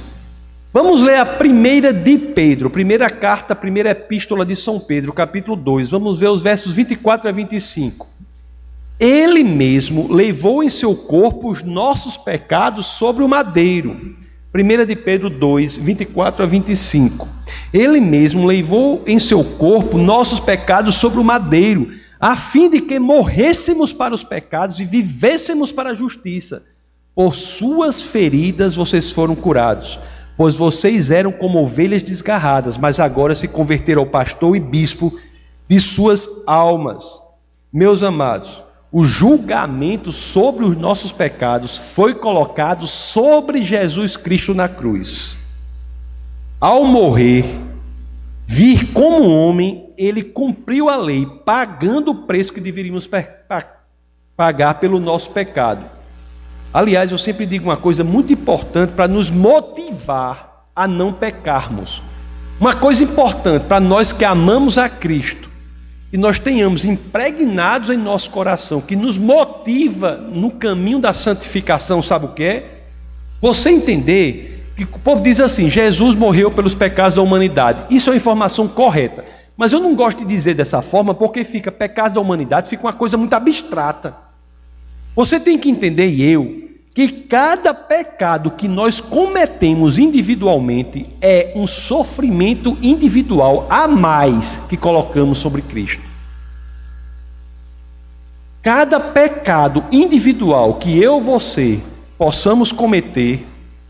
Vamos 0.73 1.03
ler 1.03 1.17
a 1.17 1.27
primeira 1.27 1.93
de 1.93 2.17
Pedro, 2.19 2.71
primeira 2.71 3.11
carta, 3.11 3.55
primeira 3.55 3.91
epístola 3.91 4.45
de 4.45 4.55
São 4.55 4.79
Pedro, 4.79 5.13
capítulo 5.13 5.57
2. 5.57 5.91
Vamos 5.91 6.21
ver 6.21 6.29
os 6.29 6.43
versos 6.43 6.73
24 6.73 7.29
a 7.29 7.33
25. 7.33 8.07
Ele 9.01 9.43
mesmo 9.43 10.13
levou 10.13 10.63
em 10.63 10.69
seu 10.69 10.95
corpo 10.95 11.51
os 11.51 11.63
nossos 11.63 12.17
pecados 12.17 12.87
sobre 12.87 13.25
o 13.25 13.29
madeiro, 13.29 14.17
1 14.55 14.87
de 14.87 14.97
Pedro 14.97 15.31
2, 15.31 15.77
24 15.79 16.43
a 16.43 16.47
25. 16.47 17.29
Ele 17.73 18.01
mesmo 18.01 18.45
levou 18.47 19.03
em 19.07 19.19
seu 19.19 19.43
corpo 19.45 19.99
nossos 19.99 20.41
pecados 20.41 20.97
sobre 20.97 21.21
o 21.21 21.25
madeiro, 21.25 21.91
a 22.21 22.35
fim 22.35 22.69
de 22.69 22.81
que 22.81 22.99
morrêssemos 22.99 23.93
para 23.93 24.15
os 24.15 24.25
pecados 24.25 24.81
e 24.81 24.85
vivêssemos 24.85 25.71
para 25.71 25.91
a 25.91 25.95
justiça. 25.95 26.63
Por 27.15 27.35
suas 27.35 28.03
feridas 28.03 28.77
vocês 28.77 29.11
foram 29.11 29.35
curados, 29.35 29.99
pois 30.37 30.55
vocês 30.57 31.11
eram 31.11 31.33
como 31.33 31.63
ovelhas 31.63 32.03
desgarradas, 32.03 32.77
mas 32.77 33.01
agora 33.01 33.35
se 33.35 33.47
converteram 33.47 34.03
ao 34.03 34.09
pastor 34.09 34.57
e 34.57 34.61
bispo 34.61 35.19
de 35.69 35.81
suas 35.81 36.29
almas. 36.47 37.05
Meus 37.73 38.03
amados, 38.03 38.63
o 38.91 39.05
julgamento 39.05 40.11
sobre 40.11 40.65
os 40.65 40.77
nossos 40.77 41.13
pecados 41.13 41.77
foi 41.77 42.15
colocado 42.15 42.87
sobre 42.87 43.63
Jesus 43.63 44.17
Cristo 44.17 44.55
na 44.55 44.69
cruz. 44.69 45.37
Ao 46.61 46.85
morrer, 46.85 47.45
vir 48.51 48.93
como 48.95 49.29
homem, 49.29 49.91
ele 49.99 50.23
cumpriu 50.23 50.89
a 50.89 50.97
lei, 50.97 51.27
pagando 51.45 52.13
o 52.13 52.23
preço 52.27 52.51
que 52.51 52.63
deveríamos 52.63 53.07
pagar 54.35 54.75
pelo 54.81 54.99
nosso 54.99 55.31
pecado. 55.31 55.85
Aliás, 56.73 57.13
eu 57.13 57.19
sempre 57.19 57.45
digo 57.45 57.67
uma 57.69 57.77
coisa 57.77 58.03
muito 58.03 58.33
importante 58.33 58.95
para 58.95 59.07
nos 59.07 59.31
motivar 59.31 60.65
a 60.75 60.89
não 60.89 61.13
pecarmos. 61.13 62.01
Uma 62.59 62.75
coisa 62.75 63.05
importante 63.05 63.67
para 63.67 63.81
nós 63.81 64.13
que 64.13 64.25
amamos 64.25 64.79
a 64.79 64.89
Cristo 64.89 65.49
que 66.11 66.17
nós 66.17 66.39
tenhamos 66.39 66.87
impregnados 66.87 67.91
em 67.91 67.97
nosso 67.97 68.31
coração, 68.31 68.81
que 68.81 68.97
nos 68.97 69.19
motiva 69.19 70.17
no 70.17 70.51
caminho 70.51 70.99
da 70.99 71.13
santificação, 71.13 72.01
sabe 72.01 72.25
o 72.25 72.29
que 72.29 72.43
é? 72.43 72.81
Você 73.43 73.69
entender 73.69 74.58
que 74.87 74.97
o 74.97 75.01
povo 75.01 75.23
diz 75.23 75.41
assim: 75.41 75.69
Jesus 75.69 76.15
morreu 76.15 76.51
pelos 76.51 76.75
pecados 76.75 77.15
da 77.15 77.23
humanidade. 77.23 77.83
Isso 77.91 78.11
é 78.11 78.13
uma 78.13 78.17
informação 78.17 78.69
correta. 78.69 79.25
Mas 79.57 79.73
eu 79.73 79.81
não 79.81 79.95
gosto 79.95 80.19
de 80.19 80.25
dizer 80.25 80.55
dessa 80.55 80.81
forma 80.83 81.13
porque 81.13 81.43
fica 81.43 81.73
pecados 81.73 82.13
da 82.15 82.21
humanidade, 82.21 82.71
fica 82.71 82.85
uma 82.85 82.93
coisa 82.93 83.17
muito 83.17 83.35
abstrata. 83.35 84.15
Você 85.17 85.41
tem 85.41 85.59
que 85.59 85.69
entender, 85.69 86.09
e 86.09 86.31
eu, 86.31 86.69
que 86.95 87.09
cada 87.09 87.75
pecado 87.75 88.53
que 88.53 88.69
nós 88.69 89.01
cometemos 89.01 89.99
individualmente 89.99 91.07
é 91.21 91.53
um 91.57 91.67
sofrimento 91.67 92.79
individual 92.81 93.67
a 93.69 93.89
mais 93.89 94.61
que 94.69 94.77
colocamos 94.77 95.39
sobre 95.39 95.61
Cristo. 95.61 96.03
Cada 98.63 99.01
pecado 99.01 99.85
individual 99.91 100.75
que 100.75 101.03
eu, 101.03 101.21
você, 101.21 101.81
possamos 102.17 102.71
cometer 102.71 103.45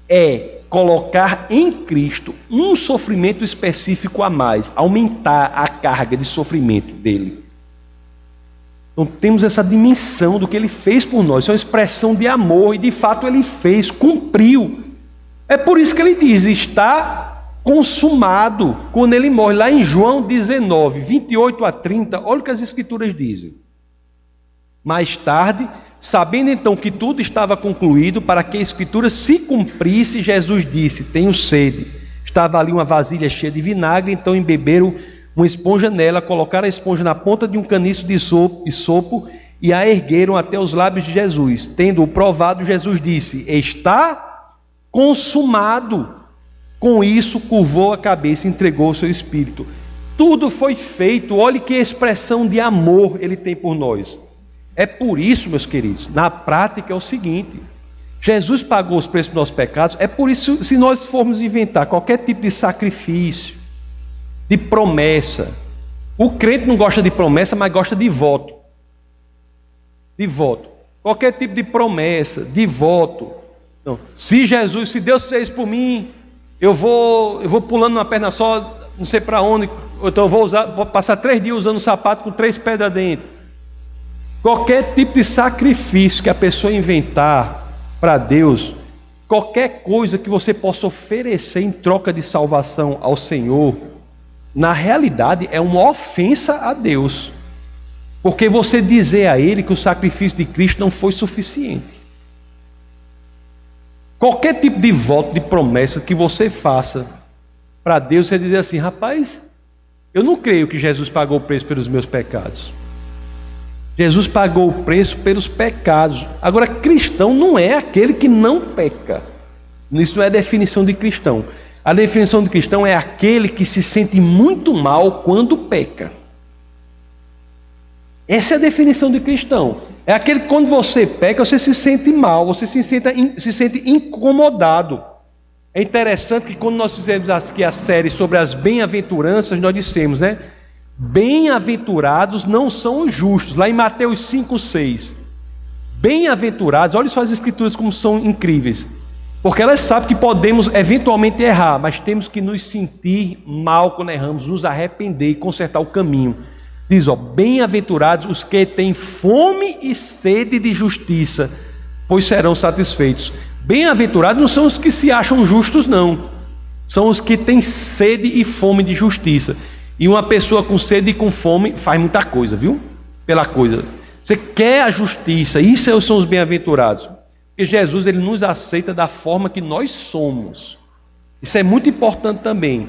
é 0.09 0.58
colocar 0.69 1.47
em 1.49 1.73
Cristo 1.73 2.35
um 2.51 2.75
sofrimento 2.75 3.45
específico 3.45 4.23
a 4.23 4.31
mais, 4.31 4.71
aumentar 4.77 5.53
a 5.55 5.69
carga 5.69 6.17
de 6.17 6.25
sofrimento 6.25 6.93
dele. 6.93 7.45
Então 8.93 9.07
temos 9.07 9.45
essa 9.45 9.63
dimensão 9.63 10.39
do 10.39 10.49
que 10.49 10.57
ele 10.57 10.69
fez 10.69 11.05
por 11.05 11.23
nós, 11.23 11.45
isso 11.45 11.51
é 11.51 11.53
uma 11.53 11.57
expressão 11.57 12.15
de 12.15 12.27
amor, 12.27 12.75
e 12.75 12.79
de 12.79 12.91
fato 12.91 13.27
ele 13.27 13.43
fez, 13.43 13.91
cumpriu. 13.91 14.81
É 15.49 15.57
por 15.57 15.79
isso 15.79 15.95
que 15.95 16.03
ele 16.03 16.17
diz: 16.17 16.45
está 16.45 17.53
consumado, 17.63 18.77
quando 18.93 19.15
ele 19.15 19.31
morre, 19.31 19.55
lá 19.55 19.71
em 19.71 19.83
João 19.83 20.23
19, 20.23 21.01
28 21.01 21.65
a 21.65 21.73
30, 21.73 22.21
olha 22.25 22.41
o 22.41 22.43
que 22.43 22.51
as 22.51 22.61
Escrituras 22.61 23.15
dizem. 23.15 23.55
Mais 24.83 25.17
tarde, 25.17 25.69
sabendo 26.01 26.51
então 26.51 26.77
que 26.77 26.91
tudo 26.91 27.21
estava 27.21 27.57
concluído, 27.57 28.21
para 28.23 28.43
que 28.43 28.59
a 28.59 28.61
Escritura 28.61 29.11
se 29.11 29.39
cumprisse, 29.39 30.23
Jesus 30.23 30.65
disse: 30.65 31.05
Tenho 31.05 31.33
sede. 31.35 31.87
Estava 32.25 32.59
ali 32.59 32.73
uma 32.73 32.85
vasilha 32.85 33.29
cheia 33.29 33.51
de 33.51 33.61
vinagre, 33.61 34.13
então 34.13 34.37
embeberam 34.37 34.95
uma 35.35 35.47
esponja 35.47 35.89
nela, 35.89 36.21
colocaram 36.21 36.67
a 36.67 36.69
esponja 36.69 37.03
na 37.03 37.15
ponta 37.15 37.49
de 37.49 37.57
um 37.57 37.63
caniço 37.63 38.05
de 38.07 38.19
sopo, 38.19 39.29
e 39.61 39.73
a 39.73 39.89
ergueram 39.89 40.37
até 40.37 40.59
os 40.59 40.73
lábios 40.73 41.05
de 41.07 41.13
Jesus. 41.13 41.67
Tendo-o 41.67 42.07
provado, 42.07 42.65
Jesus 42.65 43.01
disse: 43.01 43.45
Está 43.49 44.53
consumado. 44.91 46.17
Com 46.79 47.03
isso, 47.03 47.41
curvou 47.41 47.93
a 47.93 47.99
cabeça 47.99 48.47
e 48.47 48.51
entregou 48.51 48.91
o 48.91 48.95
seu 48.95 49.11
espírito. 49.11 49.67
Tudo 50.17 50.49
foi 50.49 50.77
feito, 50.77 51.37
olhe 51.37 51.59
que 51.59 51.75
expressão 51.75 52.47
de 52.47 52.61
amor 52.61 53.19
ele 53.21 53.35
tem 53.37 53.57
por 53.57 53.75
nós. 53.75 54.17
É 54.79 54.87
por 54.87 55.19
isso, 55.19 55.51
meus 55.51 55.67
queridos, 55.67 56.09
na 56.15 56.31
prática 56.31 56.93
é 56.93 56.97
o 56.97 57.01
seguinte: 57.01 57.61
Jesus 58.21 58.63
pagou 58.63 58.97
os 58.97 59.09
preços 59.09 59.27
dos 59.27 59.35
nossos 59.35 59.55
pecados, 59.55 59.97
é 59.99 60.07
por 60.07 60.31
isso, 60.31 60.63
se 60.63 60.77
nós 60.77 61.05
formos 61.05 61.41
inventar 61.41 61.87
qualquer 61.87 62.19
tipo 62.19 62.43
de 62.43 62.51
sacrifício, 62.53 63.57
de 64.49 64.57
promessa. 64.57 65.53
O 66.17 66.31
crente 66.31 66.65
não 66.65 66.77
gosta 66.77 67.03
de 67.03 67.11
promessa, 67.11 67.57
mas 67.57 67.73
gosta 67.73 67.97
de 67.97 68.09
voto. 68.09 68.55
De 70.17 70.29
voto. 70.29 70.69
Qualquer 71.03 71.33
tipo 71.33 71.57
de 71.57 71.65
promessa, 71.65 72.45
de 72.45 72.65
voto. 72.65 73.33
Então, 73.83 73.99
se 74.15 74.47
Jesus, 74.47 74.91
se 74.91 75.01
Deus 75.01 75.27
fez 75.27 75.51
por 75.51 75.67
mim, 75.67 76.13
eu 76.61 76.73
vou, 76.73 77.43
eu 77.43 77.49
vou 77.49 77.61
pulando 77.61 77.97
uma 77.97 78.05
perna 78.05 78.31
só, 78.31 78.79
não 78.97 79.05
sei 79.05 79.21
para 79.21 79.43
onde, 79.43 79.69
então 80.05 80.25
eu 80.25 80.29
vou 80.29 80.45
usar, 80.45 80.67
vou 80.67 80.87
passar 80.87 81.17
três 81.17 81.43
dias 81.43 81.57
usando 81.57 81.79
um 81.79 81.81
sapato 81.81 82.23
com 82.23 82.31
três 82.31 82.57
pedras 82.57 82.93
dentro. 82.93 83.38
Qualquer 84.43 84.95
tipo 84.95 85.15
de 85.15 85.25
sacrifício 85.25 86.23
que 86.23 86.31
a 86.31 86.35
pessoa 86.35 86.73
inventar 86.73 87.67
para 88.01 88.17
Deus, 88.17 88.75
qualquer 89.27 89.83
coisa 89.83 90.17
que 90.17 90.31
você 90.31 90.55
possa 90.55 90.87
oferecer 90.87 91.61
em 91.61 91.73
troca 91.73 92.13
de 92.13 92.23
salvação 92.23 92.99
ao 93.01 93.17
Senhor, 93.17 93.77
na 94.55 94.73
realidade 94.73 95.49
é 95.51 95.61
uma 95.61 95.91
ofensa 95.91 96.59
a 96.59 96.73
Deus. 96.73 97.31
Porque 98.23 98.49
você 98.49 98.81
dizer 98.81 99.27
a 99.27 99.39
Ele 99.39 99.63
que 99.63 99.73
o 99.73 99.77
sacrifício 99.77 100.37
de 100.37 100.45
Cristo 100.45 100.81
não 100.81 100.91
foi 100.91 101.13
suficiente. 101.13 101.99
Qualquer 104.19 104.55
tipo 104.55 104.81
de 104.81 104.91
voto, 104.91 105.33
de 105.33 105.41
promessa 105.41 106.01
que 106.01 106.15
você 106.15 106.51
faça 106.51 107.07
para 107.85 107.99
Deus, 107.99 108.27
você 108.27 108.39
dizer 108.39 108.57
assim: 108.57 108.79
rapaz, 108.79 109.41
eu 110.13 110.25
não 110.25 110.37
creio 110.37 110.67
que 110.67 110.79
Jesus 110.79 111.09
pagou 111.09 111.39
o 111.39 111.41
preço 111.41 111.67
pelos 111.67 111.87
meus 111.87 112.05
pecados. 112.05 112.73
Jesus 113.99 114.29
pagou 114.29 114.69
o 114.69 114.85
preço 114.85 115.17
pelos 115.17 115.49
pecados. 115.49 116.25
Agora, 116.41 116.69
cristão 116.69 117.35
não 117.35 117.59
é 117.59 117.75
aquele 117.75 118.15
que 118.15 118.29
não 118.29 118.61
peca. 118.61 119.21
Isso 119.91 120.17
não 120.17 120.25
é 120.25 120.31
definição 120.31 120.85
de 120.85 120.95
cristão. 120.95 121.45
A 121.85 121.93
definição 121.93 122.41
de 122.41 122.49
cristão 122.49 122.87
é 122.87 122.95
aquele 122.95 123.49
que 123.49 123.65
se 123.65 123.83
sente 123.83 124.21
muito 124.21 124.73
mal 124.73 125.23
quando 125.25 125.57
peca. 125.57 126.13
Essa 128.29 128.55
é 128.55 128.57
a 128.57 128.61
definição 128.61 129.11
de 129.11 129.19
cristão. 129.19 129.81
É 130.07 130.13
aquele 130.13 130.41
que 130.41 130.47
quando 130.47 130.69
você 130.69 131.05
peca, 131.05 131.45
você 131.45 131.59
se 131.59 131.75
sente 131.75 132.13
mal, 132.13 132.47
você 132.47 132.69
se 132.69 132.85
sente, 132.85 133.09
se 133.41 133.53
sente 133.53 133.83
incomodado. 133.85 135.03
É 135.75 135.83
interessante 135.83 136.47
que 136.47 136.55
quando 136.55 136.77
nós 136.77 136.95
fizemos 136.95 137.29
aqui 137.29 137.65
a 137.65 137.73
série 137.73 138.11
sobre 138.11 138.39
as 138.39 138.55
bem-aventuranças, 138.55 139.59
nós 139.59 139.75
dissemos, 139.75 140.21
né? 140.21 140.39
Bem-aventurados 141.01 142.45
não 142.45 142.69
são 142.69 143.03
os 143.03 143.15
justos. 143.15 143.57
Lá 143.57 143.69
em 143.69 143.73
Mateus 143.73 144.19
5, 144.27 144.59
6. 144.59 145.15
Bem-aventurados, 146.01 146.97
olha 146.97 147.09
só 147.09 147.23
as 147.23 147.31
escrituras 147.31 147.77
como 147.77 147.93
são 147.93 148.19
incríveis. 148.19 148.85
Porque 149.41 149.63
elas 149.63 149.79
sabem 149.79 150.09
que 150.09 150.15
podemos 150.17 150.67
eventualmente 150.75 151.41
errar, 151.41 151.79
mas 151.79 152.01
temos 152.01 152.27
que 152.27 152.41
nos 152.41 152.63
sentir 152.63 153.39
mal 153.47 153.93
quando 153.93 154.11
erramos, 154.11 154.49
nos 154.49 154.65
arrepender 154.65 155.31
e 155.31 155.35
consertar 155.37 155.79
o 155.79 155.87
caminho. 155.87 156.37
Diz, 156.91 157.07
ó, 157.07 157.15
bem-aventurados 157.15 158.27
os 158.29 158.43
que 158.43 158.67
têm 158.67 158.93
fome 158.93 159.79
e 159.81 159.95
sede 159.95 160.59
de 160.59 160.73
justiça, 160.73 161.49
pois 162.09 162.25
serão 162.25 162.57
satisfeitos. 162.57 163.33
Bem-aventurados 163.61 164.41
não 164.41 164.49
são 164.49 164.67
os 164.67 164.79
que 164.79 164.91
se 164.91 165.13
acham 165.13 165.45
justos, 165.45 165.87
não. 165.87 166.19
São 166.89 167.07
os 167.07 167.21
que 167.21 167.37
têm 167.37 167.61
sede 167.61 168.27
e 168.27 168.43
fome 168.43 168.83
de 168.83 168.95
justiça. 168.95 169.57
E 169.99 170.07
uma 170.07 170.23
pessoa 170.23 170.63
com 170.63 170.79
sede 170.79 171.11
e 171.11 171.15
com 171.15 171.31
fome 171.31 171.75
faz 171.77 171.99
muita 171.99 172.23
coisa, 172.25 172.57
viu? 172.57 172.81
Pela 173.27 173.45
coisa. 173.45 173.85
Você 174.23 174.37
quer 174.37 174.83
a 174.83 174.91
justiça, 174.91 175.61
isso 175.61 176.01
são 176.01 176.17
os 176.17 176.25
bem-aventurados. 176.25 177.09
Porque 177.49 177.65
Jesus 177.65 178.07
ele 178.07 178.19
nos 178.19 178.43
aceita 178.43 178.95
da 178.95 179.09
forma 179.09 179.51
que 179.51 179.61
nós 179.61 179.91
somos. 179.91 180.79
Isso 181.43 181.59
é 181.59 181.63
muito 181.63 181.89
importante 181.89 182.41
também. 182.41 182.89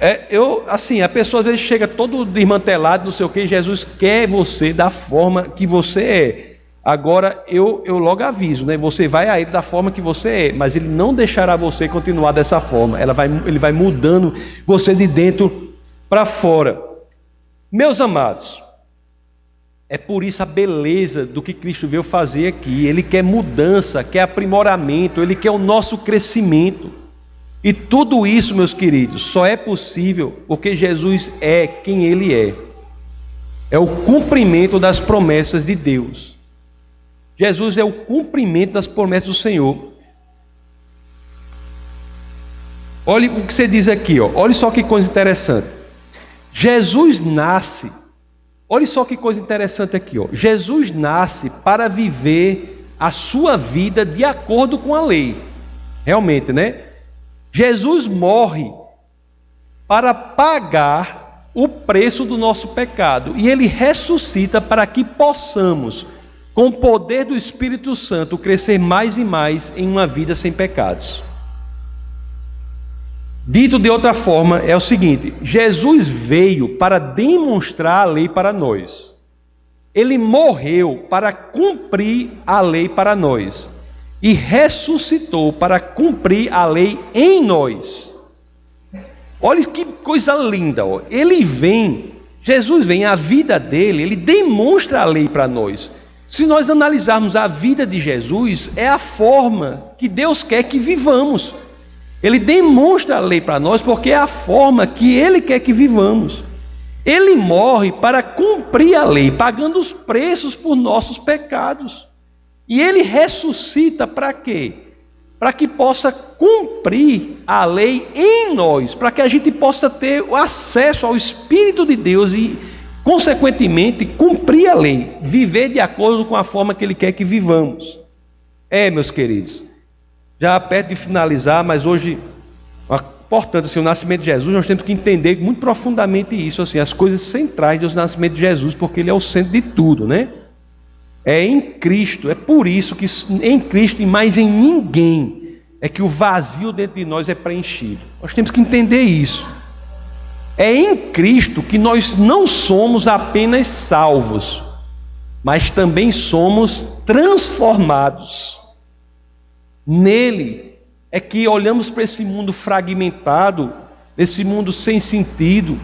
É, 0.00 0.22
eu, 0.30 0.64
assim, 0.68 1.02
a 1.02 1.08
pessoa 1.08 1.40
às 1.40 1.46
vezes 1.46 1.60
chega 1.60 1.86
todo 1.86 2.24
desmantelado, 2.24 3.04
não 3.04 3.12
sei 3.12 3.24
o 3.24 3.28
que, 3.28 3.46
Jesus 3.46 3.86
quer 3.98 4.26
você 4.26 4.72
da 4.72 4.90
forma 4.90 5.44
que 5.44 5.66
você 5.66 6.02
é. 6.02 6.56
Agora 6.84 7.44
eu, 7.46 7.82
eu 7.84 7.98
logo 7.98 8.24
aviso, 8.24 8.64
né? 8.64 8.76
Você 8.76 9.06
vai 9.06 9.28
a 9.28 9.38
ele 9.38 9.50
da 9.50 9.62
forma 9.62 9.90
que 9.90 10.00
você 10.00 10.28
é, 10.48 10.52
mas 10.52 10.74
ele 10.74 10.88
não 10.88 11.12
deixará 11.12 11.54
você 11.54 11.86
continuar 11.86 12.32
dessa 12.32 12.60
forma. 12.60 12.98
Ela 12.98 13.12
vai, 13.12 13.30
ele 13.44 13.58
vai 13.58 13.72
mudando 13.72 14.34
você 14.66 14.94
de 14.94 15.06
dentro 15.06 15.67
para 16.08 16.24
fora. 16.24 16.82
Meus 17.70 18.00
amados, 18.00 18.62
é 19.88 19.96
por 19.96 20.22
isso 20.22 20.42
a 20.42 20.46
beleza 20.46 21.24
do 21.24 21.42
que 21.42 21.54
Cristo 21.54 21.88
veio 21.88 22.02
fazer 22.02 22.48
aqui. 22.48 22.86
Ele 22.86 23.02
quer 23.02 23.22
mudança, 23.22 24.04
quer 24.04 24.20
aprimoramento, 24.20 25.22
ele 25.22 25.34
quer 25.34 25.50
o 25.50 25.58
nosso 25.58 25.98
crescimento. 25.98 26.90
E 27.62 27.72
tudo 27.72 28.26
isso, 28.26 28.54
meus 28.54 28.72
queridos, 28.72 29.22
só 29.22 29.44
é 29.44 29.56
possível 29.56 30.42
porque 30.46 30.76
Jesus 30.76 31.32
é 31.40 31.66
quem 31.66 32.04
Ele 32.04 32.32
é. 32.32 32.54
É 33.70 33.78
o 33.78 33.86
cumprimento 33.86 34.78
das 34.78 35.00
promessas 35.00 35.66
de 35.66 35.74
Deus. 35.74 36.36
Jesus 37.36 37.78
é 37.78 37.84
o 37.84 37.92
cumprimento 37.92 38.72
das 38.72 38.86
promessas 38.86 39.28
do 39.28 39.34
Senhor. 39.34 39.92
Olhe 43.04 43.28
o 43.28 43.46
que 43.46 43.54
você 43.54 43.66
diz 43.66 43.88
aqui, 43.88 44.20
ó. 44.20 44.30
olha 44.34 44.52
só 44.52 44.70
que 44.70 44.82
coisa 44.82 45.08
interessante. 45.08 45.77
Jesus 46.60 47.20
nasce, 47.20 47.88
olha 48.68 48.84
só 48.84 49.04
que 49.04 49.16
coisa 49.16 49.38
interessante 49.38 49.94
aqui, 49.94 50.18
ó. 50.18 50.26
Jesus 50.32 50.90
nasce 50.90 51.50
para 51.50 51.86
viver 51.86 52.84
a 52.98 53.12
sua 53.12 53.56
vida 53.56 54.04
de 54.04 54.24
acordo 54.24 54.76
com 54.76 54.92
a 54.92 55.00
lei. 55.00 55.40
Realmente, 56.04 56.52
né? 56.52 56.82
Jesus 57.52 58.08
morre 58.08 58.72
para 59.86 60.12
pagar 60.12 61.48
o 61.54 61.68
preço 61.68 62.24
do 62.24 62.36
nosso 62.36 62.66
pecado 62.66 63.34
e 63.36 63.48
ele 63.48 63.68
ressuscita 63.68 64.60
para 64.60 64.84
que 64.84 65.04
possamos, 65.04 66.08
com 66.56 66.66
o 66.66 66.72
poder 66.72 67.24
do 67.24 67.36
Espírito 67.36 67.94
Santo, 67.94 68.36
crescer 68.36 68.80
mais 68.80 69.16
e 69.16 69.22
mais 69.22 69.72
em 69.76 69.86
uma 69.86 70.08
vida 70.08 70.34
sem 70.34 70.50
pecados. 70.50 71.22
Dito 73.50 73.78
de 73.78 73.88
outra 73.88 74.12
forma, 74.12 74.58
é 74.58 74.76
o 74.76 74.80
seguinte: 74.80 75.32
Jesus 75.40 76.06
veio 76.06 76.76
para 76.76 76.98
demonstrar 76.98 78.02
a 78.02 78.04
lei 78.04 78.28
para 78.28 78.52
nós. 78.52 79.14
Ele 79.94 80.18
morreu 80.18 81.06
para 81.08 81.32
cumprir 81.32 82.30
a 82.46 82.60
lei 82.60 82.90
para 82.90 83.16
nós 83.16 83.70
e 84.22 84.34
ressuscitou 84.34 85.50
para 85.50 85.80
cumprir 85.80 86.52
a 86.52 86.66
lei 86.66 87.00
em 87.14 87.42
nós. 87.42 88.14
Olha 89.40 89.64
que 89.64 89.82
coisa 89.86 90.34
linda, 90.34 90.84
ó. 90.84 91.00
ele 91.08 91.42
vem, 91.42 92.12
Jesus 92.42 92.84
vem, 92.84 93.06
a 93.06 93.14
vida 93.14 93.58
dele, 93.58 94.02
ele 94.02 94.16
demonstra 94.16 95.00
a 95.00 95.06
lei 95.06 95.26
para 95.26 95.48
nós. 95.48 95.90
Se 96.28 96.44
nós 96.44 96.68
analisarmos 96.68 97.34
a 97.34 97.46
vida 97.46 97.86
de 97.86 97.98
Jesus, 97.98 98.70
é 98.76 98.86
a 98.86 98.98
forma 98.98 99.84
que 99.96 100.06
Deus 100.06 100.42
quer 100.42 100.64
que 100.64 100.78
vivamos. 100.78 101.54
Ele 102.22 102.38
demonstra 102.38 103.16
a 103.16 103.20
lei 103.20 103.40
para 103.40 103.60
nós 103.60 103.80
porque 103.80 104.10
é 104.10 104.16
a 104.16 104.26
forma 104.26 104.86
que 104.86 105.14
ele 105.14 105.40
quer 105.40 105.60
que 105.60 105.72
vivamos. 105.72 106.42
Ele 107.04 107.36
morre 107.36 107.92
para 107.92 108.22
cumprir 108.22 108.94
a 108.96 109.04
lei, 109.04 109.30
pagando 109.30 109.78
os 109.78 109.92
preços 109.92 110.54
por 110.54 110.76
nossos 110.76 111.16
pecados. 111.16 112.08
E 112.68 112.82
ele 112.82 113.02
ressuscita 113.02 114.06
para 114.06 114.32
quê? 114.32 114.72
Para 115.38 115.52
que 115.52 115.66
possa 115.68 116.10
cumprir 116.10 117.38
a 117.46 117.64
lei 117.64 118.06
em 118.14 118.54
nós, 118.54 118.94
para 118.94 119.10
que 119.10 119.22
a 119.22 119.28
gente 119.28 119.50
possa 119.50 119.88
ter 119.88 120.20
o 120.22 120.34
acesso 120.34 121.06
ao 121.06 121.16
Espírito 121.16 121.86
de 121.86 121.96
Deus 121.96 122.32
e, 122.32 122.58
consequentemente, 123.04 124.04
cumprir 124.04 124.68
a 124.68 124.74
lei, 124.74 125.16
viver 125.22 125.68
de 125.70 125.80
acordo 125.80 126.26
com 126.26 126.36
a 126.36 126.44
forma 126.44 126.74
que 126.74 126.84
ele 126.84 126.94
quer 126.94 127.12
que 127.12 127.24
vivamos. 127.24 127.98
É, 128.68 128.90
meus 128.90 129.10
queridos, 129.10 129.64
já 130.40 130.58
perto 130.60 130.88
de 130.88 130.96
finalizar, 130.96 131.64
mas 131.64 131.84
hoje, 131.84 132.18
portanto, 133.28 133.64
assim, 133.64 133.80
o 133.80 133.82
nascimento 133.82 134.20
de 134.20 134.26
Jesus, 134.26 134.54
nós 134.54 134.66
temos 134.66 134.82
que 134.82 134.92
entender 134.92 135.36
muito 135.40 135.58
profundamente 135.58 136.34
isso, 136.34 136.62
assim, 136.62 136.78
as 136.78 136.92
coisas 136.92 137.20
centrais 137.22 137.80
do 137.80 137.92
nascimento 137.94 138.34
de 138.34 138.40
Jesus, 138.40 138.74
porque 138.74 139.00
ele 139.00 139.10
é 139.10 139.14
o 139.14 139.20
centro 139.20 139.52
de 139.52 139.60
tudo, 139.60 140.06
né? 140.06 140.28
É 141.24 141.44
em 141.44 141.60
Cristo, 141.60 142.30
é 142.30 142.34
por 142.34 142.66
isso 142.66 142.94
que 142.94 143.06
em 143.42 143.60
Cristo 143.60 144.00
e 144.00 144.06
mais 144.06 144.36
em 144.36 144.48
ninguém 144.48 145.58
é 145.80 145.88
que 145.88 146.02
o 146.02 146.08
vazio 146.08 146.72
dentro 146.72 146.96
de 146.96 147.04
nós 147.04 147.28
é 147.28 147.34
preenchido. 147.34 148.00
Nós 148.22 148.32
temos 148.32 148.50
que 148.50 148.60
entender 148.60 149.02
isso. 149.02 149.46
É 150.56 150.74
em 150.74 150.96
Cristo 150.96 151.62
que 151.62 151.78
nós 151.78 152.16
não 152.16 152.46
somos 152.46 153.06
apenas 153.06 153.66
salvos, 153.66 154.62
mas 155.42 155.70
também 155.70 156.10
somos 156.10 156.82
transformados. 157.06 158.57
Nele 159.90 160.74
é 161.10 161.18
que 161.18 161.48
olhamos 161.48 161.88
para 161.88 162.02
esse 162.02 162.22
mundo 162.22 162.52
fragmentado, 162.52 163.72
esse 164.18 164.44
mundo 164.44 164.70
sem 164.70 165.00
sentido, 165.00 165.78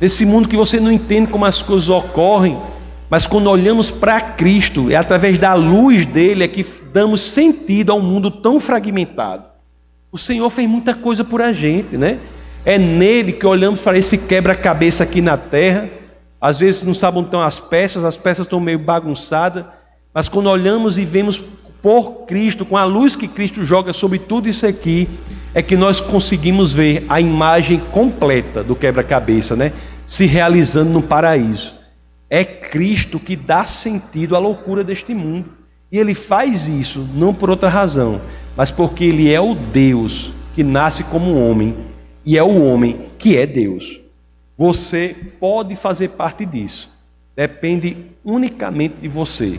esse 0.00 0.24
mundo 0.24 0.48
que 0.48 0.56
você 0.56 0.80
não 0.80 0.90
entende 0.90 1.30
como 1.30 1.44
as 1.44 1.60
coisas 1.60 1.90
ocorrem, 1.90 2.58
mas 3.10 3.26
quando 3.26 3.50
olhamos 3.50 3.90
para 3.90 4.18
Cristo, 4.18 4.90
é 4.90 4.96
através 4.96 5.36
da 5.36 5.52
luz 5.52 6.06
dele 6.06 6.42
é 6.42 6.48
que 6.48 6.64
damos 6.90 7.20
sentido 7.20 7.92
ao 7.92 8.00
mundo 8.00 8.30
tão 8.30 8.58
fragmentado. 8.58 9.44
O 10.10 10.16
Senhor 10.16 10.48
fez 10.48 10.66
muita 10.66 10.94
coisa 10.94 11.22
por 11.22 11.42
a 11.42 11.52
gente, 11.52 11.98
né? 11.98 12.18
É 12.64 12.78
nele 12.78 13.30
que 13.30 13.46
olhamos 13.46 13.80
para 13.80 13.98
esse 13.98 14.16
quebra-cabeça 14.16 15.04
aqui 15.04 15.20
na 15.20 15.36
terra. 15.36 15.90
Às 16.40 16.60
vezes 16.60 16.82
não 16.82 16.94
sabem 16.94 17.18
onde 17.18 17.28
estão 17.28 17.42
as 17.42 17.60
peças, 17.60 18.06
as 18.06 18.16
peças 18.16 18.46
estão 18.46 18.58
meio 18.58 18.78
bagunçadas, 18.78 19.66
mas 20.14 20.30
quando 20.30 20.48
olhamos 20.48 20.96
e 20.96 21.04
vemos 21.04 21.44
por 21.82 22.26
Cristo, 22.26 22.64
com 22.64 22.76
a 22.76 22.84
luz 22.84 23.16
que 23.16 23.26
Cristo 23.26 23.64
joga 23.64 23.92
sobre 23.92 24.18
tudo 24.18 24.48
isso 24.48 24.66
aqui, 24.66 25.08
é 25.54 25.62
que 25.62 25.76
nós 25.76 26.00
conseguimos 26.00 26.72
ver 26.72 27.04
a 27.08 27.20
imagem 27.20 27.78
completa 27.78 28.62
do 28.62 28.76
quebra-cabeça, 28.76 29.56
né? 29.56 29.72
Se 30.06 30.26
realizando 30.26 30.90
no 30.90 31.02
paraíso. 31.02 31.74
É 32.28 32.44
Cristo 32.44 33.18
que 33.18 33.34
dá 33.34 33.64
sentido 33.64 34.36
à 34.36 34.38
loucura 34.38 34.84
deste 34.84 35.14
mundo. 35.14 35.50
E 35.90 35.98
ele 35.98 36.14
faz 36.14 36.68
isso 36.68 37.08
não 37.14 37.34
por 37.34 37.50
outra 37.50 37.68
razão, 37.68 38.20
mas 38.56 38.70
porque 38.70 39.04
ele 39.04 39.32
é 39.32 39.40
o 39.40 39.54
Deus 39.54 40.32
que 40.54 40.62
nasce 40.62 41.02
como 41.02 41.36
homem 41.36 41.74
e 42.24 42.38
é 42.38 42.42
o 42.42 42.62
homem 42.62 43.06
que 43.18 43.36
é 43.36 43.46
Deus. 43.46 44.00
Você 44.56 45.16
pode 45.40 45.74
fazer 45.74 46.10
parte 46.10 46.44
disso. 46.44 46.90
Depende 47.34 47.96
unicamente 48.24 48.96
de 49.00 49.08
você. 49.08 49.58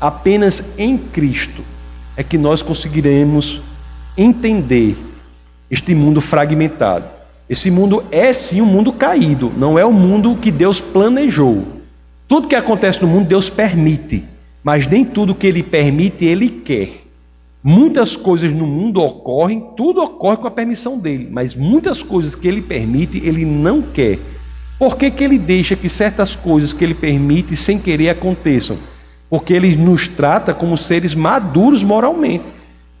Apenas 0.00 0.62
em 0.76 0.96
Cristo 0.96 1.62
é 2.16 2.22
que 2.22 2.38
nós 2.38 2.62
conseguiremos 2.62 3.60
entender 4.16 4.96
este 5.70 5.94
mundo 5.94 6.20
fragmentado. 6.20 7.06
Esse 7.48 7.70
mundo 7.70 8.04
é 8.10 8.32
sim 8.32 8.60
um 8.60 8.66
mundo 8.66 8.92
caído, 8.92 9.52
não 9.56 9.78
é 9.78 9.84
o 9.84 9.92
mundo 9.92 10.36
que 10.36 10.50
Deus 10.50 10.80
planejou. 10.80 11.64
Tudo 12.26 12.48
que 12.48 12.54
acontece 12.54 13.00
no 13.00 13.08
mundo, 13.08 13.28
Deus 13.28 13.48
permite, 13.48 14.24
mas 14.62 14.86
nem 14.86 15.04
tudo 15.04 15.34
que 15.34 15.46
Ele 15.46 15.62
permite, 15.62 16.24
Ele 16.24 16.48
quer. 16.48 17.08
Muitas 17.62 18.16
coisas 18.16 18.52
no 18.52 18.66
mundo 18.66 19.00
ocorrem, 19.00 19.64
tudo 19.76 20.00
ocorre 20.00 20.36
com 20.36 20.46
a 20.46 20.50
permissão 20.50 20.96
dele, 20.96 21.28
mas 21.30 21.54
muitas 21.56 22.02
coisas 22.02 22.36
que 22.36 22.46
ele 22.46 22.62
permite, 22.62 23.18
ele 23.18 23.44
não 23.44 23.82
quer. 23.82 24.18
Por 24.78 24.96
que, 24.96 25.10
que 25.10 25.24
ele 25.24 25.38
deixa 25.38 25.74
que 25.74 25.88
certas 25.88 26.36
coisas 26.36 26.72
que 26.72 26.84
ele 26.84 26.94
permite 26.94 27.56
sem 27.56 27.78
querer 27.78 28.10
aconteçam? 28.10 28.78
Porque 29.28 29.52
ele 29.52 29.76
nos 29.76 30.08
trata 30.08 30.54
como 30.54 30.76
seres 30.76 31.14
maduros 31.14 31.82
moralmente, 31.82 32.44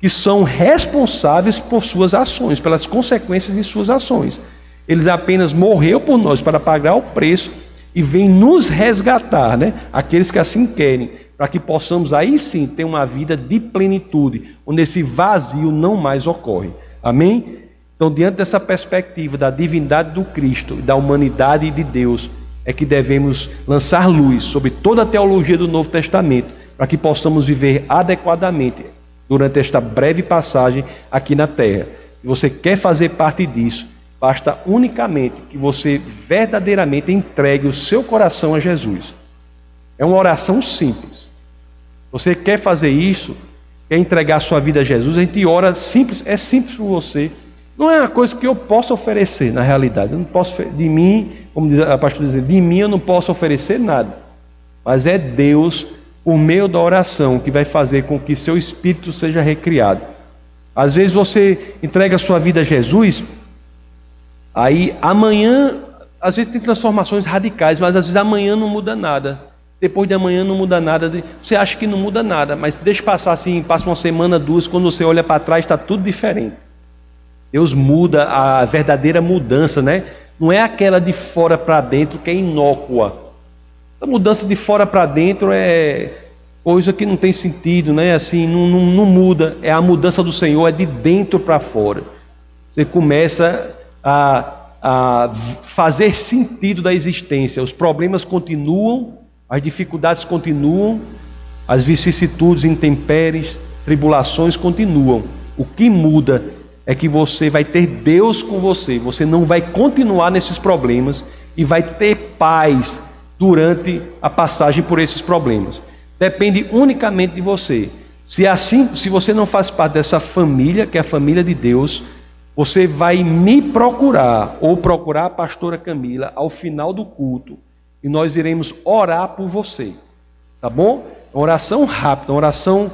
que 0.00 0.08
são 0.08 0.42
responsáveis 0.42 1.58
por 1.58 1.82
suas 1.82 2.14
ações, 2.14 2.60
pelas 2.60 2.86
consequências 2.86 3.56
de 3.56 3.64
suas 3.64 3.90
ações. 3.90 4.38
Ele 4.86 5.08
apenas 5.10 5.52
morreu 5.52 6.00
por 6.00 6.18
nós 6.18 6.40
para 6.40 6.60
pagar 6.60 6.94
o 6.94 7.02
preço 7.02 7.50
e 7.94 8.02
vem 8.02 8.28
nos 8.28 8.68
resgatar, 8.68 9.56
né? 9.56 9.74
Aqueles 9.92 10.30
que 10.30 10.38
assim 10.38 10.66
querem, 10.66 11.10
para 11.36 11.48
que 11.48 11.58
possamos 11.58 12.12
aí 12.12 12.38
sim 12.38 12.66
ter 12.66 12.84
uma 12.84 13.04
vida 13.04 13.36
de 13.36 13.58
plenitude, 13.60 14.56
onde 14.66 14.82
esse 14.82 15.02
vazio 15.02 15.70
não 15.72 15.96
mais 15.96 16.26
ocorre. 16.26 16.70
Amém? 17.02 17.58
Então, 17.96 18.12
diante 18.12 18.36
dessa 18.36 18.60
perspectiva 18.60 19.36
da 19.36 19.50
divindade 19.50 20.12
do 20.12 20.24
Cristo, 20.24 20.76
da 20.76 20.94
humanidade 20.94 21.68
de 21.70 21.82
Deus, 21.82 22.30
é 22.68 22.72
que 22.72 22.84
devemos 22.84 23.48
lançar 23.66 24.06
luz 24.06 24.44
sobre 24.44 24.70
toda 24.70 25.02
a 25.02 25.06
teologia 25.06 25.56
do 25.56 25.66
Novo 25.66 25.88
Testamento, 25.88 26.48
para 26.76 26.86
que 26.86 26.98
possamos 26.98 27.46
viver 27.46 27.84
adequadamente 27.88 28.84
durante 29.28 29.58
esta 29.58 29.80
breve 29.80 30.22
passagem 30.22 30.84
aqui 31.10 31.34
na 31.34 31.46
terra. 31.46 31.86
Se 32.20 32.26
você 32.26 32.50
quer 32.50 32.76
fazer 32.76 33.10
parte 33.10 33.46
disso, 33.46 33.86
Basta 34.20 34.58
unicamente 34.66 35.36
que 35.48 35.56
você 35.56 35.98
verdadeiramente 35.98 37.12
entregue 37.12 37.68
o 37.68 37.72
seu 37.72 38.02
coração 38.02 38.54
a 38.54 38.60
Jesus. 38.60 39.14
É 39.96 40.04
uma 40.04 40.16
oração 40.16 40.60
simples. 40.60 41.30
Você 42.10 42.34
quer 42.34 42.58
fazer 42.58 42.90
isso? 42.90 43.36
Quer 43.88 43.96
entregar 43.96 44.40
sua 44.40 44.58
vida 44.58 44.80
a 44.80 44.84
Jesus? 44.84 45.16
A 45.16 45.20
gente 45.20 45.46
ora 45.46 45.72
simples, 45.72 46.22
é 46.26 46.36
simples 46.36 46.74
para 46.74 46.84
você. 46.84 47.30
Não 47.78 47.90
é 47.90 48.00
uma 48.00 48.08
coisa 48.08 48.34
que 48.34 48.46
eu 48.46 48.56
possa 48.56 48.92
oferecer, 48.92 49.52
na 49.52 49.62
realidade. 49.62 50.12
Eu 50.12 50.18
não 50.18 50.24
posso, 50.24 50.62
de 50.64 50.88
mim, 50.88 51.32
como 51.54 51.68
diz 51.68 51.78
a 51.78 51.96
pastora 51.96 52.26
dizer, 52.26 52.42
de 52.42 52.60
mim 52.60 52.80
eu 52.80 52.88
não 52.88 52.98
posso 52.98 53.30
oferecer 53.30 53.78
nada. 53.78 54.16
Mas 54.84 55.06
é 55.06 55.16
Deus, 55.16 55.86
por 56.24 56.36
meio 56.36 56.66
da 56.66 56.80
oração, 56.80 57.38
que 57.38 57.50
vai 57.50 57.64
fazer 57.64 58.04
com 58.04 58.18
que 58.18 58.34
seu 58.34 58.58
espírito 58.58 59.12
seja 59.12 59.40
recriado. 59.40 60.00
Às 60.74 60.96
vezes 60.96 61.12
você 61.12 61.74
entrega 61.82 62.16
a 62.16 62.18
sua 62.18 62.38
vida 62.38 62.60
a 62.60 62.64
Jesus 62.64 63.22
Aí 64.58 64.92
amanhã, 65.00 65.76
às 66.20 66.34
vezes 66.34 66.50
tem 66.50 66.60
transformações 66.60 67.24
radicais, 67.24 67.78
mas 67.78 67.94
às 67.94 68.06
vezes 68.06 68.16
amanhã 68.16 68.56
não 68.56 68.68
muda 68.68 68.96
nada. 68.96 69.40
Depois 69.80 70.08
de 70.08 70.14
amanhã 70.14 70.42
não 70.42 70.56
muda 70.56 70.80
nada. 70.80 71.22
Você 71.40 71.54
acha 71.54 71.76
que 71.76 71.86
não 71.86 71.96
muda 71.96 72.24
nada, 72.24 72.56
mas 72.56 72.74
deixa 72.74 73.00
passar 73.00 73.30
assim, 73.30 73.62
passa 73.62 73.88
uma 73.88 73.94
semana, 73.94 74.36
duas, 74.36 74.66
quando 74.66 74.90
você 74.90 75.04
olha 75.04 75.22
para 75.22 75.38
trás 75.38 75.64
está 75.64 75.78
tudo 75.78 76.02
diferente. 76.02 76.56
Deus 77.52 77.72
muda 77.72 78.24
a 78.24 78.64
verdadeira 78.64 79.20
mudança, 79.20 79.80
né? 79.80 80.04
Não 80.38 80.52
é 80.52 80.60
aquela 80.60 81.00
de 81.00 81.12
fora 81.12 81.56
para 81.56 81.80
dentro 81.80 82.18
que 82.18 82.30
é 82.30 82.34
inócua. 82.34 83.32
A 84.00 84.06
mudança 84.06 84.46
de 84.46 84.54
fora 84.54 84.86
para 84.86 85.06
dentro 85.06 85.50
é 85.52 86.12
coisa 86.62 86.92
que 86.92 87.06
não 87.06 87.16
tem 87.16 87.32
sentido, 87.32 87.92
né? 87.92 88.14
Assim, 88.14 88.46
não, 88.46 88.68
não, 88.68 88.86
não 88.86 89.06
muda. 89.06 89.56
É 89.62 89.72
a 89.72 89.80
mudança 89.80 90.22
do 90.22 90.30
Senhor, 90.30 90.68
é 90.68 90.72
de 90.72 90.86
dentro 90.86 91.40
para 91.40 91.58
fora. 91.58 92.02
Você 92.72 92.84
começa 92.84 93.74
a, 94.04 94.52
a 94.82 95.30
fazer 95.62 96.14
sentido 96.14 96.82
da 96.82 96.92
existência. 96.92 97.62
Os 97.62 97.72
problemas 97.72 98.24
continuam, 98.24 99.14
as 99.48 99.62
dificuldades 99.62 100.24
continuam, 100.24 101.00
as 101.66 101.84
vicissitudes, 101.84 102.64
intempéries, 102.64 103.58
tribulações 103.84 104.56
continuam. 104.56 105.24
O 105.56 105.64
que 105.64 105.90
muda 105.90 106.44
é 106.88 106.94
que 106.94 107.06
você 107.06 107.50
vai 107.50 107.66
ter 107.66 107.86
Deus 107.86 108.42
com 108.42 108.58
você. 108.60 108.98
Você 108.98 109.26
não 109.26 109.44
vai 109.44 109.60
continuar 109.60 110.30
nesses 110.30 110.58
problemas 110.58 111.22
e 111.54 111.62
vai 111.62 111.82
ter 111.82 112.16
paz 112.38 112.98
durante 113.38 114.00
a 114.22 114.30
passagem 114.30 114.82
por 114.82 114.98
esses 114.98 115.20
problemas. 115.20 115.82
Depende 116.18 116.66
unicamente 116.72 117.34
de 117.34 117.42
você. 117.42 117.90
Se 118.26 118.46
é 118.46 118.48
assim, 118.48 118.96
se 118.96 119.10
você 119.10 119.34
não 119.34 119.44
faz 119.44 119.70
parte 119.70 119.92
dessa 119.92 120.18
família, 120.18 120.86
que 120.86 120.96
é 120.96 121.02
a 121.02 121.04
família 121.04 121.44
de 121.44 121.52
Deus, 121.52 122.02
você 122.56 122.86
vai 122.86 123.22
me 123.22 123.60
procurar 123.60 124.56
ou 124.58 124.74
procurar 124.74 125.26
a 125.26 125.30
pastora 125.30 125.76
Camila 125.76 126.32
ao 126.34 126.48
final 126.48 126.94
do 126.94 127.04
culto 127.04 127.58
e 128.02 128.08
nós 128.08 128.34
iremos 128.34 128.74
orar 128.82 129.28
por 129.28 129.46
você. 129.46 129.92
Tá 130.58 130.70
bom? 130.70 131.06
Uma 131.34 131.42
oração 131.42 131.84
rápida, 131.84 132.32
uma 132.32 132.38
oração 132.38 132.90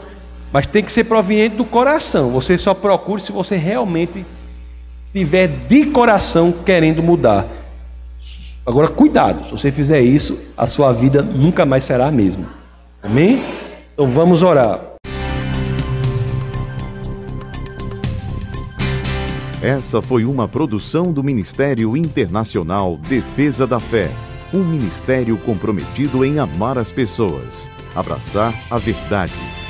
mas 0.55 0.69
tem 0.69 0.85
que 0.85 0.93
ser 0.93 1.03
proveniente 1.03 1.57
do 1.57 1.65
coração. 1.65 2.31
Você 2.31 2.57
só 2.57 2.73
procure 2.73 3.21
se 3.21 3.33
você 3.33 3.57
realmente 3.57 4.25
tiver 5.13 5.49
de 5.49 5.87
coração 5.87 6.53
querendo 6.53 7.03
mudar. 7.03 7.45
Agora, 8.65 8.87
cuidado, 8.87 9.45
se 9.45 9.51
você 9.51 9.73
fizer 9.73 10.01
isso, 10.01 10.39
a 10.57 10.69
sua 10.69 10.93
vida 10.93 11.23
nunca 11.23 11.67
mais 11.67 11.83
será 11.83 12.07
a 12.07 12.13
mesma. 12.13 12.47
Amém? 13.03 13.45
Então 13.93 14.09
vamos 14.09 14.45
orar. 14.45 14.81
Essa 19.61 20.01
foi 20.01 20.25
uma 20.25 20.47
produção 20.47 21.13
do 21.13 21.25
Ministério 21.25 21.97
Internacional 21.97 22.97
Defesa 22.97 23.67
da 23.67 23.81
Fé, 23.81 24.09
um 24.53 24.63
ministério 24.63 25.37
comprometido 25.39 26.25
em 26.25 26.39
amar 26.39 26.79
as 26.79 26.93
pessoas, 26.93 27.69
abraçar 27.97 28.55
a 28.71 28.79
verdade 28.79 29.64